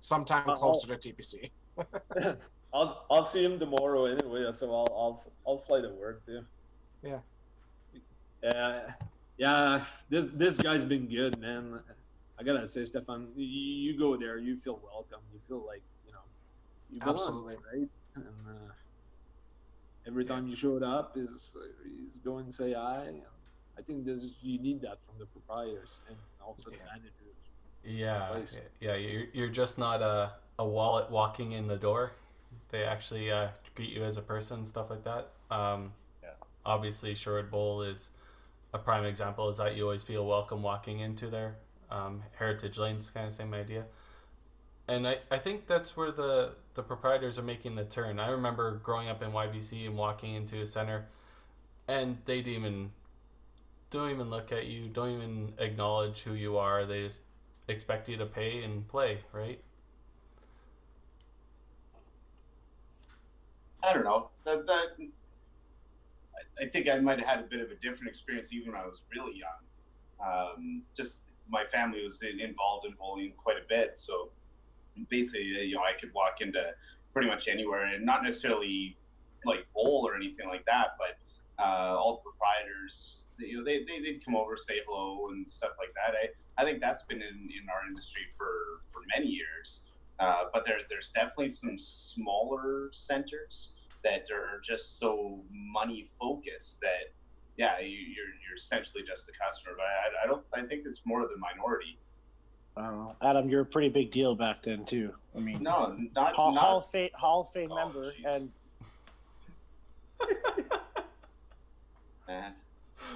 sometime 0.00 0.48
Uh, 0.48 0.54
closer 0.54 0.96
to 0.96 0.96
TPC. 0.96 1.50
I'll 2.72 3.06
I'll 3.10 3.24
see 3.24 3.44
him 3.44 3.58
tomorrow 3.58 4.06
anyway. 4.06 4.50
So 4.52 4.74
I'll 4.74 4.92
I'll 4.94 5.20
I'll 5.46 5.58
slide 5.58 5.84
a 5.84 5.94
word 5.94 6.24
too. 6.26 6.46
Yeah. 7.02 7.22
Yeah, 8.42 8.94
yeah. 9.38 9.84
This 10.08 10.30
this 10.32 10.58
guy's 10.58 10.84
been 10.84 11.08
good, 11.08 11.38
man. 11.38 11.84
I 12.38 12.42
gotta 12.44 12.66
say, 12.66 12.84
Stefan, 12.84 13.32
you, 13.36 13.46
you 13.46 13.98
go 13.98 14.16
there, 14.16 14.38
you 14.38 14.56
feel 14.56 14.80
welcome. 14.82 15.22
You 15.32 15.40
feel 15.40 15.64
like 15.66 15.84
you 16.04 16.12
know, 16.12 16.26
you 16.88 17.00
belong, 17.00 17.14
Absolutely. 17.14 17.56
right? 17.56 17.90
And 18.16 18.46
uh, 18.46 18.72
every 20.06 20.24
time 20.24 20.46
you 20.46 20.54
showed 20.54 20.82
up, 20.82 21.16
is 21.16 21.56
is 21.84 22.20
go 22.20 22.38
and 22.38 22.52
say 22.52 22.74
hi. 22.74 23.04
And 23.04 23.22
I 23.78 23.82
think 23.82 24.04
this 24.04 24.34
you 24.42 24.58
need 24.58 24.80
that 24.82 25.02
from 25.02 25.14
the 25.18 25.26
proprietors 25.26 26.00
and 26.08 26.16
also 26.44 26.70
the 26.70 26.76
managers. 26.78 27.12
Yeah, 27.84 28.38
yeah. 28.80 28.94
You're 28.96 29.26
you're 29.32 29.48
just 29.48 29.78
not 29.78 30.02
a 30.02 30.32
a 30.58 30.66
wallet 30.66 31.10
walking 31.10 31.52
in 31.52 31.66
the 31.68 31.76
door. 31.76 32.12
They 32.70 32.84
actually 32.84 33.30
uh, 33.30 33.48
greet 33.74 33.90
you 33.90 34.02
as 34.02 34.16
a 34.16 34.22
person, 34.22 34.58
and 34.58 34.68
stuff 34.68 34.90
like 34.90 35.04
that. 35.04 35.28
Um, 35.50 35.92
Yeah. 36.22 36.30
Obviously, 36.64 37.14
Sherwood 37.14 37.50
Bowl 37.50 37.82
is 37.82 38.10
a 38.72 38.78
prime 38.78 39.04
example. 39.04 39.48
Is 39.48 39.58
that 39.58 39.76
you 39.76 39.84
always 39.84 40.02
feel 40.02 40.26
welcome 40.26 40.62
walking 40.62 41.00
into 41.00 41.28
there. 41.28 41.56
Um, 41.90 42.22
Heritage 42.38 42.78
Lane's 42.78 43.10
kind 43.10 43.26
of 43.26 43.32
same 43.32 43.54
idea. 43.54 43.84
And 44.88 45.06
I, 45.06 45.18
I 45.30 45.38
think 45.38 45.66
that's 45.66 45.96
where 45.96 46.12
the, 46.12 46.54
the 46.74 46.82
proprietors 46.82 47.38
are 47.38 47.42
making 47.42 47.74
the 47.74 47.84
turn. 47.84 48.20
I 48.20 48.28
remember 48.28 48.76
growing 48.82 49.08
up 49.08 49.20
in 49.22 49.32
YBC 49.32 49.84
and 49.86 49.96
walking 49.96 50.34
into 50.34 50.60
a 50.60 50.66
center, 50.66 51.06
and 51.88 52.18
they'd 52.24 52.46
even 52.46 52.92
don't 53.90 54.10
even 54.10 54.30
look 54.30 54.52
at 54.52 54.66
you, 54.66 54.88
don't 54.88 55.10
even 55.10 55.52
acknowledge 55.58 56.22
who 56.22 56.34
you 56.34 56.56
are. 56.58 56.84
They 56.84 57.02
just 57.02 57.22
expect 57.68 58.08
you 58.08 58.16
to 58.16 58.26
pay 58.26 58.62
and 58.62 58.86
play, 58.86 59.20
right? 59.32 59.60
I 63.82 63.92
don't 63.92 64.04
know. 64.04 64.30
That, 64.44 64.66
that 64.66 64.96
I- 66.60 66.66
think 66.66 66.88
I 66.88 66.98
might 66.98 67.18
have 67.18 67.28
had 67.28 67.38
a 67.40 67.46
bit 67.46 67.60
of 67.60 67.70
a 67.70 67.76
different 67.76 68.08
experience 68.08 68.52
even 68.52 68.72
when 68.72 68.80
I 68.80 68.86
was 68.86 69.02
really 69.14 69.38
young. 69.38 69.60
Um, 70.24 70.82
just 70.96 71.20
my 71.48 71.64
family 71.64 72.02
was 72.02 72.22
in, 72.22 72.40
involved 72.40 72.86
in 72.86 72.94
bowling 72.98 73.32
quite 73.36 73.56
a 73.56 73.66
bit, 73.68 73.96
so 73.96 74.30
basically, 75.08 75.44
you 75.44 75.74
know, 75.76 75.82
I 75.82 75.92
could 75.98 76.12
walk 76.14 76.40
into 76.40 76.62
pretty 77.12 77.28
much 77.28 77.48
anywhere, 77.48 77.84
and 77.86 78.04
not 78.04 78.24
necessarily 78.24 78.96
like 79.44 79.66
bowl 79.74 80.04
or 80.06 80.16
anything 80.16 80.48
like 80.48 80.64
that, 80.66 80.96
but 80.98 81.62
uh, 81.62 81.96
all 81.96 82.16
the 82.16 82.30
proprietors, 82.30 83.18
you 83.38 83.58
know, 83.58 83.64
they, 83.64 83.84
they 83.84 84.00
they'd 84.00 84.24
come 84.24 84.36
over, 84.36 84.56
say 84.56 84.80
hello, 84.86 85.28
and 85.30 85.48
stuff 85.48 85.72
like 85.78 85.92
that. 85.94 86.14
I, 86.16 86.62
I 86.62 86.64
think 86.64 86.80
that's 86.80 87.04
been 87.04 87.22
in, 87.22 87.48
in 87.50 87.68
our 87.68 87.86
industry 87.88 88.22
for 88.36 88.80
for 88.92 89.02
many 89.16 89.28
years. 89.28 89.84
Uh, 90.18 90.44
but 90.52 90.64
there, 90.64 90.78
there's 90.88 91.10
definitely 91.10 91.50
some 91.50 91.78
smaller 91.78 92.88
centers 92.92 93.72
that 94.02 94.26
are 94.32 94.60
just 94.64 94.98
so 94.98 95.40
money 95.50 96.08
focused 96.18 96.80
that 96.80 97.12
yeah 97.56 97.78
you, 97.80 97.88
you're 97.88 98.32
you're 98.46 98.56
essentially 98.56 99.02
just 99.06 99.28
a 99.28 99.32
customer 99.44 99.74
but 99.76 99.84
I, 99.84 100.24
I 100.24 100.26
don't 100.26 100.44
i 100.54 100.62
think 100.64 100.84
it's 100.86 101.02
more 101.04 101.22
of 101.22 101.28
the 101.30 101.36
minority 101.38 101.98
uh, 102.76 103.14
Adam, 103.22 103.48
you're 103.48 103.62
a 103.62 103.66
pretty 103.66 103.88
big 103.88 104.10
deal 104.10 104.34
back 104.34 104.62
then 104.62 104.84
too. 104.84 105.14
I 105.34 105.38
mean, 105.38 105.62
no 105.62 105.96
not, 106.14 106.34
Hall, 106.34 106.52
not 106.52 106.62
Hall 106.62 106.76
of 106.76 106.86
Fame, 106.90 107.08
Hall 107.14 107.40
of 107.40 107.48
Fame 107.48 107.68
Oh, 107.72 107.74
member, 107.74 108.12
jeez. 108.12 108.34
and 108.36 108.52
man 112.28 112.52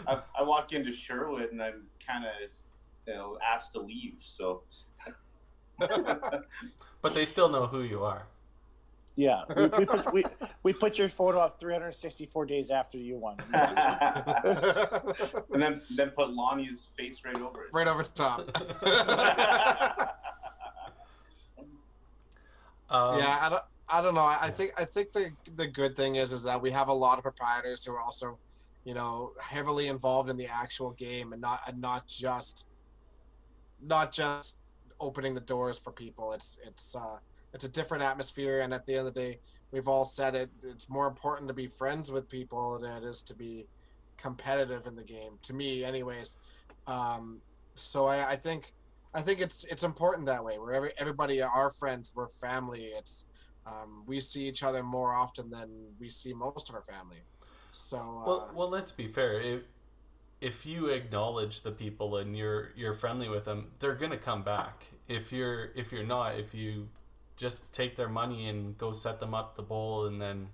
I, 0.06 0.20
I 0.38 0.42
walk 0.42 0.72
into 0.72 0.92
sherwood 0.92 1.50
and 1.52 1.62
i'm 1.62 1.82
kind 2.06 2.24
of 2.24 2.32
you 3.06 3.14
know 3.14 3.38
asked 3.46 3.72
to 3.72 3.80
leave 3.80 4.16
so 4.20 4.62
But 7.02 7.14
they 7.14 7.24
still 7.24 7.48
know 7.48 7.66
who 7.66 7.80
you 7.82 8.04
are. 8.04 8.26
yeah, 9.16 9.42
we, 9.56 9.62
we, 9.62 9.86
put, 9.86 10.12
we, 10.12 10.24
we 10.62 10.72
put 10.74 10.98
your 10.98 11.08
photo 11.08 11.38
up 11.40 11.58
364 11.58 12.44
days 12.44 12.70
after 12.70 12.98
you 12.98 13.16
won. 13.16 13.36
and 13.54 13.74
then 15.62 15.80
then 15.96 16.10
put 16.10 16.28
lonnie's 16.30 16.90
face 16.98 17.22
right 17.24 17.40
over 17.40 17.64
it 17.64 17.70
right 17.72 17.88
over 17.88 18.02
the 18.02 18.10
top. 18.10 18.40
Um, 22.90 23.18
yeah, 23.18 23.38
I 23.40 23.48
don't, 23.48 23.62
I 23.88 24.02
don't 24.02 24.14
know. 24.14 24.20
I, 24.22 24.38
I 24.42 24.50
think 24.50 24.72
I 24.76 24.84
think 24.84 25.12
the 25.12 25.30
the 25.56 25.66
good 25.66 25.96
thing 25.96 26.16
is 26.16 26.32
is 26.32 26.42
that 26.42 26.60
we 26.60 26.70
have 26.72 26.88
a 26.88 26.92
lot 26.92 27.16
of 27.18 27.22
proprietors 27.22 27.84
who 27.84 27.92
are 27.92 28.00
also, 28.00 28.36
you 28.84 28.94
know, 28.94 29.32
heavily 29.40 29.88
involved 29.88 30.30
in 30.30 30.36
the 30.36 30.46
actual 30.46 30.92
game 30.92 31.32
and 31.32 31.40
not 31.40 31.60
and 31.66 31.80
not 31.80 32.06
just 32.06 32.68
not 33.82 34.12
just 34.12 34.58
opening 35.00 35.34
the 35.34 35.40
doors 35.40 35.78
for 35.78 35.92
people. 35.92 36.32
It's 36.32 36.58
it's 36.66 36.96
uh 36.96 37.18
it's 37.52 37.64
a 37.64 37.68
different 37.68 38.04
atmosphere 38.04 38.60
and 38.60 38.72
at 38.72 38.86
the 38.86 38.96
end 38.96 39.08
of 39.08 39.14
the 39.14 39.20
day, 39.20 39.38
we've 39.72 39.88
all 39.88 40.04
said 40.04 40.34
it, 40.34 40.50
it's 40.62 40.88
more 40.88 41.08
important 41.08 41.48
to 41.48 41.54
be 41.54 41.66
friends 41.66 42.12
with 42.12 42.28
people 42.28 42.78
than 42.78 43.02
it 43.02 43.04
is 43.04 43.22
to 43.24 43.36
be 43.36 43.66
competitive 44.16 44.86
in 44.86 44.94
the 44.94 45.04
game. 45.04 45.38
To 45.42 45.54
me 45.54 45.84
anyways. 45.84 46.38
Um 46.86 47.40
so 47.74 48.06
I, 48.06 48.32
I 48.32 48.36
think 48.36 48.72
I 49.14 49.22
think 49.22 49.40
it's 49.40 49.64
it's 49.64 49.82
important 49.82 50.26
that 50.26 50.44
way. 50.44 50.58
Where 50.58 50.72
every, 50.72 50.92
everybody 50.98 51.42
are 51.42 51.70
friends, 51.70 52.12
we're 52.14 52.28
family. 52.28 52.92
It's 52.96 53.26
um, 53.66 54.04
we 54.06 54.20
see 54.20 54.46
each 54.46 54.62
other 54.62 54.82
more 54.82 55.14
often 55.14 55.50
than 55.50 55.68
we 55.98 56.08
see 56.08 56.32
most 56.32 56.68
of 56.68 56.74
our 56.74 56.82
family. 56.82 57.22
So 57.70 57.98
uh, 57.98 58.26
Well, 58.26 58.50
well, 58.54 58.68
let's 58.68 58.92
be 58.92 59.06
fair. 59.06 59.40
If, 59.40 59.60
if 60.40 60.66
you 60.66 60.86
acknowledge 60.88 61.62
the 61.62 61.72
people 61.72 62.16
and 62.16 62.36
you're 62.36 62.70
you're 62.76 62.94
friendly 62.94 63.28
with 63.28 63.44
them, 63.44 63.72
they're 63.78 63.94
gonna 63.94 64.16
come 64.16 64.42
back. 64.42 64.86
If 65.08 65.32
you're 65.32 65.70
if 65.74 65.92
you're 65.92 66.04
not, 66.04 66.38
if 66.38 66.54
you 66.54 66.88
just 67.36 67.72
take 67.72 67.96
their 67.96 68.08
money 68.08 68.48
and 68.48 68.76
go 68.76 68.92
set 68.92 69.18
them 69.20 69.34
up 69.34 69.56
the 69.56 69.62
bowl 69.62 70.06
and 70.06 70.20
then 70.20 70.48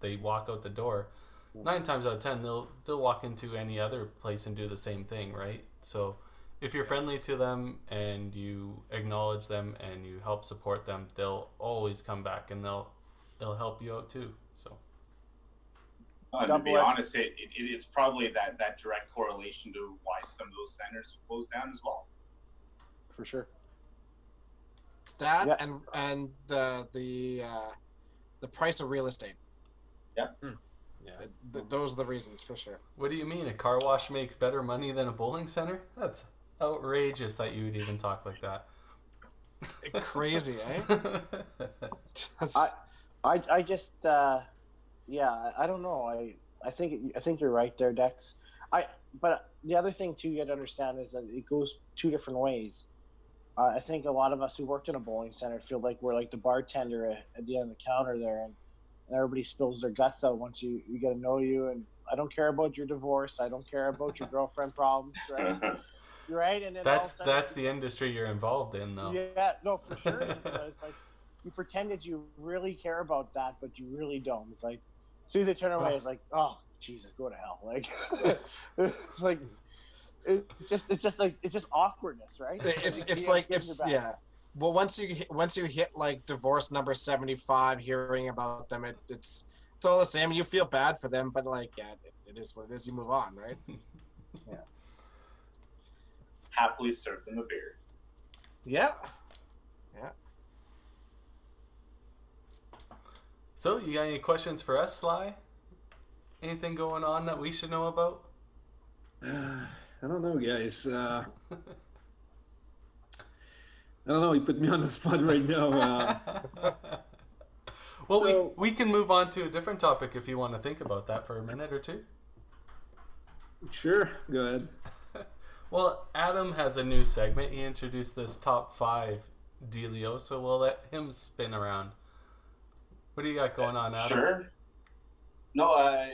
they 0.00 0.16
walk 0.16 0.48
out 0.50 0.62
the 0.62 0.68
door, 0.70 1.08
nine 1.54 1.82
times 1.82 2.06
out 2.06 2.14
of 2.14 2.18
ten 2.20 2.42
they'll 2.42 2.68
they'll 2.84 3.00
walk 3.00 3.24
into 3.24 3.56
any 3.56 3.78
other 3.80 4.04
place 4.04 4.46
and 4.46 4.56
do 4.56 4.68
the 4.68 4.76
same 4.76 5.04
thing, 5.04 5.32
right? 5.32 5.64
So 5.82 6.16
if 6.60 6.74
you're 6.74 6.84
friendly 6.84 7.18
to 7.20 7.36
them 7.36 7.78
and 7.88 8.34
you 8.34 8.82
acknowledge 8.90 9.48
them 9.48 9.76
and 9.80 10.06
you 10.06 10.20
help 10.22 10.44
support 10.44 10.84
them, 10.84 11.08
they'll 11.14 11.48
always 11.58 12.02
come 12.02 12.22
back 12.22 12.50
and 12.50 12.64
they'll 12.64 12.90
they'll 13.38 13.56
help 13.56 13.82
you 13.82 13.94
out 13.94 14.08
too. 14.10 14.34
So 14.54 14.76
Uh, 16.32 16.46
to 16.46 16.58
be 16.60 16.76
honest, 16.76 17.14
it, 17.16 17.32
it, 17.38 17.50
it's 17.56 17.84
probably 17.84 18.28
that, 18.28 18.56
that 18.58 18.78
direct 18.78 19.12
correlation 19.12 19.72
to 19.72 19.96
why 20.04 20.18
some 20.24 20.46
of 20.46 20.52
those 20.54 20.76
centers 20.76 21.18
close 21.26 21.46
down 21.48 21.68
as 21.72 21.80
well. 21.84 22.06
for 23.08 23.24
sure. 23.24 23.48
it's 25.02 25.12
that 25.14 25.46
Yeah. 25.48 25.56
and 25.58 25.80
and 25.92 26.30
the 26.46 26.88
the 26.92 27.42
uh, 27.44 27.70
the 28.40 28.48
price 28.48 28.80
of 28.80 28.90
real 28.90 29.06
estate. 29.08 29.34
Yeah. 30.16 30.28
Hmm. 30.42 30.50
Yeah, 31.04 31.12
th- 31.52 31.64
those 31.68 31.94
are 31.94 31.96
the 31.96 32.04
reasons 32.04 32.42
for 32.42 32.56
sure. 32.56 32.78
What 32.96 33.10
do 33.10 33.16
you 33.16 33.24
mean? 33.26 33.48
A 33.48 33.52
car 33.54 33.78
wash 33.80 34.10
makes 34.10 34.34
better 34.36 34.62
money 34.62 34.92
than 34.92 35.08
a 35.08 35.12
bowling 35.12 35.46
center? 35.46 35.82
That's 35.96 36.26
outrageous 36.60 37.34
that 37.36 37.54
you 37.54 37.64
would 37.64 37.76
even 37.76 37.96
talk 37.98 38.24
like 38.26 38.40
that. 38.42 38.66
Crazy, 39.94 40.56
eh? 40.68 40.80
I- 42.54 42.68
I 43.24 43.42
I 43.50 43.62
just 43.62 43.92
uh, 44.04 44.40
yeah 45.10 45.50
I- 45.58 45.66
don't 45.66 45.82
know 45.82 46.04
I 46.06 46.36
I 46.64 46.70
think 46.70 47.12
I 47.16 47.20
think 47.20 47.40
you're 47.40 47.50
right 47.50 47.76
there 47.76 47.92
Dex 47.92 48.34
I 48.72 48.86
but 49.20 49.50
the 49.64 49.76
other 49.76 49.90
thing 49.90 50.14
too 50.14 50.28
you 50.30 50.38
got 50.38 50.46
to 50.46 50.52
understand 50.52 50.98
is 51.00 51.10
that 51.12 51.24
it 51.32 51.44
goes 51.48 51.78
two 51.96 52.10
different 52.10 52.38
ways. 52.38 52.84
Uh, 53.58 53.72
I 53.74 53.80
think 53.80 54.04
a 54.06 54.10
lot 54.10 54.32
of 54.32 54.40
us 54.40 54.56
who 54.56 54.64
worked 54.64 54.88
in 54.88 54.94
a 54.94 55.00
bowling 55.00 55.32
center 55.32 55.58
feel 55.58 55.80
like 55.80 56.00
we're 56.00 56.14
like 56.14 56.30
the 56.30 56.36
bartender 56.36 57.10
at, 57.10 57.26
at 57.36 57.44
the 57.46 57.58
end 57.58 57.70
of 57.70 57.76
the 57.76 57.84
counter 57.84 58.16
there, 58.16 58.44
and, 58.44 58.54
and 59.08 59.16
everybody 59.16 59.42
spills 59.42 59.80
their 59.80 59.90
guts 59.90 60.22
out 60.22 60.38
once 60.38 60.62
you 60.62 60.80
you 60.88 61.00
get 61.00 61.12
to 61.14 61.18
know 61.18 61.38
you. 61.38 61.66
And 61.68 61.84
I 62.10 62.14
don't 62.14 62.32
care 62.34 62.48
about 62.48 62.76
your 62.76 62.86
divorce. 62.86 63.40
I 63.40 63.48
don't 63.48 63.68
care 63.68 63.88
about 63.88 64.20
your 64.20 64.28
girlfriend 64.28 64.74
problems, 64.76 65.16
right? 65.30 65.60
right? 66.28 66.62
And 66.62 66.76
then 66.76 66.86
all 66.86 66.92
of 66.92 66.94
a 66.94 66.98
that's 66.98 67.16
sudden- 67.16 67.26
that's 67.26 67.52
the 67.52 67.66
industry 67.66 68.12
you're 68.12 68.26
involved 68.30 68.76
in, 68.76 68.94
though. 68.94 69.10
yeah, 69.10 69.52
no, 69.64 69.78
for 69.78 69.96
sure. 69.96 70.20
it's 70.22 70.82
like 70.82 70.94
you 71.44 71.50
pretended 71.50 72.04
you 72.04 72.24
really 72.38 72.74
care 72.74 73.00
about 73.00 73.34
that, 73.34 73.56
but 73.60 73.76
you 73.78 73.86
really 73.90 74.20
don't. 74.20 74.46
It's 74.52 74.62
like 74.62 74.80
soon 75.30 75.42
as 75.42 75.46
they 75.46 75.54
turn 75.54 75.70
away, 75.70 75.94
it's 75.94 76.04
like, 76.04 76.20
oh 76.32 76.58
Jesus, 76.80 77.12
go 77.12 77.28
to 77.28 77.36
hell. 77.36 77.60
Like, 77.62 77.88
like 79.20 79.38
it's 80.26 80.68
just 80.68 80.90
it's 80.90 81.02
just 81.02 81.18
like 81.18 81.36
it's 81.42 81.52
just 81.52 81.66
awkwardness, 81.72 82.40
right? 82.40 82.60
it's 82.64 82.98
You 82.98 83.04
it's 83.08 83.26
can't 83.26 83.28
like 83.28 83.46
it's 83.48 83.80
yeah. 83.86 84.12
Well, 84.56 84.72
once 84.72 84.98
you 84.98 85.14
hit, 85.14 85.30
once 85.30 85.56
you 85.56 85.66
hit 85.66 85.90
like 85.94 86.26
divorce 86.26 86.72
number 86.72 86.94
seventy 86.94 87.36
five, 87.36 87.78
hearing 87.78 88.28
about 88.28 88.68
them, 88.68 88.84
it, 88.84 88.96
it's 89.08 89.44
it's 89.76 89.86
all 89.86 90.00
the 90.00 90.06
same. 90.06 90.32
You 90.32 90.42
feel 90.42 90.64
bad 90.64 90.98
for 90.98 91.08
them, 91.08 91.30
but 91.30 91.46
like 91.46 91.70
yeah, 91.78 91.92
it, 92.04 92.12
it 92.26 92.38
is 92.38 92.56
what 92.56 92.68
it 92.68 92.74
is. 92.74 92.86
You 92.86 92.92
move 92.92 93.10
on, 93.10 93.36
right? 93.36 93.56
Yeah. 94.48 94.58
Happily 96.50 96.92
serve 96.92 97.24
them 97.24 97.38
a 97.38 97.42
beer. 97.42 97.74
Yeah. 98.64 98.92
So, 103.60 103.76
you 103.76 103.92
got 103.92 104.06
any 104.06 104.18
questions 104.18 104.62
for 104.62 104.78
us, 104.78 104.96
Sly? 104.96 105.34
Anything 106.42 106.74
going 106.74 107.04
on 107.04 107.26
that 107.26 107.38
we 107.38 107.52
should 107.52 107.68
know 107.68 107.88
about? 107.88 108.22
I 109.22 109.66
don't 110.00 110.22
know, 110.22 110.38
guys. 110.38 110.86
Uh, 110.86 111.26
I 111.52 111.56
don't 114.08 114.22
know. 114.22 114.32
You 114.32 114.40
put 114.40 114.58
me 114.58 114.70
on 114.70 114.80
the 114.80 114.88
spot 114.88 115.22
right 115.22 115.46
now. 115.46 115.72
Uh, 115.74 116.16
well, 118.08 118.24
So- 118.24 118.54
we 118.56 118.70
we 118.70 118.74
can 118.74 118.88
move 118.88 119.10
on 119.10 119.28
to 119.28 119.44
a 119.44 119.48
different 119.50 119.78
topic 119.78 120.12
if 120.14 120.26
you 120.26 120.38
want 120.38 120.54
to 120.54 120.58
think 120.58 120.80
about 120.80 121.06
that 121.08 121.26
for 121.26 121.36
a 121.36 121.42
minute 121.42 121.70
or 121.70 121.80
two. 121.80 122.00
sure, 123.70 124.10
go 124.30 124.40
ahead. 124.40 124.68
Well, 125.70 126.08
Adam 126.14 126.54
has 126.54 126.78
a 126.78 126.82
new 126.82 127.04
segment. 127.04 127.52
He 127.52 127.62
introduced 127.62 128.16
this 128.16 128.38
top 128.38 128.72
five 128.72 129.28
dealio, 129.68 130.18
so 130.18 130.40
we'll 130.40 130.60
let 130.60 130.86
him 130.90 131.10
spin 131.10 131.52
around. 131.52 131.90
What 133.20 133.24
do 133.24 133.32
you 133.32 133.36
got 133.36 133.54
going 133.54 133.76
on, 133.76 133.94
Adam? 133.94 134.18
Sure. 134.18 134.46
No, 135.52 135.72
I 135.72 136.10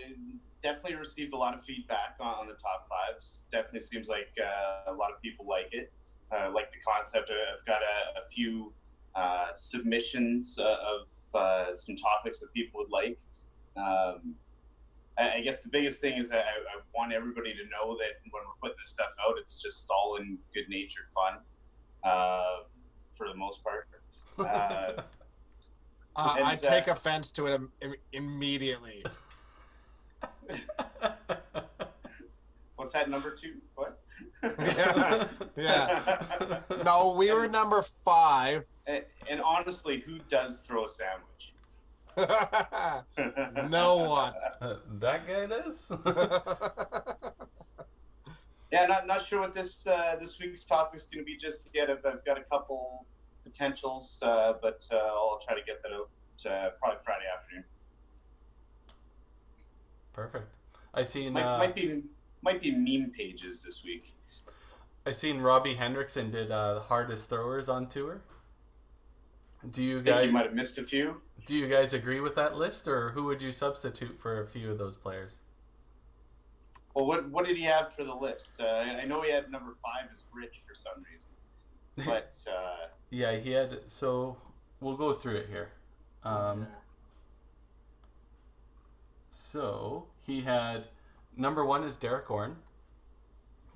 definitely 0.60 0.96
received 0.96 1.34
a 1.34 1.36
lot 1.36 1.54
of 1.54 1.62
feedback 1.64 2.16
on, 2.18 2.48
the 2.48 2.54
top 2.54 2.88
fives. 2.88 3.46
Definitely 3.52 3.78
seems 3.78 4.08
like 4.08 4.26
uh, 4.44 4.90
a 4.90 4.92
lot 4.92 5.12
of 5.12 5.22
people 5.22 5.46
like 5.46 5.68
it. 5.70 5.92
Uh, 6.32 6.50
like 6.52 6.72
the 6.72 6.78
concept. 6.84 7.30
I've 7.30 7.64
got 7.64 7.80
a, 7.80 8.18
a 8.18 8.28
few 8.28 8.72
uh, 9.14 9.54
submissions 9.54 10.58
uh, 10.58 10.78
of 10.82 11.08
uh, 11.32 11.74
some 11.76 11.94
topics 11.96 12.40
that 12.40 12.52
people 12.52 12.80
would 12.80 12.90
like. 12.90 13.16
Um, 13.76 14.34
I, 15.16 15.34
I 15.34 15.40
guess 15.42 15.60
the 15.60 15.68
biggest 15.68 16.00
thing 16.00 16.18
is 16.18 16.28
that 16.30 16.44
I, 16.44 16.76
I 16.76 16.80
want 16.92 17.12
everybody 17.12 17.52
to 17.52 17.62
know 17.70 17.96
that 17.98 18.18
when 18.32 18.42
we're 18.44 18.68
putting 18.68 18.78
this 18.82 18.90
stuff 18.90 19.10
out, 19.24 19.36
it's 19.38 19.62
just 19.62 19.88
all 19.90 20.16
in 20.16 20.38
good 20.52 20.68
natured 20.68 21.06
fun 21.14 21.34
uh, 22.02 22.64
for 23.16 23.28
the 23.28 23.36
most 23.36 23.60
part. 23.62 23.86
Uh, 26.16 26.20
Uh, 26.20 26.34
And, 26.38 26.44
I 26.46 26.54
uh, 26.54 26.56
take 26.56 26.86
offense 26.88 27.30
to 27.32 27.46
it 27.46 27.54
Im- 27.54 27.72
im- 27.82 27.94
immediately. 28.12 29.04
What's 32.76 32.92
that 32.92 33.08
number 33.08 33.34
two? 33.40 33.54
What? 33.74 34.00
Yeah. 34.58 35.28
Yeah. 35.56 36.60
No, 36.84 37.14
we 37.18 37.32
were 37.32 37.48
number 37.48 37.82
five. 37.82 38.64
And, 38.86 39.04
and 39.30 39.40
honestly, 39.42 40.00
who 40.00 40.18
does 40.30 40.60
throw 40.60 40.84
a 40.84 40.88
sandwich? 40.88 41.52
no 43.70 43.96
one. 43.96 44.32
Uh, 44.60 44.76
that 45.00 45.26
guy 45.26 45.46
does. 45.46 45.90
Yeah, 48.72 48.86
not 48.86 49.06
not 49.06 49.26
sure 49.26 49.40
what 49.40 49.54
this 49.54 49.86
uh, 49.86 50.16
this 50.20 50.38
week's 50.38 50.64
topic 50.64 51.00
is 51.00 51.06
going 51.06 51.24
to 51.24 51.26
be 51.26 51.36
just 51.36 51.70
yet. 51.74 51.90
I've, 51.90 52.04
I've 52.06 52.24
got 52.24 52.38
a 52.38 52.42
couple 52.44 53.06
potentials, 53.56 54.18
uh, 54.22 54.54
but 54.60 54.86
uh, 54.92 54.96
I'll 54.96 55.40
try 55.44 55.54
to 55.54 55.64
get 55.64 55.82
that 55.82 55.92
out 55.92 56.08
uh, 56.50 56.70
probably 56.78 56.98
Friday 57.04 57.24
afternoon. 57.36 57.64
Perfect. 60.12 60.56
I 60.94 61.02
seen 61.02 61.32
Might, 61.32 61.42
uh, 61.42 61.58
might 61.58 61.74
be 61.74 62.02
might 62.42 62.62
be 62.62 62.70
meme 62.70 63.10
pages 63.10 63.62
this 63.62 63.84
week. 63.84 64.14
I 65.04 65.10
seen 65.10 65.38
Robbie 65.40 65.74
Hendrickson 65.74 66.32
did 66.32 66.50
uh, 66.50 66.74
the 66.74 66.80
hardest 66.80 67.28
throwers 67.28 67.68
on 67.68 67.86
tour. 67.86 68.22
Do 69.70 69.82
you 69.82 70.00
guys 70.00 70.26
you 70.26 70.32
might 70.32 70.46
have 70.46 70.54
missed 70.54 70.78
a 70.78 70.84
few. 70.84 71.20
do 71.44 71.54
you 71.54 71.68
guys 71.68 71.92
agree 71.92 72.20
with 72.20 72.34
that 72.36 72.56
list, 72.56 72.88
or 72.88 73.10
who 73.10 73.24
would 73.24 73.42
you 73.42 73.52
substitute 73.52 74.18
for 74.18 74.40
a 74.40 74.46
few 74.46 74.70
of 74.70 74.78
those 74.78 74.96
players? 74.96 75.42
Well, 76.94 77.06
what 77.06 77.28
what 77.28 77.46
did 77.46 77.56
he 77.56 77.64
have 77.64 77.94
for 77.94 78.04
the 78.04 78.14
list? 78.14 78.52
Uh, 78.58 78.64
I 78.64 79.04
know 79.04 79.22
he 79.22 79.30
had 79.30 79.50
number 79.50 79.74
five 79.82 80.10
as 80.12 80.20
Rich 80.32 80.62
for 80.66 80.74
some 80.74 81.04
reason, 81.04 82.06
but 82.06 82.36
uh, 82.50 82.88
Yeah, 83.10 83.36
he 83.36 83.52
had. 83.52 83.88
So 83.90 84.36
we'll 84.80 84.96
go 84.96 85.12
through 85.12 85.36
it 85.36 85.48
here. 85.48 85.70
Um, 86.24 86.66
So 89.28 90.06
he 90.26 90.40
had 90.40 90.84
number 91.36 91.64
one 91.64 91.84
is 91.84 91.98
Derek 91.98 92.26
Gordon. 92.26 92.56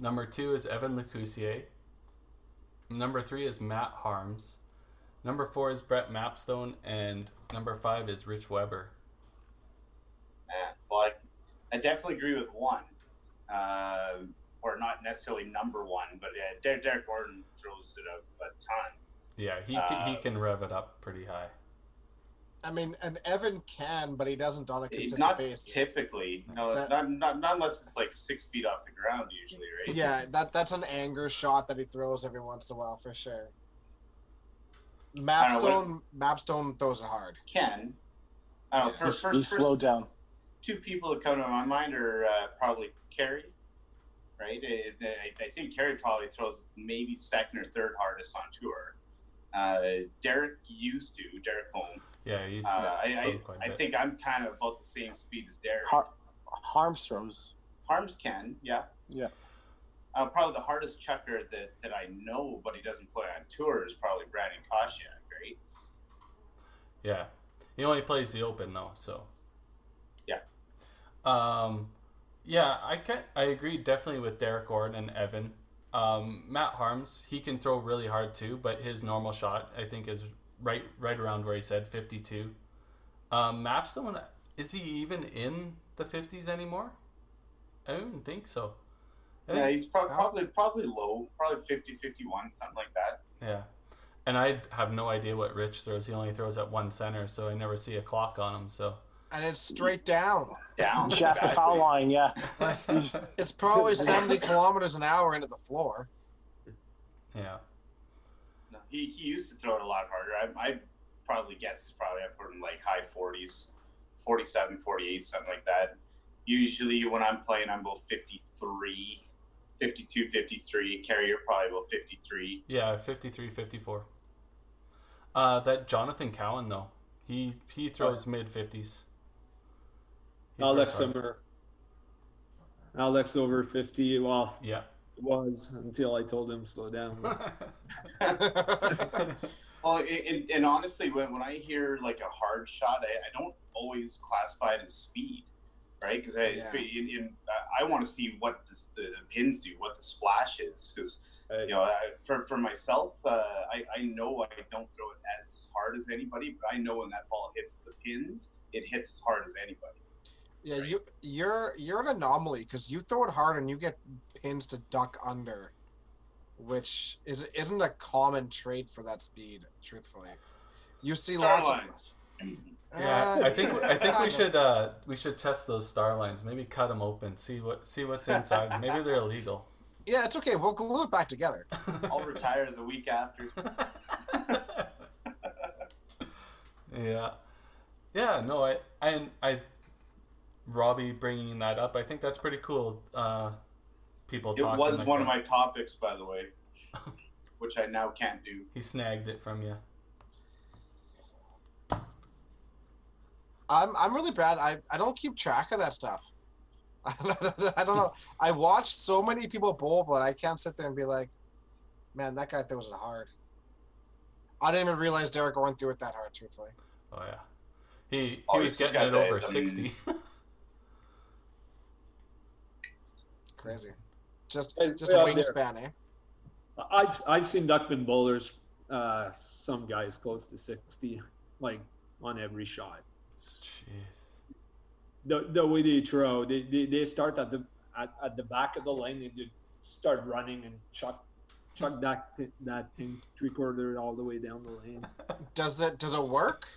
Number 0.00 0.24
two 0.24 0.54
is 0.54 0.64
Evan 0.64 0.96
Lecousier. 0.96 1.64
Number 2.88 3.20
three 3.20 3.46
is 3.46 3.60
Matt 3.60 3.92
Harms. 3.92 4.58
Number 5.22 5.44
four 5.44 5.70
is 5.70 5.82
Brett 5.82 6.10
Mapstone, 6.10 6.74
and 6.82 7.30
number 7.52 7.74
five 7.74 8.08
is 8.08 8.26
Rich 8.26 8.48
Weber. 8.48 8.88
man, 10.48 10.74
well, 10.90 11.00
I, 11.00 11.76
I 11.76 11.78
definitely 11.78 12.14
agree 12.14 12.34
with 12.40 12.48
one, 12.54 12.82
uh, 13.52 14.24
or 14.62 14.78
not 14.78 15.04
necessarily 15.04 15.44
number 15.44 15.84
one, 15.84 16.06
but 16.20 16.30
yeah, 16.34 16.58
Derek, 16.62 16.82
Derek 16.82 17.06
Gordon 17.06 17.44
throws 17.60 17.94
it 17.98 18.04
a, 18.08 18.44
a 18.44 18.48
ton. 18.66 18.92
Yeah, 19.40 19.60
he 19.66 19.72
can, 19.74 20.06
he 20.06 20.16
Uh, 20.16 20.20
can 20.20 20.36
rev 20.38 20.62
it 20.62 20.70
up 20.70 21.00
pretty 21.00 21.24
high. 21.24 21.46
I 22.62 22.70
mean, 22.70 22.94
and 23.00 23.18
Evan 23.24 23.62
can, 23.62 24.16
but 24.16 24.26
he 24.26 24.36
doesn't 24.36 24.68
on 24.68 24.82
a 24.82 24.84
It's 24.84 24.92
consistent 24.94 25.20
not 25.20 25.38
basis. 25.38 25.64
typically. 25.72 26.44
No, 26.54 26.70
That- 26.70 26.90
not, 26.90 27.10
not 27.10 27.38
not 27.38 27.54
unless 27.54 27.82
it's 27.82 27.96
like 27.96 28.12
six 28.12 28.44
feet 28.48 28.66
off 28.66 28.84
the 28.84 28.90
ground 28.92 29.30
usually, 29.32 29.66
right? 29.86 29.96
Yeah, 29.96 30.26
that 30.28 30.52
that's 30.52 30.72
an 30.72 30.84
anger 30.84 31.30
shot 31.30 31.68
that 31.68 31.78
he 31.78 31.84
throws 31.84 32.26
every 32.26 32.40
once 32.40 32.68
in 32.68 32.76
a 32.76 32.78
while 32.78 32.98
for 32.98 33.14
sure. 33.14 33.48
don't 35.14 35.24
Mapstone, 35.24 36.02
Mapstone 36.16 36.78
throws 36.78 37.00
it 37.00 37.06
hard. 37.06 37.36
Can. 37.50 37.94
I 38.70 38.78
don't 38.80 38.86
know. 38.88 38.92
Yeah. 38.92 38.98
For, 38.98 39.04
He's, 39.06 39.20
first, 39.22 39.36
he's 39.36 39.48
first 39.48 39.56
slowed 39.58 39.80
down. 39.80 40.06
two 40.60 40.76
people 40.76 41.14
that 41.14 41.24
come 41.24 41.40
to 41.40 41.48
my 41.48 41.64
mind 41.64 41.94
are 41.94 42.26
uh, 42.26 42.46
probably 42.58 42.92
Kerry, 43.10 43.46
right? 44.38 44.60
I, 44.62 45.04
I, 45.06 45.44
I 45.46 45.50
think 45.54 45.74
Kerry 45.74 45.96
probably 45.96 46.28
throws 46.28 46.66
maybe 46.76 47.16
second 47.16 47.58
or 47.60 47.64
third 47.64 47.94
hardest 47.98 48.36
on 48.36 48.42
tour. 48.60 48.96
Uh, 49.52 49.80
Derek 50.22 50.58
used 50.68 51.16
to, 51.16 51.22
Derek 51.44 51.66
Home. 51.74 52.00
Yeah, 52.24 52.46
he's 52.46 52.66
Uh, 52.66 52.98
I, 53.02 53.08
slowed 53.08 53.34
I, 53.34 53.38
quite 53.38 53.58
a 53.58 53.64
I 53.64 53.68
bit. 53.68 53.78
think 53.78 53.94
I'm 53.98 54.16
kind 54.18 54.46
of 54.46 54.54
about 54.54 54.78
the 54.78 54.84
same 54.84 55.14
speed 55.14 55.46
as 55.48 55.56
Derek. 55.56 55.86
Har- 55.88 56.08
Harms 56.46 57.04
throws. 57.06 57.54
Harms 57.88 58.16
can, 58.22 58.56
yeah. 58.62 58.82
Yeah. 59.08 59.28
Uh, 60.14 60.26
probably 60.26 60.54
the 60.54 60.60
hardest 60.60 61.00
chucker 61.00 61.40
that, 61.50 61.72
that 61.82 61.92
I 61.94 62.08
know, 62.12 62.60
but 62.64 62.74
he 62.76 62.82
doesn't 62.82 63.12
play 63.12 63.26
on 63.36 63.44
tour, 63.54 63.84
is 63.86 63.94
probably 63.94 64.24
Brandon 64.30 64.58
Koshiak, 64.70 65.20
right? 65.42 65.56
Yeah, 67.02 67.24
he 67.76 67.84
only 67.84 68.02
plays 68.02 68.32
the 68.32 68.42
Open 68.42 68.72
though, 68.74 68.90
so. 68.94 69.22
Yeah. 70.26 70.40
Um, 71.24 71.88
yeah, 72.44 72.76
I 72.82 72.96
can 72.96 73.18
I 73.36 73.44
agree 73.44 73.78
definitely 73.78 74.20
with 74.20 74.38
Derek 74.38 74.66
Gordon 74.68 74.96
and 74.96 75.10
Evan. 75.16 75.52
Um, 75.92 76.44
Matt 76.48 76.74
Harms, 76.74 77.26
he 77.28 77.40
can 77.40 77.58
throw 77.58 77.78
really 77.78 78.06
hard 78.06 78.34
too, 78.34 78.58
but 78.62 78.80
his 78.80 79.02
normal 79.02 79.32
shot 79.32 79.70
I 79.76 79.84
think 79.84 80.06
is 80.08 80.26
right 80.62 80.82
right 80.98 81.18
around 81.18 81.44
where 81.44 81.54
he 81.56 81.62
said 81.62 81.86
fifty 81.86 82.18
two. 82.20 82.54
Um, 83.32 83.64
one 83.64 84.20
is 84.56 84.72
he 84.72 84.80
even 85.00 85.24
in 85.24 85.74
the 85.96 86.04
fifties 86.04 86.48
anymore? 86.48 86.92
I 87.88 87.92
don't 87.92 88.08
even 88.08 88.20
think 88.20 88.46
so. 88.46 88.74
I 89.48 89.52
Yeah, 89.52 89.58
think- 89.66 89.70
he's 89.72 89.86
prob- 89.86 90.10
probably 90.10 90.44
probably 90.46 90.86
low, 90.86 91.28
probably 91.36 91.64
50, 91.66 91.96
51, 91.96 92.50
something 92.50 92.76
like 92.76 92.92
that. 92.94 93.22
yeah. 93.42 93.62
And 94.26 94.36
I 94.38 94.60
have 94.70 94.92
no 94.92 95.08
idea 95.08 95.34
what 95.34 95.54
Rich 95.54 95.80
throws. 95.82 96.06
He 96.06 96.12
only 96.12 96.32
throws 96.32 96.58
at 96.58 96.70
one 96.70 96.90
center, 96.90 97.26
so 97.26 97.48
I 97.48 97.54
never 97.54 97.76
see 97.76 97.96
a 97.96 98.02
clock 98.02 98.38
on 98.38 98.54
him. 98.54 98.68
So 98.68 98.94
And 99.32 99.44
it's 99.44 99.60
straight 99.60 100.04
down. 100.04 100.50
Down. 100.76 101.10
Shaft 101.10 101.42
the 101.42 101.48
foul 101.60 101.78
line, 101.78 102.10
yeah. 102.10 102.32
It's 103.38 103.52
probably 103.52 103.94
70 103.96 104.38
kilometers 104.38 104.94
an 104.94 105.02
hour 105.02 105.34
into 105.34 105.46
the 105.46 105.58
floor. 105.62 106.08
yeah. 107.34 107.58
No, 108.72 108.78
he, 108.88 109.06
he 109.06 109.28
used 109.28 109.50
to 109.52 109.56
throw 109.58 109.76
it 109.76 109.82
a 109.82 109.86
lot 109.86 110.06
harder. 110.10 110.52
I, 110.58 110.68
I 110.70 110.78
probably 111.26 111.54
guess 111.54 111.84
he's 111.86 111.94
probably 111.98 112.22
up 112.22 112.34
in 112.52 112.60
like 112.60 112.80
high 112.84 113.04
40s, 113.16 113.66
47, 114.24 114.78
48, 114.78 115.24
something 115.24 115.48
like 115.48 115.64
that. 115.64 115.96
Usually 116.46 117.04
when 117.06 117.22
I'm 117.22 117.42
playing, 117.42 117.68
I'm 117.70 117.80
about 117.80 118.00
53, 118.08 119.22
52, 119.78 120.28
53. 120.30 121.02
Carrier 121.06 121.36
probably 121.46 121.68
about 121.68 121.88
53. 121.90 122.64
Yeah, 122.66 122.96
53, 122.96 123.48
54. 123.50 124.02
Uh, 125.34 125.60
that 125.60 125.86
Jonathan 125.86 126.32
Cowan 126.32 126.68
though, 126.68 126.88
he 127.26 127.54
he 127.72 127.88
throws 127.88 128.26
mid 128.26 128.48
fifties. 128.48 129.04
Alex 130.62 130.92
Summer. 130.92 131.38
Alex 132.98 133.36
over 133.36 133.62
50. 133.62 134.18
Well, 134.20 134.56
Yeah. 134.62 134.82
It 135.16 135.24
was 135.24 135.72
until 135.84 136.14
I 136.16 136.22
told 136.22 136.50
him 136.50 136.64
slow 136.64 136.88
down. 136.88 137.14
Well, 139.82 139.96
and, 139.96 140.50
and 140.50 140.66
honestly, 140.66 141.10
when, 141.10 141.32
when 141.32 141.42
I 141.42 141.54
hear 141.54 141.98
like 142.02 142.20
a 142.20 142.28
hard 142.28 142.68
shot, 142.68 142.98
I, 143.00 143.06
I 143.06 143.42
don't 143.42 143.54
always 143.72 144.18
classify 144.22 144.74
it 144.74 144.82
as 144.84 144.92
speed, 144.92 145.44
right? 146.02 146.20
Because 146.20 146.36
I, 146.36 146.48
Yeah. 146.48 146.70
in, 146.74 147.08
in, 147.08 147.36
I 147.80 147.84
want 147.84 148.04
to 148.04 148.10
see 148.10 148.36
what 148.40 148.60
the, 148.68 149.02
the 149.02 149.08
pins 149.34 149.60
do, 149.62 149.70
what 149.78 149.96
the 149.96 150.02
splash 150.02 150.60
is. 150.60 150.92
Because 150.94 151.22
you 151.50 151.68
know, 151.68 151.80
I, 151.80 151.94
for, 152.26 152.44
for 152.44 152.58
myself, 152.58 153.14
uh, 153.24 153.42
I, 153.72 153.84
I 153.96 154.02
know 154.02 154.42
I 154.44 154.48
don't 154.70 154.86
throw 154.96 155.10
it 155.12 155.18
as 155.40 155.68
hard 155.74 155.96
as 155.96 156.10
anybody, 156.12 156.56
but 156.60 156.74
I 156.74 156.78
know 156.78 156.98
when 156.98 157.08
that 157.10 157.26
ball 157.30 157.50
hits 157.56 157.76
the 157.84 157.92
pins, 158.04 158.50
it 158.74 158.84
hits 158.86 159.14
as 159.14 159.20
hard 159.20 159.44
as 159.46 159.54
anybody. 159.62 159.98
Yeah, 160.62 160.76
you 160.76 161.00
you're 161.22 161.72
you're 161.78 162.00
an 162.00 162.08
anomaly 162.08 162.60
because 162.64 162.90
you 162.90 163.00
throw 163.00 163.24
it 163.24 163.30
hard 163.30 163.56
and 163.56 163.70
you 163.70 163.76
get 163.76 163.98
pins 164.42 164.66
to 164.68 164.78
duck 164.90 165.16
under, 165.24 165.72
which 166.58 167.18
is 167.24 167.44
isn't 167.54 167.80
a 167.80 167.88
common 167.90 168.48
trait 168.48 168.88
for 168.88 169.02
that 169.04 169.22
speed. 169.22 169.62
Truthfully, 169.82 170.30
you 171.02 171.14
see 171.14 171.36
lots 171.38 171.68
of. 171.70 171.78
Yeah, 172.98 173.36
Uh, 173.38 173.42
I 173.44 173.50
think 173.50 173.72
I 173.84 173.96
think 173.96 174.18
we 174.18 174.28
should 174.28 174.54
uh, 174.56 174.90
we 175.06 175.16
should 175.16 175.38
test 175.38 175.66
those 175.66 175.88
star 175.88 176.16
lines. 176.16 176.44
Maybe 176.44 176.64
cut 176.64 176.88
them 176.88 177.00
open, 177.00 177.36
see 177.36 177.60
what 177.60 177.86
see 177.86 178.04
what's 178.04 178.28
inside. 178.28 178.80
Maybe 178.80 179.02
they're 179.02 179.14
illegal. 179.14 179.66
Yeah, 180.06 180.24
it's 180.24 180.34
okay. 180.36 180.56
We'll 180.56 180.72
glue 180.72 181.04
it 181.04 181.10
back 181.10 181.28
together. 181.28 181.66
I'll 182.10 182.20
retire 182.20 182.70
the 182.72 182.82
week 182.82 183.06
after. 183.06 183.48
yeah, 186.98 187.30
yeah. 188.12 188.42
No, 188.44 188.64
I 188.64 188.78
I 189.00 189.22
I 189.42 189.60
Robbie 190.72 191.12
bringing 191.12 191.58
that 191.58 191.78
up. 191.78 191.96
I 191.96 192.02
think 192.02 192.20
that's 192.20 192.38
pretty 192.38 192.58
cool. 192.58 193.02
Uh, 193.14 193.52
people. 194.28 194.54
It 194.54 194.62
was 194.62 194.98
like 194.98 195.06
one 195.06 195.20
that. 195.20 195.22
of 195.22 195.26
my 195.26 195.40
topics, 195.40 195.94
by 195.94 196.16
the 196.16 196.24
way, 196.24 196.46
which 197.58 197.78
I 197.78 197.86
now 197.86 198.08
can't 198.08 198.44
do. 198.44 198.62
He 198.74 198.80
snagged 198.80 199.28
it 199.28 199.42
from 199.42 199.62
you. 199.62 199.76
I'm 203.68 203.94
I'm 203.96 204.14
really 204.14 204.32
bad. 204.32 204.58
I 204.58 204.78
I 204.90 204.98
don't 204.98 205.16
keep 205.16 205.36
track 205.36 205.72
of 205.72 205.78
that 205.78 205.92
stuff. 205.92 206.32
I 207.06 207.84
don't 207.84 207.96
know. 207.96 208.12
I 208.38 208.50
watched 208.50 208.98
so 208.98 209.22
many 209.22 209.46
people 209.46 209.72
bowl, 209.72 210.04
but 210.06 210.20
I 210.20 210.32
can't 210.32 210.60
sit 210.60 210.76
there 210.76 210.86
and 210.86 210.96
be 210.96 211.04
like, 211.04 211.30
"Man, 212.14 212.34
that 212.34 212.50
guy 212.50 212.62
throws 212.62 212.88
it 212.88 212.94
hard." 212.94 213.28
I 214.60 214.70
didn't 214.72 214.88
even 214.88 214.98
realize 214.98 215.30
Derek 215.30 215.56
went 215.56 215.78
through 215.78 215.90
it 215.90 215.98
that 216.00 216.14
hard. 216.14 216.34
Truthfully. 216.34 216.70
Oh 217.12 217.22
yeah. 217.26 217.34
He, 218.10 218.26
he 218.26 218.44
oh, 218.48 218.60
was 218.60 218.76
getting 218.76 219.00
it 219.00 219.14
over 219.14 219.40
60. 219.40 219.92
crazy. 223.60 223.90
Just 224.48 224.74
Hey, 224.78 224.92
just 224.94 225.12
a 225.12 225.16
way 225.16 225.20
out 225.20 225.34
there. 225.34 225.34
wingspan, 225.44 225.82
eh? 225.84 225.88
I've 226.90 227.20
I've 227.28 227.46
seen 227.48 227.66
duckpin 227.66 228.04
bowlers, 228.04 228.52
uh, 228.90 229.30
some 229.32 229.86
guys 229.86 230.16
close 230.18 230.46
to 230.46 230.58
60, 230.58 231.20
like 231.60 231.80
on 232.22 232.38
every 232.40 232.64
shot. 232.64 233.00
It's- 233.32 233.82
Jeez. 233.86 234.16
The, 235.26 235.46
the 235.52 235.66
way 235.66 235.82
they 235.82 236.00
throw, 236.00 236.44
they, 236.46 236.62
they, 236.62 236.86
they 236.86 237.04
start 237.04 237.38
at 237.38 237.50
the 237.50 237.62
at, 237.96 238.10
at 238.24 238.36
the 238.36 238.42
back 238.44 238.76
of 238.76 238.84
the 238.84 238.92
lane 238.92 239.22
and 239.22 239.30
they 239.36 239.50
start 239.82 240.24
running 240.24 240.64
and 240.64 240.74
chuck 240.92 241.22
chuck 241.74 242.00
that 242.00 242.34
thi- 242.36 242.50
that 242.62 242.88
thing 242.96 243.20
three 243.36 243.50
quarter 243.50 243.98
all 243.98 244.14
the 244.14 244.22
way 244.24 244.38
down 244.38 244.64
the 244.64 244.70
lane. 244.70 245.04
Does 245.54 245.80
it 245.82 245.98
does 245.98 246.14
it 246.14 246.22
work? 246.22 246.68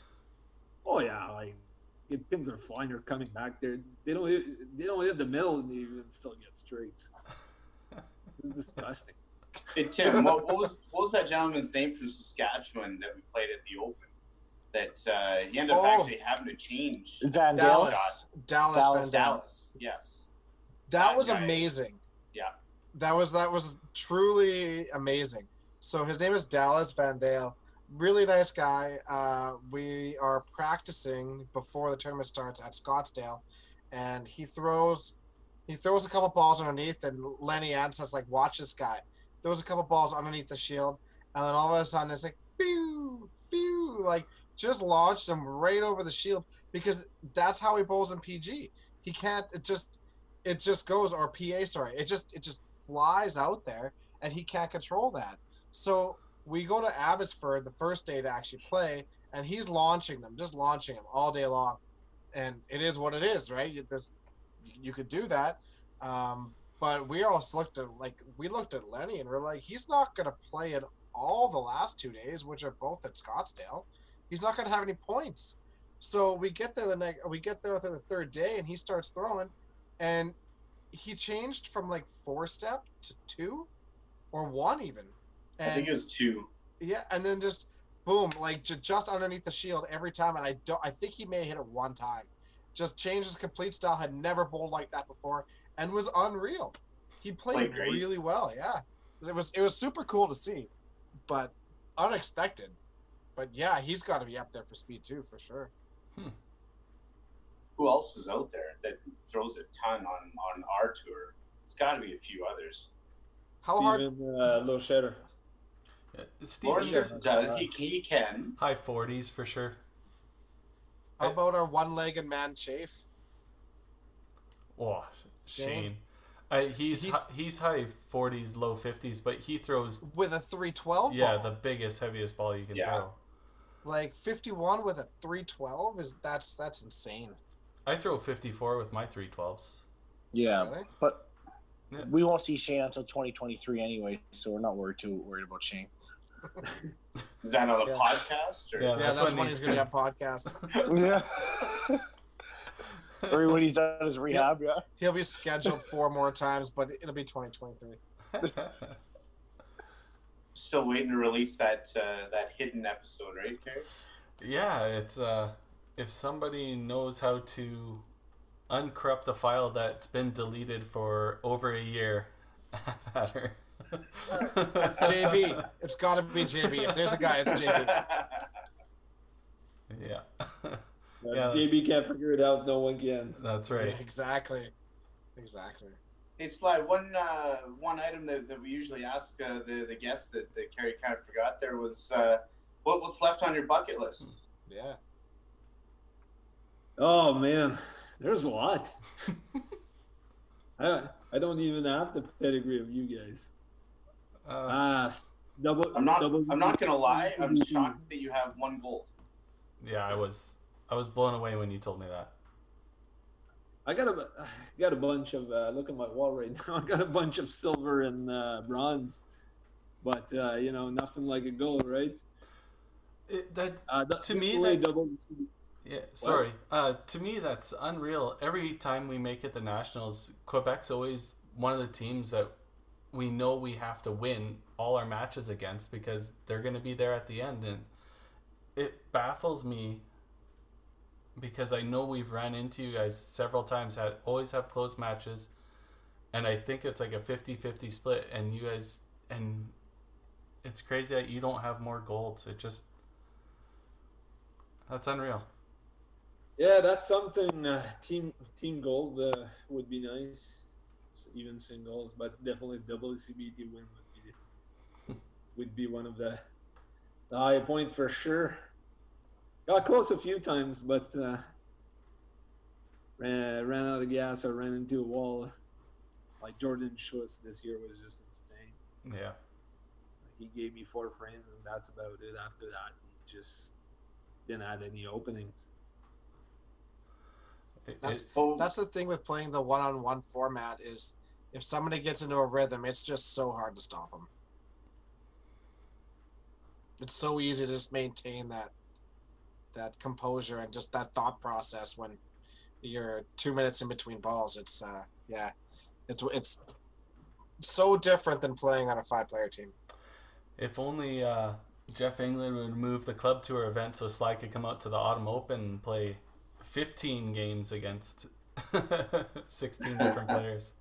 Oh 0.86 1.00
yeah, 1.00 1.30
like 1.32 1.56
the 1.56 1.73
pins 2.18 2.48
are 2.50 2.58
flying, 2.58 2.90
they're 2.90 3.00
coming 3.00 3.28
back 3.34 3.60
there. 3.62 3.80
They 4.06 4.14
don't 4.14 4.28
hit, 4.28 4.78
they 4.78 4.86
don't 4.86 5.04
hit 5.04 5.18
the 5.18 5.26
middle 5.26 5.60
and 5.60 5.70
they 5.70 5.76
even 5.76 6.04
still 6.10 6.34
get 6.42 6.56
straights. 6.56 7.10
It's 8.44 8.50
disgusting. 8.56 9.16
Hey 9.76 9.84
Tim, 9.86 10.24
what, 10.24 10.46
what 10.48 10.58
was 10.58 10.78
what 10.92 11.02
was 11.04 11.12
that 11.14 11.28
gentleman's 11.28 11.74
name 11.74 11.96
from 11.96 12.10
Saskatchewan 12.10 13.00
that 13.00 13.16
we 13.16 13.22
played 13.34 13.50
at 13.54 13.60
the 13.70 13.80
Open? 13.82 13.96
That 14.74 15.14
uh, 15.14 15.48
he 15.50 15.60
ended 15.60 15.76
up 15.76 15.84
Oh. 15.84 15.86
actually 16.02 16.18
having 16.18 16.46
to 16.48 16.56
change 16.56 17.20
Van 17.24 17.56
Dale. 17.56 17.66
Dallas, 17.68 18.26
Dallas, 18.48 18.78
Dallas, 18.84 19.12
Van 19.12 19.22
Dallas. 19.22 19.64
Yes. 19.80 20.16
That 20.90 21.00
That 21.10 21.16
was 21.16 21.30
guy. 21.30 21.42
amazing. 21.44 21.98
Yeah. 22.34 22.44
That 22.96 23.16
was 23.16 23.32
that 23.32 23.50
was 23.50 23.78
truly 23.94 24.90
amazing. 24.90 25.48
So 25.80 26.04
his 26.04 26.20
name 26.20 26.34
is 26.34 26.46
Dallas 26.46 26.92
Van 26.92 27.18
Dale. 27.18 27.56
Really 27.96 28.26
nice 28.26 28.52
guy. 28.52 28.98
Uh, 29.10 29.54
we 29.72 30.18
are 30.18 30.44
practicing 30.52 31.48
before 31.54 31.92
the 31.92 31.98
tournament 31.98 32.28
starts 32.28 32.62
at 32.62 32.72
Scottsdale, 32.72 33.42
and 33.92 34.28
he 34.28 34.46
throws 34.46 35.16
he 35.68 35.76
throws 35.76 36.06
a 36.06 36.10
couple 36.10 36.28
balls 36.30 36.60
underneath, 36.60 37.04
and 37.04 37.24
Lenny 37.40 37.74
Adds 37.74 37.98
says 37.98 38.14
like, 38.14 38.26
"Watch 38.30 38.58
this 38.58 38.74
guy." 38.74 39.00
Throws 39.44 39.62
a 39.62 39.64
couple 39.64 39.84
balls 39.84 40.14
underneath 40.14 40.48
the 40.48 40.56
shield, 40.56 40.98
and 41.36 41.44
then 41.44 41.54
all 41.54 41.74
of 41.74 41.82
a 41.82 41.86
sudden 41.86 42.12
it's 42.12 42.24
like, 42.24 42.38
"Phew, 42.58 43.30
phew!" 43.50 44.02
Like 44.04 44.26
just 44.56 44.82
launched 44.82 45.30
him 45.30 45.46
right 45.46 45.84
over 45.84 46.04
the 46.04 46.12
shield 46.12 46.46
because 46.72 47.06
that's 47.34 47.60
how 47.60 47.76
he 47.78 47.84
bowls 47.84 48.12
in 48.12 48.20
PG. 48.20 48.72
He 49.02 49.12
can't. 49.12 49.46
It 49.54 49.64
just 49.64 49.98
it 50.46 50.60
just 50.60 50.88
goes 50.88 51.14
or 51.14 51.30
PA 51.30 51.66
sorry 51.66 51.94
it 51.98 52.06
just 52.06 52.34
it 52.34 52.44
just 52.44 52.62
flies 52.86 53.38
out 53.38 53.66
there 53.66 53.94
and 54.22 54.34
he 54.34 54.44
can't 54.44 54.70
control 54.70 55.12
that 55.12 55.38
so 55.72 56.18
we 56.46 56.64
go 56.64 56.82
to 56.82 57.00
Abbotsford 57.00 57.64
the 57.66 57.72
first 57.72 58.06
day 58.06 58.22
to 58.22 58.30
actually 58.30 58.60
play 58.70 59.06
and 59.34 59.46
he's 59.46 59.70
launching 59.70 60.22
them 60.22 60.36
just 60.38 60.54
launching 60.54 60.96
them 60.96 61.06
all 61.12 61.32
day 61.32 61.46
long. 61.46 61.78
And 62.34 62.56
it 62.70 62.82
is 62.82 62.98
what 62.98 63.14
it 63.14 63.24
is 63.24 63.52
right? 63.52 63.72
You- 63.72 63.86
you 64.64 64.94
could 64.94 65.10
do 65.10 65.28
that. 65.28 65.60
Um, 66.02 66.54
but 66.80 67.08
we 67.08 67.24
also 67.24 67.58
looked 67.58 67.78
at 67.78 67.90
like 67.98 68.16
we 68.38 68.48
looked 68.50 68.74
at 68.74 68.90
Lenny 68.90 69.20
and 69.20 69.30
we're 69.30 69.40
like 69.40 69.62
he's 69.62 69.88
not 69.88 70.16
going 70.16 70.26
to 70.26 70.36
play 70.50 70.74
it 70.74 70.84
all 71.16 71.48
the 71.50 71.58
last 71.58 71.98
two 72.00 72.12
days 72.12 72.44
which 72.46 72.64
are 72.64 72.76
both 72.82 73.06
at 73.06 73.14
Scottsdale. 73.14 73.86
He's 74.30 74.42
not 74.42 74.56
going 74.56 74.68
to 74.68 74.74
have 74.74 74.84
any 74.84 74.96
points. 74.96 75.56
So 76.00 76.34
we 76.34 76.50
get 76.50 76.76
there 76.76 76.88
the 76.88 76.96
next, 76.98 77.26
we 77.30 77.40
get 77.40 77.62
there 77.62 77.78
the 77.80 77.96
third 77.96 78.32
day, 78.32 78.58
and 78.58 78.68
he 78.68 78.76
starts 78.76 79.10
throwing, 79.10 79.48
and 80.02 80.34
he 80.92 81.16
changed 81.16 81.68
from 81.68 81.88
like 81.90 82.06
four 82.26 82.46
step 82.48 82.84
to 83.04 83.16
two, 83.28 83.68
or 84.34 84.44
one 84.50 84.82
even. 84.82 85.06
I 85.60 85.66
think 85.70 85.88
it 85.88 85.92
was 85.92 86.08
two. 86.08 86.48
Yeah, 86.80 87.04
and 87.12 87.24
then 87.24 87.40
just 87.40 87.68
boom, 88.06 88.32
like 88.40 88.64
j- 88.64 88.76
just 88.82 89.08
underneath 89.10 89.44
the 89.44 89.52
shield 89.52 89.86
every 89.90 90.12
time. 90.12 90.36
And 90.36 90.46
I 90.46 90.54
don't, 90.66 90.80
I 90.84 90.90
think 90.90 91.14
he 91.14 91.26
may 91.26 91.38
have 91.40 91.46
hit 91.48 91.58
it 91.58 91.66
one 91.66 91.94
time. 91.94 92.24
Just 92.74 92.98
changed 92.98 93.28
his 93.28 93.38
complete 93.38 93.74
style. 93.74 93.96
Had 93.96 94.14
never 94.14 94.46
bowled 94.46 94.72
like 94.72 94.90
that 94.92 95.08
before, 95.08 95.46
and 95.78 95.92
was 95.92 96.10
unreal. 96.16 96.74
He 97.22 97.32
played 97.32 97.56
Played 97.56 97.74
great. 97.74 97.92
really 97.94 98.18
well. 98.18 98.52
Yeah, 98.56 98.80
it 99.28 99.34
was 99.34 99.52
it 99.52 99.62
was 99.62 99.76
super 99.78 100.04
cool 100.04 100.28
to 100.28 100.36
see, 100.36 100.68
but 101.28 101.54
unexpected. 101.98 102.70
But 103.36 103.50
yeah, 103.54 103.80
he's 103.80 104.02
got 104.04 104.20
to 104.20 104.26
be 104.26 104.38
up 104.38 104.52
there 104.52 104.64
for 104.64 104.76
speed 104.76 105.04
too, 105.04 105.24
for 105.24 105.40
sure. 105.40 105.70
Who 107.78 107.88
else 107.88 108.16
is 108.18 108.30
out 108.30 108.52
there 108.52 108.76
that 108.84 109.00
throws 109.32 109.58
a 109.58 109.64
ton 109.84 110.02
on 110.06 110.06
on 110.06 110.64
our 110.80 110.94
tour? 110.94 111.34
It's 111.64 111.74
got 111.74 111.94
to 111.94 112.02
be 112.02 112.14
a 112.14 112.20
few 112.20 112.46
others. 112.52 112.90
How 113.62 113.80
hard? 113.82 114.02
Steven 114.02 114.36
uh, 114.40 114.64
Loschetter. 114.66 115.14
Uh, 115.14 115.16
Lawrence 116.18 116.52
Stevens, 116.52 117.12
does. 117.24 117.58
He, 117.58 117.66
he 117.76 118.02
can. 118.02 118.54
high 118.58 118.76
40s 118.76 119.32
for 119.32 119.46
sure. 119.46 119.74
How 121.20 121.32
about 121.32 121.56
our 121.56 121.66
one-legged 121.66 122.26
man, 122.28 122.54
Chafe? 122.56 122.92
Oh, 124.80 125.06
Shane. 125.46 125.98
Uh, 126.52 126.62
he's 126.66 127.04
He- 127.04 127.10
hi- 127.10 127.26
he's 127.34 127.58
high 127.60 127.86
40s, 128.12 128.56
low 128.56 128.76
50s, 128.76 129.24
but 129.24 129.40
he 129.40 129.58
throws 129.58 130.02
with 130.16 130.34
a 130.34 130.40
312 130.40 131.14
yeah 131.14 131.36
ball. 131.36 131.44
the 131.44 131.52
biggest, 131.52 132.00
heaviest 132.00 132.38
ball 132.38 132.56
you 132.56 132.66
can 132.66 132.76
Yeah. 132.76 132.90
throw. 132.90 133.14
like 133.86 134.16
51 134.16 134.86
with 134.86 134.98
a 134.98 135.08
312 135.22 136.00
is 136.00 136.14
that's 136.24 136.56
that's 136.56 136.84
insane 136.84 137.36
I 137.86 137.98
throw 137.98 138.18
54 138.18 138.78
with 138.78 138.94
my 138.94 139.06
312s. 139.06 139.82
Yeah, 140.32 140.64
Really? 140.70 140.86
but 141.02 141.28
Yeah. 141.92 142.06
we 142.06 142.24
won't 142.24 142.44
see 142.46 142.56
Shane 142.58 142.82
until 142.82 143.04
2023 143.04 143.82
anyway, 143.82 144.22
so 144.32 144.52
we're 144.52 144.60
not 144.62 144.78
worried 144.78 145.00
too 145.00 145.16
worried 145.16 145.44
about 145.44 145.62
Shane. 145.64 145.88
Is 147.44 147.52
that 147.52 147.70
on 147.70 147.86
the 147.86 147.92
Yeah. 147.92 147.98
podcast? 147.98 148.74
Or? 148.74 148.82
Yeah. 148.82 148.90
yeah 148.90 148.96
that's 148.98 149.20
that's, 149.20 149.32
when 149.32 149.40
when 149.40 149.48
he's 149.48 149.60
he's 149.60 149.68
gonna 149.68 149.78
have 149.80 149.90
podcast 149.90 150.54
Yeah. 151.90 151.98
or 153.32 153.48
when 153.50 153.62
he's 153.64 153.74
done 153.76 154.04
his 154.06 154.18
rehab, 154.20 154.62
yeah. 154.62 154.80
he'll 154.96 155.14
be 155.14 155.24
scheduled 155.24 155.82
four 155.86 156.10
more 156.10 156.32
times 156.32 156.70
but 156.70 156.92
it'll 157.02 157.14
be 157.14 157.24
2023 157.24 157.96
Still 160.56 160.88
waiting 160.88 161.10
to 161.10 161.18
release 161.18 161.56
that 161.58 161.88
uh, 161.96 162.30
that 162.32 162.52
hidden 162.58 162.86
episode, 162.86 163.36
right, 163.36 163.58
Kerry? 163.64 163.82
yeah, 164.44 164.86
it's 164.86 165.20
uh, 165.20 165.50
if 165.98 166.10
somebody 166.10 166.76
knows 166.76 167.20
how 167.20 167.40
to 167.40 168.00
uncorrupt 168.70 169.26
the 169.26 169.34
file 169.34 169.70
that's 169.70 170.08
been 170.08 170.32
deleted 170.32 170.84
for 170.84 171.40
over 171.44 171.74
a 171.76 171.82
year, 171.82 172.28
I've 172.74 173.16
at 173.16 173.30
her. 173.32 173.54
jb 175.04 175.70
it's 175.82 175.96
got 175.96 176.16
to 176.16 176.22
be 176.34 176.44
jb 176.44 176.88
if 176.90 176.96
there's 176.96 177.14
a 177.14 177.18
guy 177.18 177.38
it's 177.38 177.52
jb 177.54 178.06
yeah, 180.02 180.20
Yeah, 181.24 181.52
JB 181.56 181.86
can't 181.86 182.06
figure 182.08 182.32
it 182.34 182.42
out. 182.42 182.66
No 182.66 182.80
one 182.80 183.00
can. 183.00 183.34
that's 183.42 183.72
right. 183.72 183.96
exactly 184.02 184.70
exactly 185.38 185.90
Hey 186.38 186.48
Sly, 186.48 186.80
one 186.80 187.16
uh, 187.16 187.58
one 187.80 188.00
item 188.00 188.26
that, 188.26 188.48
that 188.48 188.60
we 188.62 188.70
usually 188.70 189.06
ask 189.06 189.40
uh, 189.42 189.60
the 189.66 189.86
the 189.88 189.96
guests 189.96 190.30
that, 190.30 190.54
that 190.56 190.76
Kerry 190.76 190.96
kind 191.02 191.14
of 191.16 191.26
forgot 191.26 191.60
there 191.60 191.78
was 191.78 192.12
uh, 192.12 192.40
what 192.84 193.02
what's 193.02 193.22
left 193.22 193.44
on 193.44 193.54
your 193.54 193.68
bucket 193.68 194.00
list? 194.00 194.26
yeah 194.70 194.94
Oh 196.98 197.34
man, 197.34 197.78
there's 198.20 198.44
a 198.44 198.50
lot. 198.50 198.92
I 200.80 201.04
I 201.32 201.40
don't 201.40 201.60
even 201.60 201.86
have 201.86 202.14
the 202.14 202.22
pedigree 202.42 202.80
of 202.80 202.90
you 202.90 203.04
guys. 203.04 203.50
Uh, 204.48 204.68
Ah, 204.70 205.18
double. 205.62 205.92
I'm 205.96 206.06
not 206.06 206.20
Double, 206.22 206.46
I'm 206.50 206.60
not 206.60 206.80
gonna 206.80 206.96
lie, 206.96 207.34
I'm 207.40 207.56
shocked 207.66 208.10
that 208.10 208.20
you 208.22 208.32
have 208.32 208.54
one 208.58 208.80
gold. 208.82 209.06
yeah, 209.86 210.06
I 210.06 210.16
was 210.16 210.58
I 210.90 210.96
was 210.96 211.10
blown 211.10 211.34
away 211.34 211.56
when 211.56 211.72
you 211.72 211.80
told 211.80 212.00
me 212.00 212.08
that. 212.08 212.32
I 213.86 213.94
got 213.94 214.08
a 214.08 214.28
I 214.40 214.46
got 214.80 214.94
a 214.94 214.96
bunch 214.98 215.34
of 215.34 215.52
uh, 215.52 215.70
look 215.70 215.90
at 215.90 215.96
my 215.96 216.08
wall 216.08 216.34
right 216.36 216.56
now. 216.68 216.76
I 216.76 216.82
got 216.82 217.02
a 217.02 217.06
bunch 217.06 217.38
of 217.40 217.50
silver 217.50 218.02
and 218.04 218.30
uh, 218.30 218.62
bronze, 218.68 219.22
but 220.04 220.32
uh, 220.34 220.56
you 220.56 220.72
know 220.72 220.90
nothing 220.90 221.26
like 221.26 221.46
a 221.46 221.52
gold, 221.52 221.86
right? 221.88 222.14
It, 223.30 223.54
that 223.56 223.74
Uh, 223.90 224.06
th- 224.06 224.22
To 224.24 224.36
me, 224.36 224.58
that- 224.64 224.82
double. 224.82 225.10
Yeah, 225.86 226.00
sorry. 226.14 226.54
Uh, 226.72 226.94
to 227.08 227.20
me, 227.20 227.40
that's 227.40 227.74
unreal. 227.82 228.38
Every 228.42 228.74
time 228.76 229.10
we 229.10 229.18
make 229.18 229.44
it 229.44 229.52
the 229.52 229.60
Nationals, 229.60 230.32
Quebec's 230.48 230.90
always 230.90 231.36
one 231.58 231.74
of 231.74 231.80
the 231.80 231.88
teams 231.88 232.32
that 232.32 232.52
we 233.14 233.30
know 233.30 233.56
we 233.56 233.74
have 233.74 234.02
to 234.02 234.12
win 234.12 234.58
all 234.78 234.96
our 234.96 235.06
matches 235.06 235.48
against 235.48 235.92
because 235.92 236.34
they're 236.46 236.62
going 236.62 236.74
to 236.74 236.80
be 236.80 236.94
there 236.94 237.14
at 237.14 237.28
the 237.28 237.42
end. 237.42 237.64
And 237.64 237.80
it 238.76 239.12
baffles 239.12 239.64
me 239.64 240.02
because 241.40 241.72
I 241.72 241.82
know 241.82 242.06
we've 242.06 242.32
ran 242.32 242.56
into 242.56 242.84
you 242.84 242.94
guys 242.94 243.18
several 243.18 243.64
times, 243.64 243.96
had 243.96 244.14
always 244.26 244.52
have 244.52 244.70
close 244.70 244.98
matches. 244.98 245.52
And 246.34 246.48
I 246.48 246.56
think 246.56 246.84
it's 246.84 247.00
like 247.00 247.14
a 247.14 247.20
50 247.20 247.56
50 247.56 247.90
split. 247.92 248.28
And 248.34 248.54
you 248.54 248.64
guys, 248.64 249.04
and 249.30 249.68
it's 250.66 250.82
crazy 250.82 251.14
that 251.16 251.30
you 251.30 251.40
don't 251.40 251.62
have 251.62 251.80
more 251.80 252.04
golds. 252.06 252.48
It 252.48 252.58
just, 252.58 252.86
that's 254.90 255.08
unreal. 255.08 255.44
Yeah, 256.58 256.82
that's 256.82 257.08
something. 257.08 257.66
Uh, 257.66 257.84
team 258.04 258.34
team 258.62 258.82
gold 258.82 259.20
uh, 259.20 259.46
would 259.70 259.90
be 259.90 260.00
nice, 260.00 260.63
even 261.34 261.60
singles, 261.60 262.14
but 262.18 262.44
definitely 262.44 262.80
WCBT 262.80 263.72
win 263.72 263.84
would 263.84 264.14
be 265.08 265.14
would 265.58 265.76
be 265.76 265.88
one 265.88 266.06
of 266.06 266.18
the, 266.18 266.40
the 267.30 267.38
high 267.38 267.60
point 267.60 267.92
for 267.92 268.10
sure. 268.10 268.58
Got 269.68 269.86
close 269.86 270.12
a 270.12 270.18
few 270.18 270.40
times, 270.40 270.82
but 270.82 271.16
uh, 271.16 271.38
ran 273.18 273.66
ran 273.66 273.86
out 273.86 274.02
of 274.02 274.10
gas 274.10 274.44
or 274.46 274.56
ran 274.56 274.74
into 274.74 275.00
a 275.00 275.04
wall. 275.04 275.52
Like 276.42 276.58
Jordan 276.58 276.92
Schultz 276.98 277.38
this 277.38 277.64
year 277.64 277.78
was 277.80 278.00
just 278.00 278.24
insane. 278.28 279.18
Yeah. 279.18 279.32
He 280.38 280.50
gave 280.62 280.74
me 280.74 280.84
four 280.84 281.10
frames, 281.10 281.46
and 281.48 281.64
that's 281.64 281.90
about 281.90 282.20
it. 282.22 282.36
After 282.46 282.66
that, 282.66 282.92
he 283.02 283.38
just 283.38 283.74
didn't 284.48 284.64
have 284.64 284.82
any 284.82 285.06
openings. 285.06 285.68
It- 287.88 288.02
That's- 288.02 288.22
it- 288.24 288.28
Oh, 288.36 288.56
that's 288.58 288.76
the 288.76 288.86
thing 288.86 289.08
with 289.08 289.24
playing 289.24 289.52
the 289.52 289.62
one-on-one 289.62 290.24
format 290.32 290.80
is 290.82 291.16
if 291.52 291.64
somebody 291.64 292.00
gets 292.00 292.22
into 292.22 292.36
a 292.36 292.46
rhythm 292.46 292.86
it's 292.86 293.04
just 293.04 293.36
so 293.36 293.52
hard 293.52 293.76
to 293.76 293.82
stop 293.82 294.10
them 294.12 294.28
it's 297.02 297.14
so 297.14 297.40
easy 297.40 297.66
to 297.66 297.72
just 297.72 297.92
maintain 297.92 298.48
that 298.50 298.72
that 299.74 299.98
composure 300.00 300.60
and 300.60 300.72
just 300.72 300.92
that 300.94 301.14
thought 301.14 301.40
process 301.42 301.98
when 301.98 302.18
you're 302.82 303.24
two 303.38 303.54
minutes 303.54 303.82
in 303.82 303.88
between 303.88 304.20
balls. 304.20 304.56
It's 304.58 304.82
uh 304.82 305.04
yeah 305.28 305.52
it's 306.08 306.24
it's 306.34 306.62
so 307.60 307.98
different 307.98 308.42
than 308.42 308.54
playing 308.54 308.90
on 308.90 308.98
a 308.98 309.04
five 309.04 309.28
player 309.28 309.48
team. 309.50 309.72
If 310.58 310.78
only 310.78 311.24
uh, 311.24 311.54
Jeff 311.94 312.20
England 312.20 312.56
would 312.56 312.76
move 312.78 313.06
the 313.06 313.14
club 313.14 313.42
tour 313.42 313.66
event 313.66 313.96
so 313.96 314.08
Sly 314.08 314.36
could 314.36 314.52
come 314.52 314.66
out 314.66 314.80
to 314.82 314.90
the 314.90 314.98
Autumn 314.98 315.28
Open 315.28 315.60
and 315.60 315.82
play 315.82 316.18
15 316.64 317.34
games 317.34 317.72
against 317.72 318.28
16 319.44 319.98
different 319.98 320.30
players. 320.36 320.74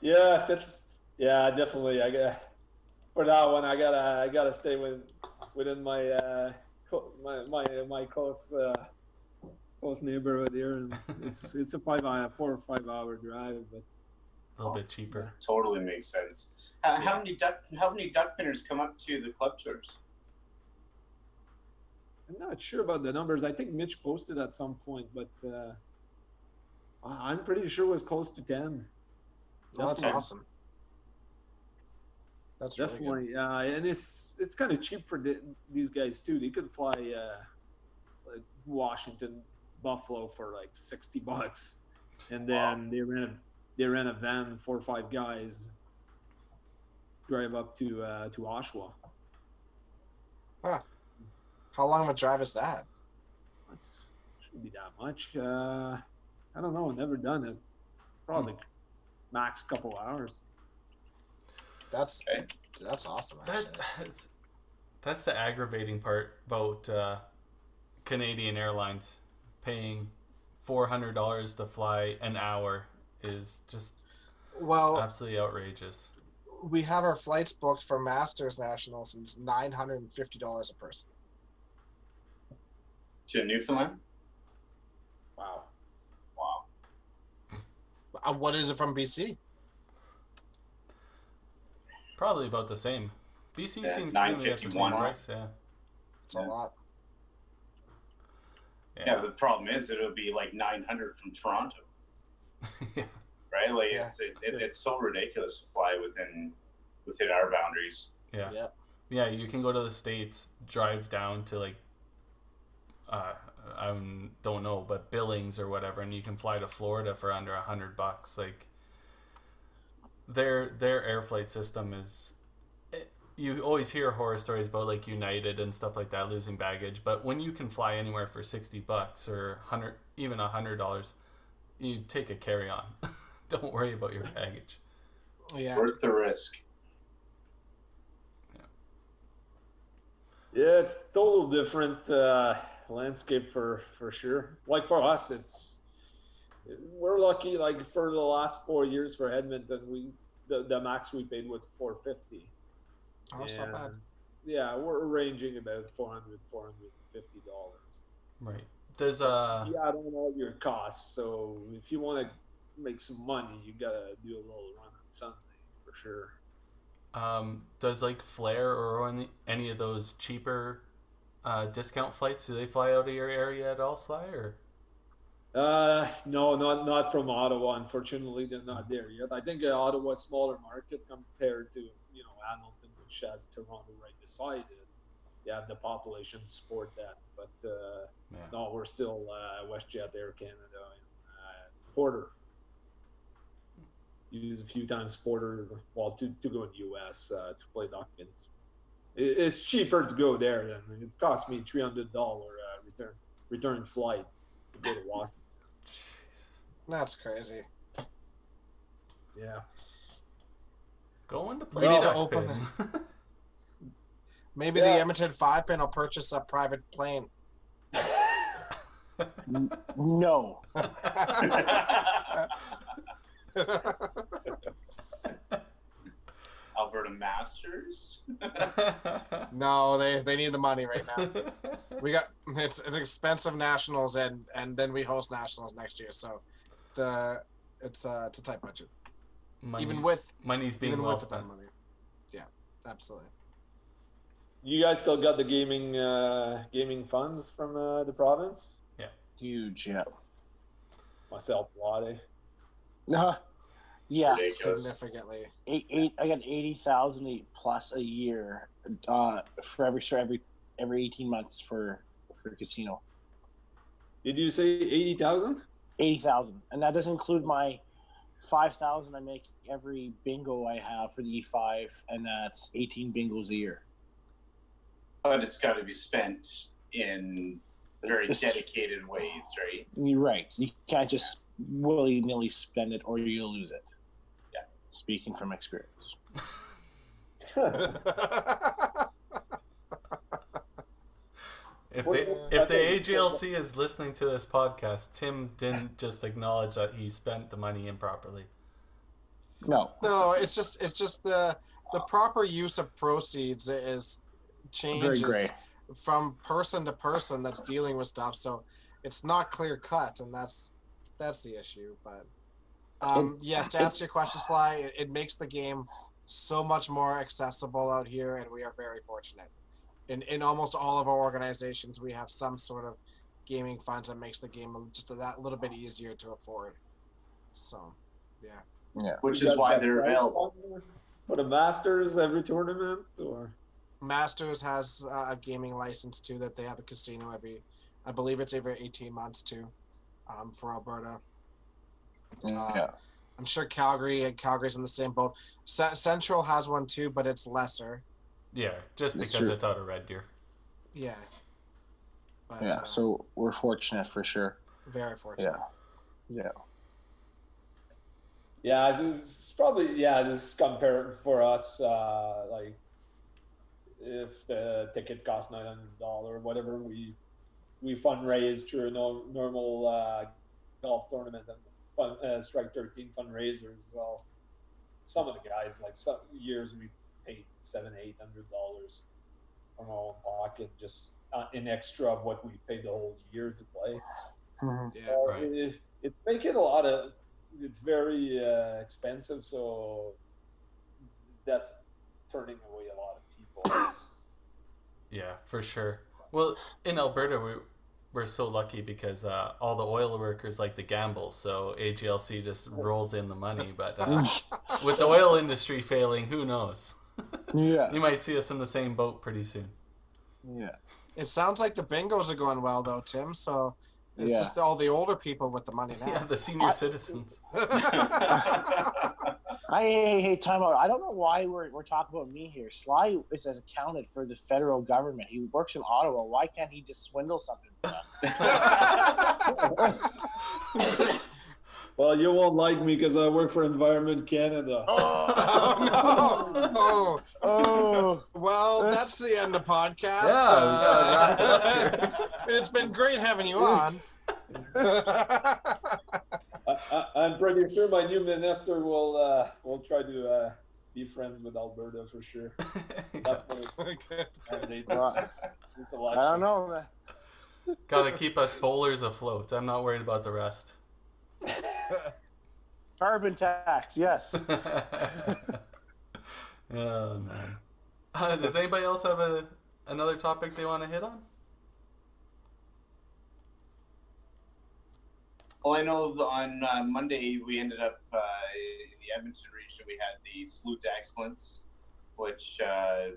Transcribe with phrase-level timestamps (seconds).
[0.00, 0.82] Yeah, it's
[1.18, 2.02] yeah, definitely.
[2.02, 2.42] I got
[3.14, 3.64] for that one.
[3.64, 5.00] I gotta I gotta stay with
[5.54, 6.52] within my uh
[6.88, 8.74] clo- my my my close uh
[9.80, 13.82] close neighborhood here, and it's it's a five hour four or five hour drive, but
[14.58, 15.32] A little bit cheaper.
[15.44, 16.50] totally makes sense.
[16.82, 19.88] How, how many duck how many duck pinners come up to the club tours?
[22.40, 23.44] I'm not sure about the numbers.
[23.44, 25.72] I think Mitch posted at some point, but uh,
[27.04, 28.84] I'm pretty sure it was close to ten.
[29.76, 30.44] well, that's awesome
[32.60, 32.92] that's really.
[32.92, 35.40] Definitely, uh, and it's it's kind of cheap for the,
[35.72, 36.38] these guys too.
[36.38, 39.42] They could fly uh, like Washington,
[39.82, 41.74] Buffalo for like sixty bucks,
[42.30, 43.30] and then they rent a
[43.76, 45.68] they rent a van, four or five guys,
[47.28, 48.92] drive up to uh, to Oshawa.
[51.76, 52.84] How long of a drive is that?
[53.68, 53.96] That's,
[54.44, 55.36] shouldn't be that much.
[55.36, 55.96] Uh,
[56.56, 56.90] I don't know.
[56.90, 57.56] Never done it.
[58.26, 58.54] Probably
[59.32, 60.44] max couple hours.
[61.90, 62.44] That's Okay.
[62.88, 63.38] that's awesome.
[63.46, 63.66] That
[63.98, 64.28] that's,
[65.02, 67.16] that's the aggravating part about uh,
[68.04, 69.18] Canadian Airlines
[69.64, 70.10] paying
[70.60, 72.86] four hundred dollars to fly an hour
[73.22, 73.96] is just
[74.60, 76.12] Well, absolutely outrageous.
[76.62, 80.70] we have our flights booked for Masters Nationals, and it's nine hundred and fifty dollars
[80.70, 81.08] a person.
[83.28, 83.98] To Newfoundland?
[85.36, 85.64] Wow.
[86.36, 86.64] Wow.
[88.24, 89.36] Uh, what is it from BC?
[92.16, 93.10] Probably about the same.
[93.56, 95.28] BC Yeah, seems to be at the same price.
[95.28, 95.46] Yeah.
[96.24, 96.46] It's Yeah.
[96.46, 96.72] a lot.
[98.96, 99.20] Yeah.
[99.20, 101.76] the problem is it'll be like 900 from Toronto,
[102.94, 103.04] yeah.
[103.52, 103.74] right?
[103.74, 104.06] Like Yeah.
[104.06, 106.52] it's it, it, it's so ridiculous to fly within
[107.04, 108.10] within our boundaries.
[108.32, 108.50] Yeah.
[108.52, 108.76] Yep.
[109.10, 111.74] Yeah, you can go to the states, drive down to like,
[113.08, 113.34] uh,
[113.76, 113.86] I
[114.42, 117.62] don't know, but Billings or whatever, and you can fly to Florida for under a
[117.62, 118.36] hundred bucks.
[118.38, 118.66] Like,
[120.28, 122.34] their their air flight system is.
[122.92, 127.02] it- You always hear horror stories about like United and stuff like that losing baggage,
[127.04, 131.14] but when you can fly anywhere for sixty bucks or hundred, even a hundred dollars,
[131.80, 132.84] you take a carry on.
[133.50, 134.80] don't worry about your baggage.
[135.56, 135.78] Yeah.
[135.78, 136.56] Worth the risk.
[140.52, 142.54] Yeah, it's total different uh,
[142.88, 144.58] landscape for for sure.
[144.66, 145.76] Like for us, it's
[146.92, 147.56] we're lucky.
[147.56, 150.10] Like for the last four years for Edmonton, we
[150.48, 152.46] the, the max we paid was four fifty.
[153.32, 153.92] Oh, it's not bad.
[154.46, 157.80] Yeah, we're ranging about 400 450 dollars.
[158.40, 158.64] Right.
[158.96, 161.14] Does uh Yeah, I don't know your costs.
[161.14, 162.34] So if you want to
[162.80, 165.36] make some money, you gotta do a little run on Sunday
[165.84, 166.28] for sure.
[167.14, 170.82] Um, does like Flair or any, any of those cheaper
[171.44, 174.24] uh, discount flights do they fly out of your area at all, Sly?
[174.26, 174.54] Or
[175.54, 177.74] Uh, no, not not from Ottawa.
[177.76, 179.30] Unfortunately, they're not there yet.
[179.30, 184.18] I think uh, Ottawa's smaller market compared to you know Hamilton, which has Toronto right
[184.20, 184.88] beside it.
[185.44, 190.82] Yeah, the population support that, but uh, yeah, no, we're still uh, WestJet, Air Canada,
[190.94, 192.28] and uh, Porter.
[194.30, 197.30] Use a few times Porter, well, to, to go in the U.S.
[197.30, 198.46] Uh, to play Duckpins.
[199.16, 203.14] It, it's cheaper to go there than it cost me three hundred dollar uh, return
[203.50, 204.24] return flight
[204.72, 205.40] to go to Washington.
[205.86, 206.64] Jesus.
[206.88, 207.62] That's crazy.
[209.36, 209.60] Yeah.
[211.26, 212.86] going to play We to open pin.
[214.56, 214.86] Maybe Yeah.
[214.94, 217.28] the Edmonton Five Pin will purchase a private plane.
[219.96, 220.60] No.
[226.78, 228.20] Alberta Masters.
[229.52, 231.28] no, they they need the money right now.
[232.00, 232.24] We got
[232.56, 236.12] it's an expensive nationals and and then we host nationals next year.
[236.12, 236.40] So
[236.96, 237.42] the
[237.80, 238.88] it's uh it's a tight budget.
[239.62, 241.46] Money, Even with money's being even well spent.
[241.46, 241.62] money.
[242.32, 242.44] Yeah,
[242.86, 243.28] absolutely.
[244.62, 248.68] You guys still got the gaming uh, gaming funds from uh, the province?
[248.98, 249.06] Yeah,
[249.38, 250.04] huge, yeah.
[251.30, 252.20] Myself, Wade.
[253.14, 253.34] Uh,
[254.14, 254.34] yeah.
[254.34, 255.46] Significantly.
[255.66, 258.68] Eight, eight, I got eighty thousand plus a year
[259.08, 260.40] uh, for every for every
[260.78, 262.04] every eighteen months for
[262.42, 263.00] for casino.
[264.24, 265.62] Did you say eighty thousand?
[265.98, 267.80] Eighty thousand, and that doesn't include my
[268.48, 273.12] five thousand I make every bingo I have for the E five, and that's eighteen
[273.12, 273.82] bingos a year.
[275.24, 276.46] But it's got to be spent
[276.92, 277.58] in
[278.02, 279.86] very This- dedicated ways, right?
[279.96, 280.52] You're right.
[280.56, 281.38] You can't just
[281.70, 283.84] willy nilly spend it, or you'll lose it.
[284.94, 284.98] Yeah.
[284.98, 286.16] Speaking from experience.
[291.94, 296.94] If they if the AGLC is listening to this podcast, Tim didn't just acknowledge that
[296.94, 298.46] he spent the money improperly.
[299.64, 299.92] No.
[300.02, 301.56] no, it's just it's just the
[301.92, 304.20] the proper use of proceeds is
[304.72, 305.50] Very changes
[305.94, 308.34] from person to person that's dealing with stuff.
[308.34, 308.64] So
[309.04, 310.72] it's not clear cut, and that's
[311.16, 311.94] that's the issue.
[312.02, 312.26] But
[313.04, 315.86] um, yes, to answer your question, Sly, it, it makes the game
[316.24, 319.50] so much more accessible out here, and we are very fortunate.
[320.08, 322.96] In in almost all of our organizations, we have some sort of
[323.46, 326.74] gaming funds that makes the game just a, that little bit easier to afford.
[327.52, 327.92] So,
[328.42, 328.50] yeah.
[329.02, 329.16] Yeah.
[329.20, 330.54] Which is why they're prize available.
[331.26, 333.50] for the Masters every tournament, or
[334.00, 337.60] Masters has uh, a gaming license too that they have a casino every,
[338.06, 339.66] I believe it's every 18 months too,
[340.28, 341.18] um, for Alberta.
[342.44, 342.86] Uh, yeah.
[343.38, 345.34] I'm sure Calgary and Calgary's in the same boat.
[345.64, 348.02] C- Central has one too, but it's lesser.
[348.52, 349.54] Yeah, just because true.
[349.54, 350.24] it's out of Red Deer.
[350.94, 351.14] Yeah.
[352.48, 352.68] But yeah.
[352.68, 354.58] uh, So we're fortunate for sure.
[354.86, 355.58] very fortunate.
[356.28, 356.50] Yeah.
[358.62, 360.22] Yeah, this is probably yeah.
[360.22, 361.80] This is compared for us.
[361.80, 362.78] Uh, like
[364.00, 367.14] if the ticket costs nine hundred dollar, or whatever we
[367.82, 370.24] we fundraise through a no, normal uh,
[370.80, 371.58] golf tournament and
[371.96, 373.90] fun uh, strike thirteen fundraisers.
[373.92, 374.24] Well,
[375.04, 376.88] some of the guys like some years we
[377.26, 379.02] paid seven eight hundred dollars
[379.76, 383.56] from our own pocket just uh, in extra of what we paid the whole year
[383.58, 384.00] to play.
[384.62, 384.92] Mhm.
[384.94, 385.04] Yeah.
[385.06, 385.42] So right.
[385.42, 387.12] it, it's making a lot of.
[387.60, 390.14] It's very uh, expensive, so
[391.44, 391.82] that's
[392.30, 393.92] turning away a lot of people.
[395.10, 396.00] Yeah, for sure.
[396.32, 397.52] Well, in Alberta, we
[398.14, 402.68] we're so lucky because uh, all the oil workers like to gamble, so AGLC just
[402.70, 403.72] rolls in the money.
[403.76, 404.24] But uh,
[404.84, 406.94] with the oil industry failing, who knows?
[407.54, 407.92] yeah.
[407.92, 409.68] You might see us in the same boat pretty soon.
[410.48, 410.76] Yeah.
[411.16, 413.34] It sounds like the bingos are going well though, Tim.
[413.34, 413.74] So
[414.16, 414.38] it's Yeah.
[414.38, 416.06] just all the older people with the money now.
[416.12, 417.40] Yeah, the senior I- citizens.
[419.76, 420.74] Hey, hey, hey, time out.
[420.74, 422.70] I don't know why we're, we're talking about me here.
[422.70, 425.28] Sly is an accountant for the federal government.
[425.28, 426.22] He works in Ottawa.
[426.22, 428.18] Why can't he just swindle something for us?
[431.96, 434.84] well, you won't like me because I work for Environment Canada.
[434.86, 436.64] oh no!
[436.76, 440.28] Oh, oh, well, that's the end of the podcast.
[440.28, 441.90] Yeah, we gotta uh, wrap it up here.
[442.00, 442.14] it's,
[442.46, 443.98] it's been great having you on.
[446.92, 450.52] I, I, I'm pretty sure my new minister will uh, will try to uh,
[450.94, 452.52] be friends with Alberta for sure.
[453.12, 453.42] That's
[455.92, 456.74] Well, I don't know.
[456.74, 457.76] man.
[457.88, 459.52] Gotta keep us bowlers afloat.
[459.52, 460.74] I'm not worried about the rest.
[463.00, 464.40] Carbon tax, yes.
[466.72, 467.56] oh man.
[468.14, 469.48] Uh, does anybody else have a
[469.88, 471.18] another topic they want to hit on?
[475.64, 478.18] Well, I know on uh, Monday we ended up uh,
[478.92, 479.86] in the Edmonton region.
[479.86, 481.62] We had the Salute to Excellence,
[482.16, 483.16] which uh,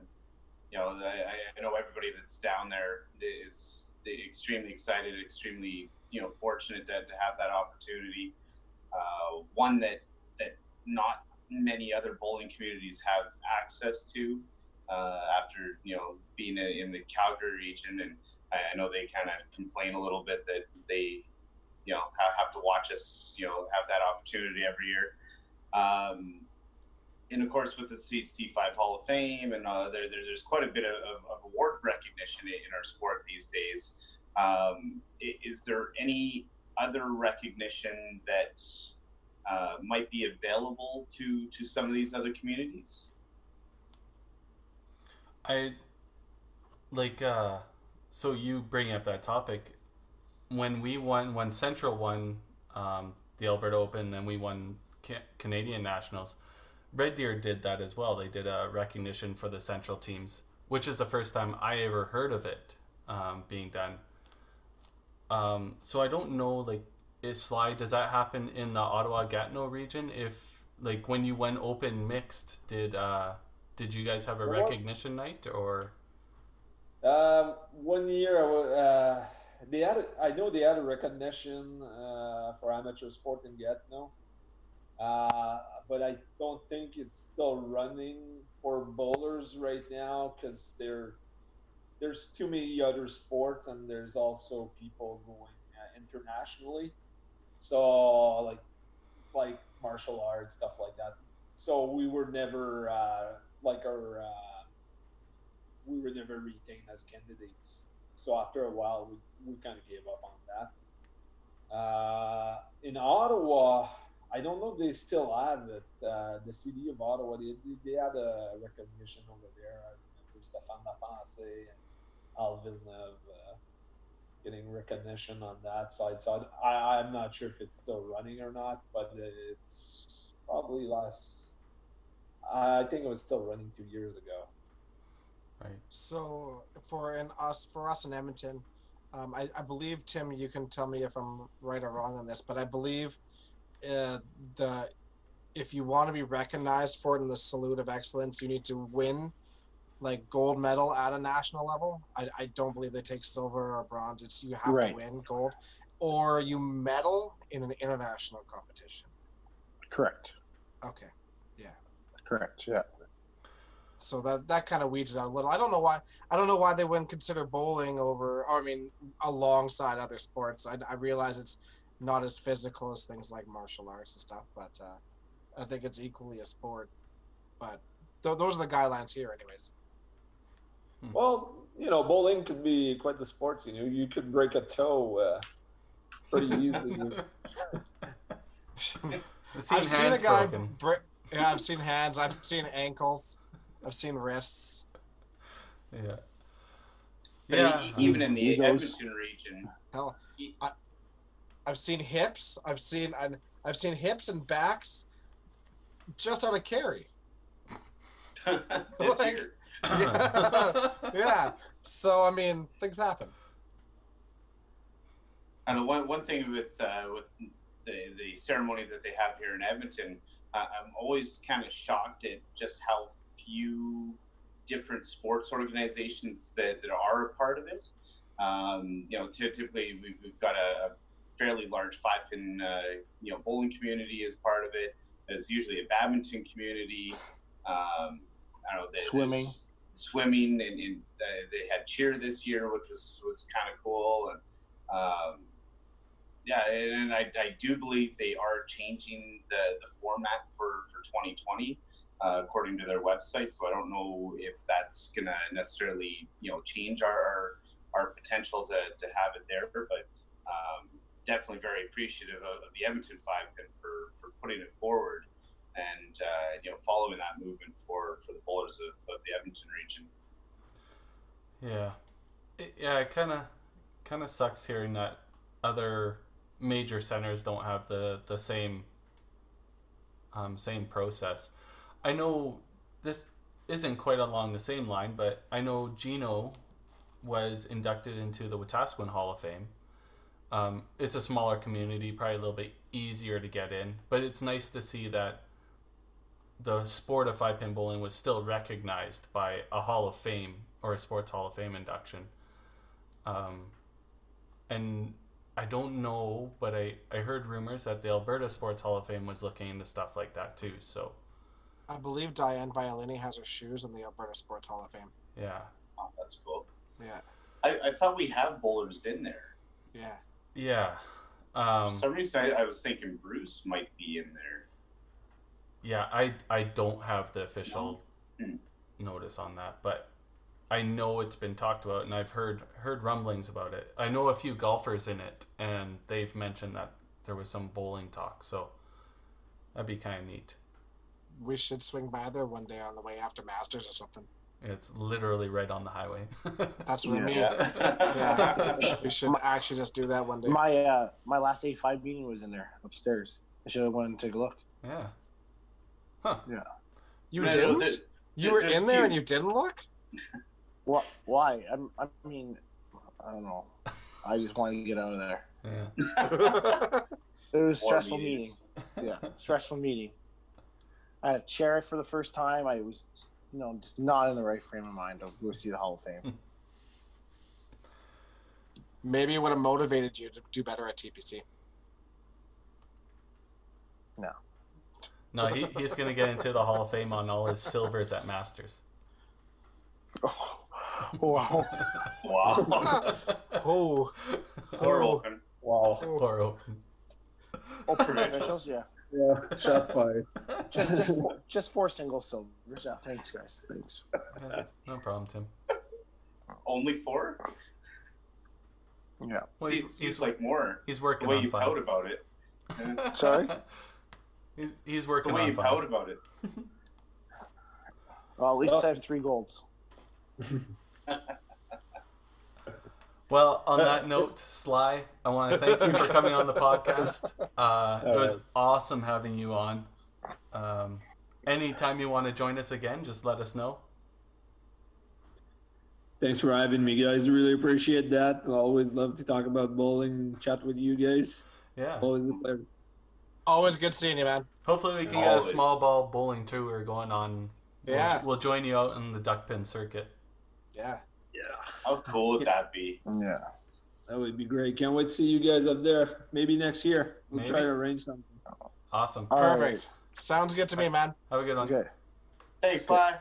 [0.71, 1.25] you know I,
[1.57, 3.07] I know everybody that's down there
[3.45, 8.33] is extremely excited, extremely you know fortunate to, to have that opportunity.
[8.93, 10.03] Uh, one that
[10.39, 13.25] that not many other bowling communities have
[13.61, 14.39] access to
[14.87, 18.15] uh, after you know being in the Calgary region, and
[18.53, 21.25] I, I know they kind of complain a little bit that they
[21.87, 22.01] you know
[22.37, 25.15] have, to watch us you know have that opportunity every year.
[25.73, 26.41] Um,
[27.31, 30.63] and of course with the C5 Hall of Fame and uh, there, there, there's quite
[30.63, 30.95] a bit of,
[31.29, 33.95] of, award recognition in, our sport these days.
[34.37, 38.61] Um, is there any other recognition that
[39.49, 43.07] uh, might be available to to some of these other communities?
[45.45, 45.73] I
[46.91, 47.59] like uh
[48.11, 49.76] so you bring up that topic
[50.49, 52.37] when we won when Central won
[52.75, 56.35] um, the Alberta Open then we won ca- Canadian Nationals
[56.93, 58.15] Red Deer did that as well.
[58.15, 62.05] They did a recognition for the Central teams which is the first time I ever
[62.05, 62.75] heard of it
[63.07, 63.93] um, being done.
[65.29, 66.83] Um, so I don't know like
[67.21, 70.09] is Sly does that happen in the Ottawa Gatineau region?
[70.15, 73.33] If like when you went open mixed did uh
[73.75, 75.93] did you guys have a recognition night or?
[77.03, 78.43] Um, one year,
[78.75, 79.23] uh,
[79.65, 79.97] they had.
[79.97, 84.15] a- I know they had a recognition uh, for amateur sport in Gatineau,
[84.99, 91.19] uh, but I don't think it's still running for bowlers right now because there,
[91.99, 96.95] there's too many other sports and there's also people going uh, internationally,
[97.57, 98.61] so like,
[99.33, 101.13] like martial arts stuff like that.
[101.55, 104.21] So we were never uh, like our.
[104.21, 104.31] Uh,
[105.85, 107.86] we were never retained as candidates.
[108.27, 111.73] So after a while, we, we kind of gave up on that.
[111.73, 113.87] Uh, in Ottawa,
[114.33, 116.05] I don't know if they still have it.
[116.05, 117.55] Uh, the city of Ottawa, they,
[117.85, 119.79] they had a recognition over there.
[119.79, 121.79] I remember Stéphane Lapensée and
[122.37, 123.55] Al Villeneuve uh,
[124.43, 126.19] getting recognition on that side.
[126.19, 131.53] So I, I'm not sure if it's still running or not, but it's probably last.
[132.53, 134.49] I think it was still running two years ago.
[135.63, 138.63] Right So for in us for us in Edmonton,
[139.13, 142.27] um, I, I believe Tim, you can tell me if I'm right or wrong on
[142.27, 143.15] this, but I believe
[143.89, 144.19] uh,
[144.55, 144.89] the
[145.55, 148.63] if you want to be recognized for it in the salute of excellence, you need
[148.65, 149.31] to win
[149.99, 151.99] like gold medal at a national level.
[152.15, 154.21] I, I don't believe they take silver or bronze.
[154.21, 154.89] It's you have Right.
[154.89, 155.53] to win gold,
[155.99, 159.09] or you medal in an international competition.
[159.91, 160.31] Correct.
[160.85, 161.07] Okay.
[161.57, 161.73] Yeah.
[162.27, 162.65] Correct.
[162.67, 162.83] Yeah.
[163.97, 165.49] So that that kind of weeds it out a little.
[165.49, 165.99] I don't know why.
[166.29, 168.43] I don't know why they wouldn't consider bowling over.
[168.43, 168.89] Or I mean,
[169.23, 170.67] alongside other sports.
[170.67, 171.57] I, I realize it's
[171.99, 175.99] not as physical as things like martial arts and stuff, but uh, I think it's
[175.99, 176.89] equally a sport.
[177.59, 177.79] But
[178.21, 179.71] th- those are the guidelines here, anyways.
[181.11, 183.65] Well, you know, bowling could be quite the sport.
[183.65, 185.41] You know, you could break a toe uh,
[186.29, 186.99] pretty easily.
[189.57, 190.45] I've seen I've seen a guy.
[190.45, 190.75] broken.
[190.79, 190.93] Br-
[191.33, 192.17] yeah, I've seen hands.
[192.17, 193.37] I've seen ankles.
[193.85, 194.85] I've seen wrists.
[195.93, 196.15] Yeah.
[197.49, 197.83] But Yeah.
[197.83, 198.93] e- even in the Egos.
[198.95, 200.15] Edmonton region, Hell,
[200.61, 200.71] I,
[201.65, 202.57] I've seen hips.
[202.65, 203.29] I've seen I,
[203.63, 205.05] I've seen hips and backs
[206.17, 207.07] just out of carry.
[208.45, 209.53] Like- year.
[209.83, 210.91] Yeah.
[211.13, 211.51] yeah.
[211.83, 213.29] So I mean, things happen.
[215.67, 217.25] And one one thing with uh, with
[217.85, 220.17] the the ceremony that they have here in Edmonton,
[220.53, 223.09] uh, I'm always kind of shocked at just how
[223.47, 224.13] few
[224.67, 227.87] different sports organizations that, that are a part of it.
[228.39, 230.89] Um, you know, typically we've, we've got a, a
[231.39, 234.95] fairly large five pin uh, you know bowling community as part of it.
[235.27, 237.13] There's usually a badminton community.
[237.65, 238.19] Um,
[238.69, 238.99] I don't know.
[239.09, 239.47] Swimming.
[239.93, 244.31] Swimming, and, and uh, they had cheer this year, which was was kind of cool.
[244.31, 244.39] And
[244.95, 245.39] um,
[246.47, 251.77] yeah, and I, I do believe they are changing the, the format for, for 2020
[252.21, 253.51] uh, according to their website.
[253.51, 257.59] So I don't know if that's going to necessarily you know change our,
[257.93, 260.07] our potential to, to have it there, but
[260.47, 260.87] um,
[261.25, 265.25] definitely very appreciative of, of the Edmonton Five Pin for, for putting it forward
[265.75, 269.67] and uh, you know following that movement for, for the bowlers of, of the Edmonton
[269.81, 270.05] region.
[271.61, 271.91] Yeah,
[272.57, 272.99] it, yeah.
[272.99, 273.41] It kind of
[274.03, 275.19] kind of sucks hearing that
[275.63, 276.17] other
[276.59, 278.85] major centers don't have the the same
[280.33, 281.51] um, same process.
[282.07, 282.59] I know
[283.03, 283.25] this
[283.67, 286.53] isn't quite along the same line, but I know Gino
[287.21, 289.67] was inducted into the Wetaskiwin Hall of Fame.
[290.49, 294.41] Um, it's a smaller community, probably a little bit easier to get in, but it's
[294.41, 295.41] nice to see that
[296.61, 300.93] the sport of five pin bowling was still recognized by a Hall of Fame or
[300.93, 302.19] a Sports Hall of Fame induction.
[303.25, 303.65] Um,
[304.69, 305.13] and
[305.57, 309.25] I don't know, but I, I heard rumors that the Alberta Sports Hall of Fame
[309.25, 310.75] was looking into stuff like that too.
[310.79, 311.11] So
[311.89, 315.09] I believe Diane Violini has her shoes in the Alberta Sports Hall of Fame.
[315.39, 315.59] yeah,
[315.97, 316.65] Oh, that's cool.
[317.03, 317.21] Yeah,
[317.63, 319.55] I, I thought we have bowlers in there.
[319.93, 320.15] yeah.
[320.53, 320.91] yeah,
[321.53, 324.65] For um, some reason, I, I was thinking Bruce might be in there.
[325.81, 326.05] yeah.
[326.11, 328.03] I I don't have the official
[328.39, 328.57] Hmm.
[328.99, 330.09] notice on that, but
[330.69, 333.93] I know it's been talked about, and I've heard heard rumblings about it.
[333.97, 336.91] I know a few golfers in it, and they've mentioned that
[337.23, 338.43] there was some bowling talk.
[338.43, 338.69] So
[339.73, 340.55] that'd be kind of neat.
[341.43, 344.23] We should swing by there one day on the way after Masters or something.
[344.63, 346.27] It's literally right on the highway.
[346.87, 347.35] That's what I mean.
[347.37, 348.75] Yeah.
[348.77, 350.47] We should- we should actually just do that one day.
[350.47, 353.39] My uh, my last A five meeting was in there upstairs.
[353.65, 354.57] I should have went and take a look.
[354.83, 355.07] yeah.
[356.23, 356.39] Huh.
[356.49, 356.63] Yeah.
[357.29, 357.79] You No, no, didn't?
[357.79, 357.87] there-
[358.35, 359.85] you were in there and you didn't look?
[360.85, 361.05] What?
[361.25, 361.65] Why?
[361.69, 362.57] I'm, I mean,
[363.19, 363.65] I don't know.
[364.25, 365.45] I just wanted to get out of there.
[365.65, 367.01] Yeah.
[367.51, 368.57] It was a More stressful meetings.
[368.95, 369.09] meeting.
[369.09, 370.11] Yeah, stressful meeting.
[371.23, 372.67] I had a chair for the first time.
[372.67, 373.05] I was,
[373.51, 375.95] you know, just not in the right frame of mind to go see the Hall
[375.95, 376.21] of Fame.
[376.21, 377.89] Hmm.
[379.03, 381.41] Maybe it would have motivated you to do better at TPC.
[385.33, 388.11] No, he, he's going to get into the Hall of Fame on all his silvers
[388.11, 388.81] at Masters.
[390.23, 390.61] Oh,
[391.21, 391.65] wow.
[392.25, 393.13] Wow.
[393.63, 394.11] Oh,
[394.81, 395.07] Door Oh.
[395.11, 395.39] open.
[395.61, 395.99] Wow.
[396.03, 396.81] or open.
[397.87, 398.83] Oh, provincials, yeah.
[399.11, 400.25] Yeah, shots fired.
[400.71, 402.49] Just, just, four, just four single silvers.
[402.85, 403.61] Yeah, thanks, guys.
[403.69, 404.03] Thanks.
[404.49, 405.45] Yeah, no problem, Tim.
[406.65, 407.39] Only four?
[409.25, 409.41] Yeah.
[409.59, 410.81] Well, seems, he's- seems he's- like more.
[410.85, 412.25] He's The working way on you pout about it.
[412.69, 413.47] Uh, Sorry?
[414.57, 416.19] He's, he's The working way on you pout about it.
[418.37, 419.63] Well, at least Well- I have three golds.
[423.29, 427.33] Well, on that note, Sly, I want to thank you for coming on the podcast.
[427.57, 429.85] Uh, it was awesome having you on.
[430.53, 430.99] Um,
[431.45, 433.79] anytime you want to join us again, just let us know.
[436.19, 437.29] Thanks for having me, guys.
[437.29, 438.41] Really appreciate that.
[438.47, 441.43] I always love to talk about bowling and chat with you guys.
[441.75, 441.99] Yeah.
[442.01, 442.65] Always a pleasure.
[443.45, 444.45] always good seeing you, man.
[444.65, 447.49] Hopefully, we can get a small ball bowling tour going on.
[447.85, 448.21] We'll- Yeah.
[448.23, 450.07] We'll, join you out in the duck pin circuit.
[450.75, 450.99] Yeah.
[451.37, 451.55] Yeah,
[451.85, 452.99] How cool would that be?
[453.19, 453.39] Yeah.
[454.09, 454.75] that would be great.
[454.77, 456.21] Can't wait to see you guys up there.
[456.33, 457.17] Maybe next year.
[457.29, 457.51] We'll Maybe.
[457.51, 458.23] try to arrange something.
[458.91, 459.27] Awesome.
[459.29, 459.59] All right.
[459.59, 459.89] Perfect.
[460.15, 461.13] Sounds good to me, man.
[461.31, 461.71] Have a good one.
[461.71, 461.87] Okay.
[462.61, 463.15] Thanks, Sly.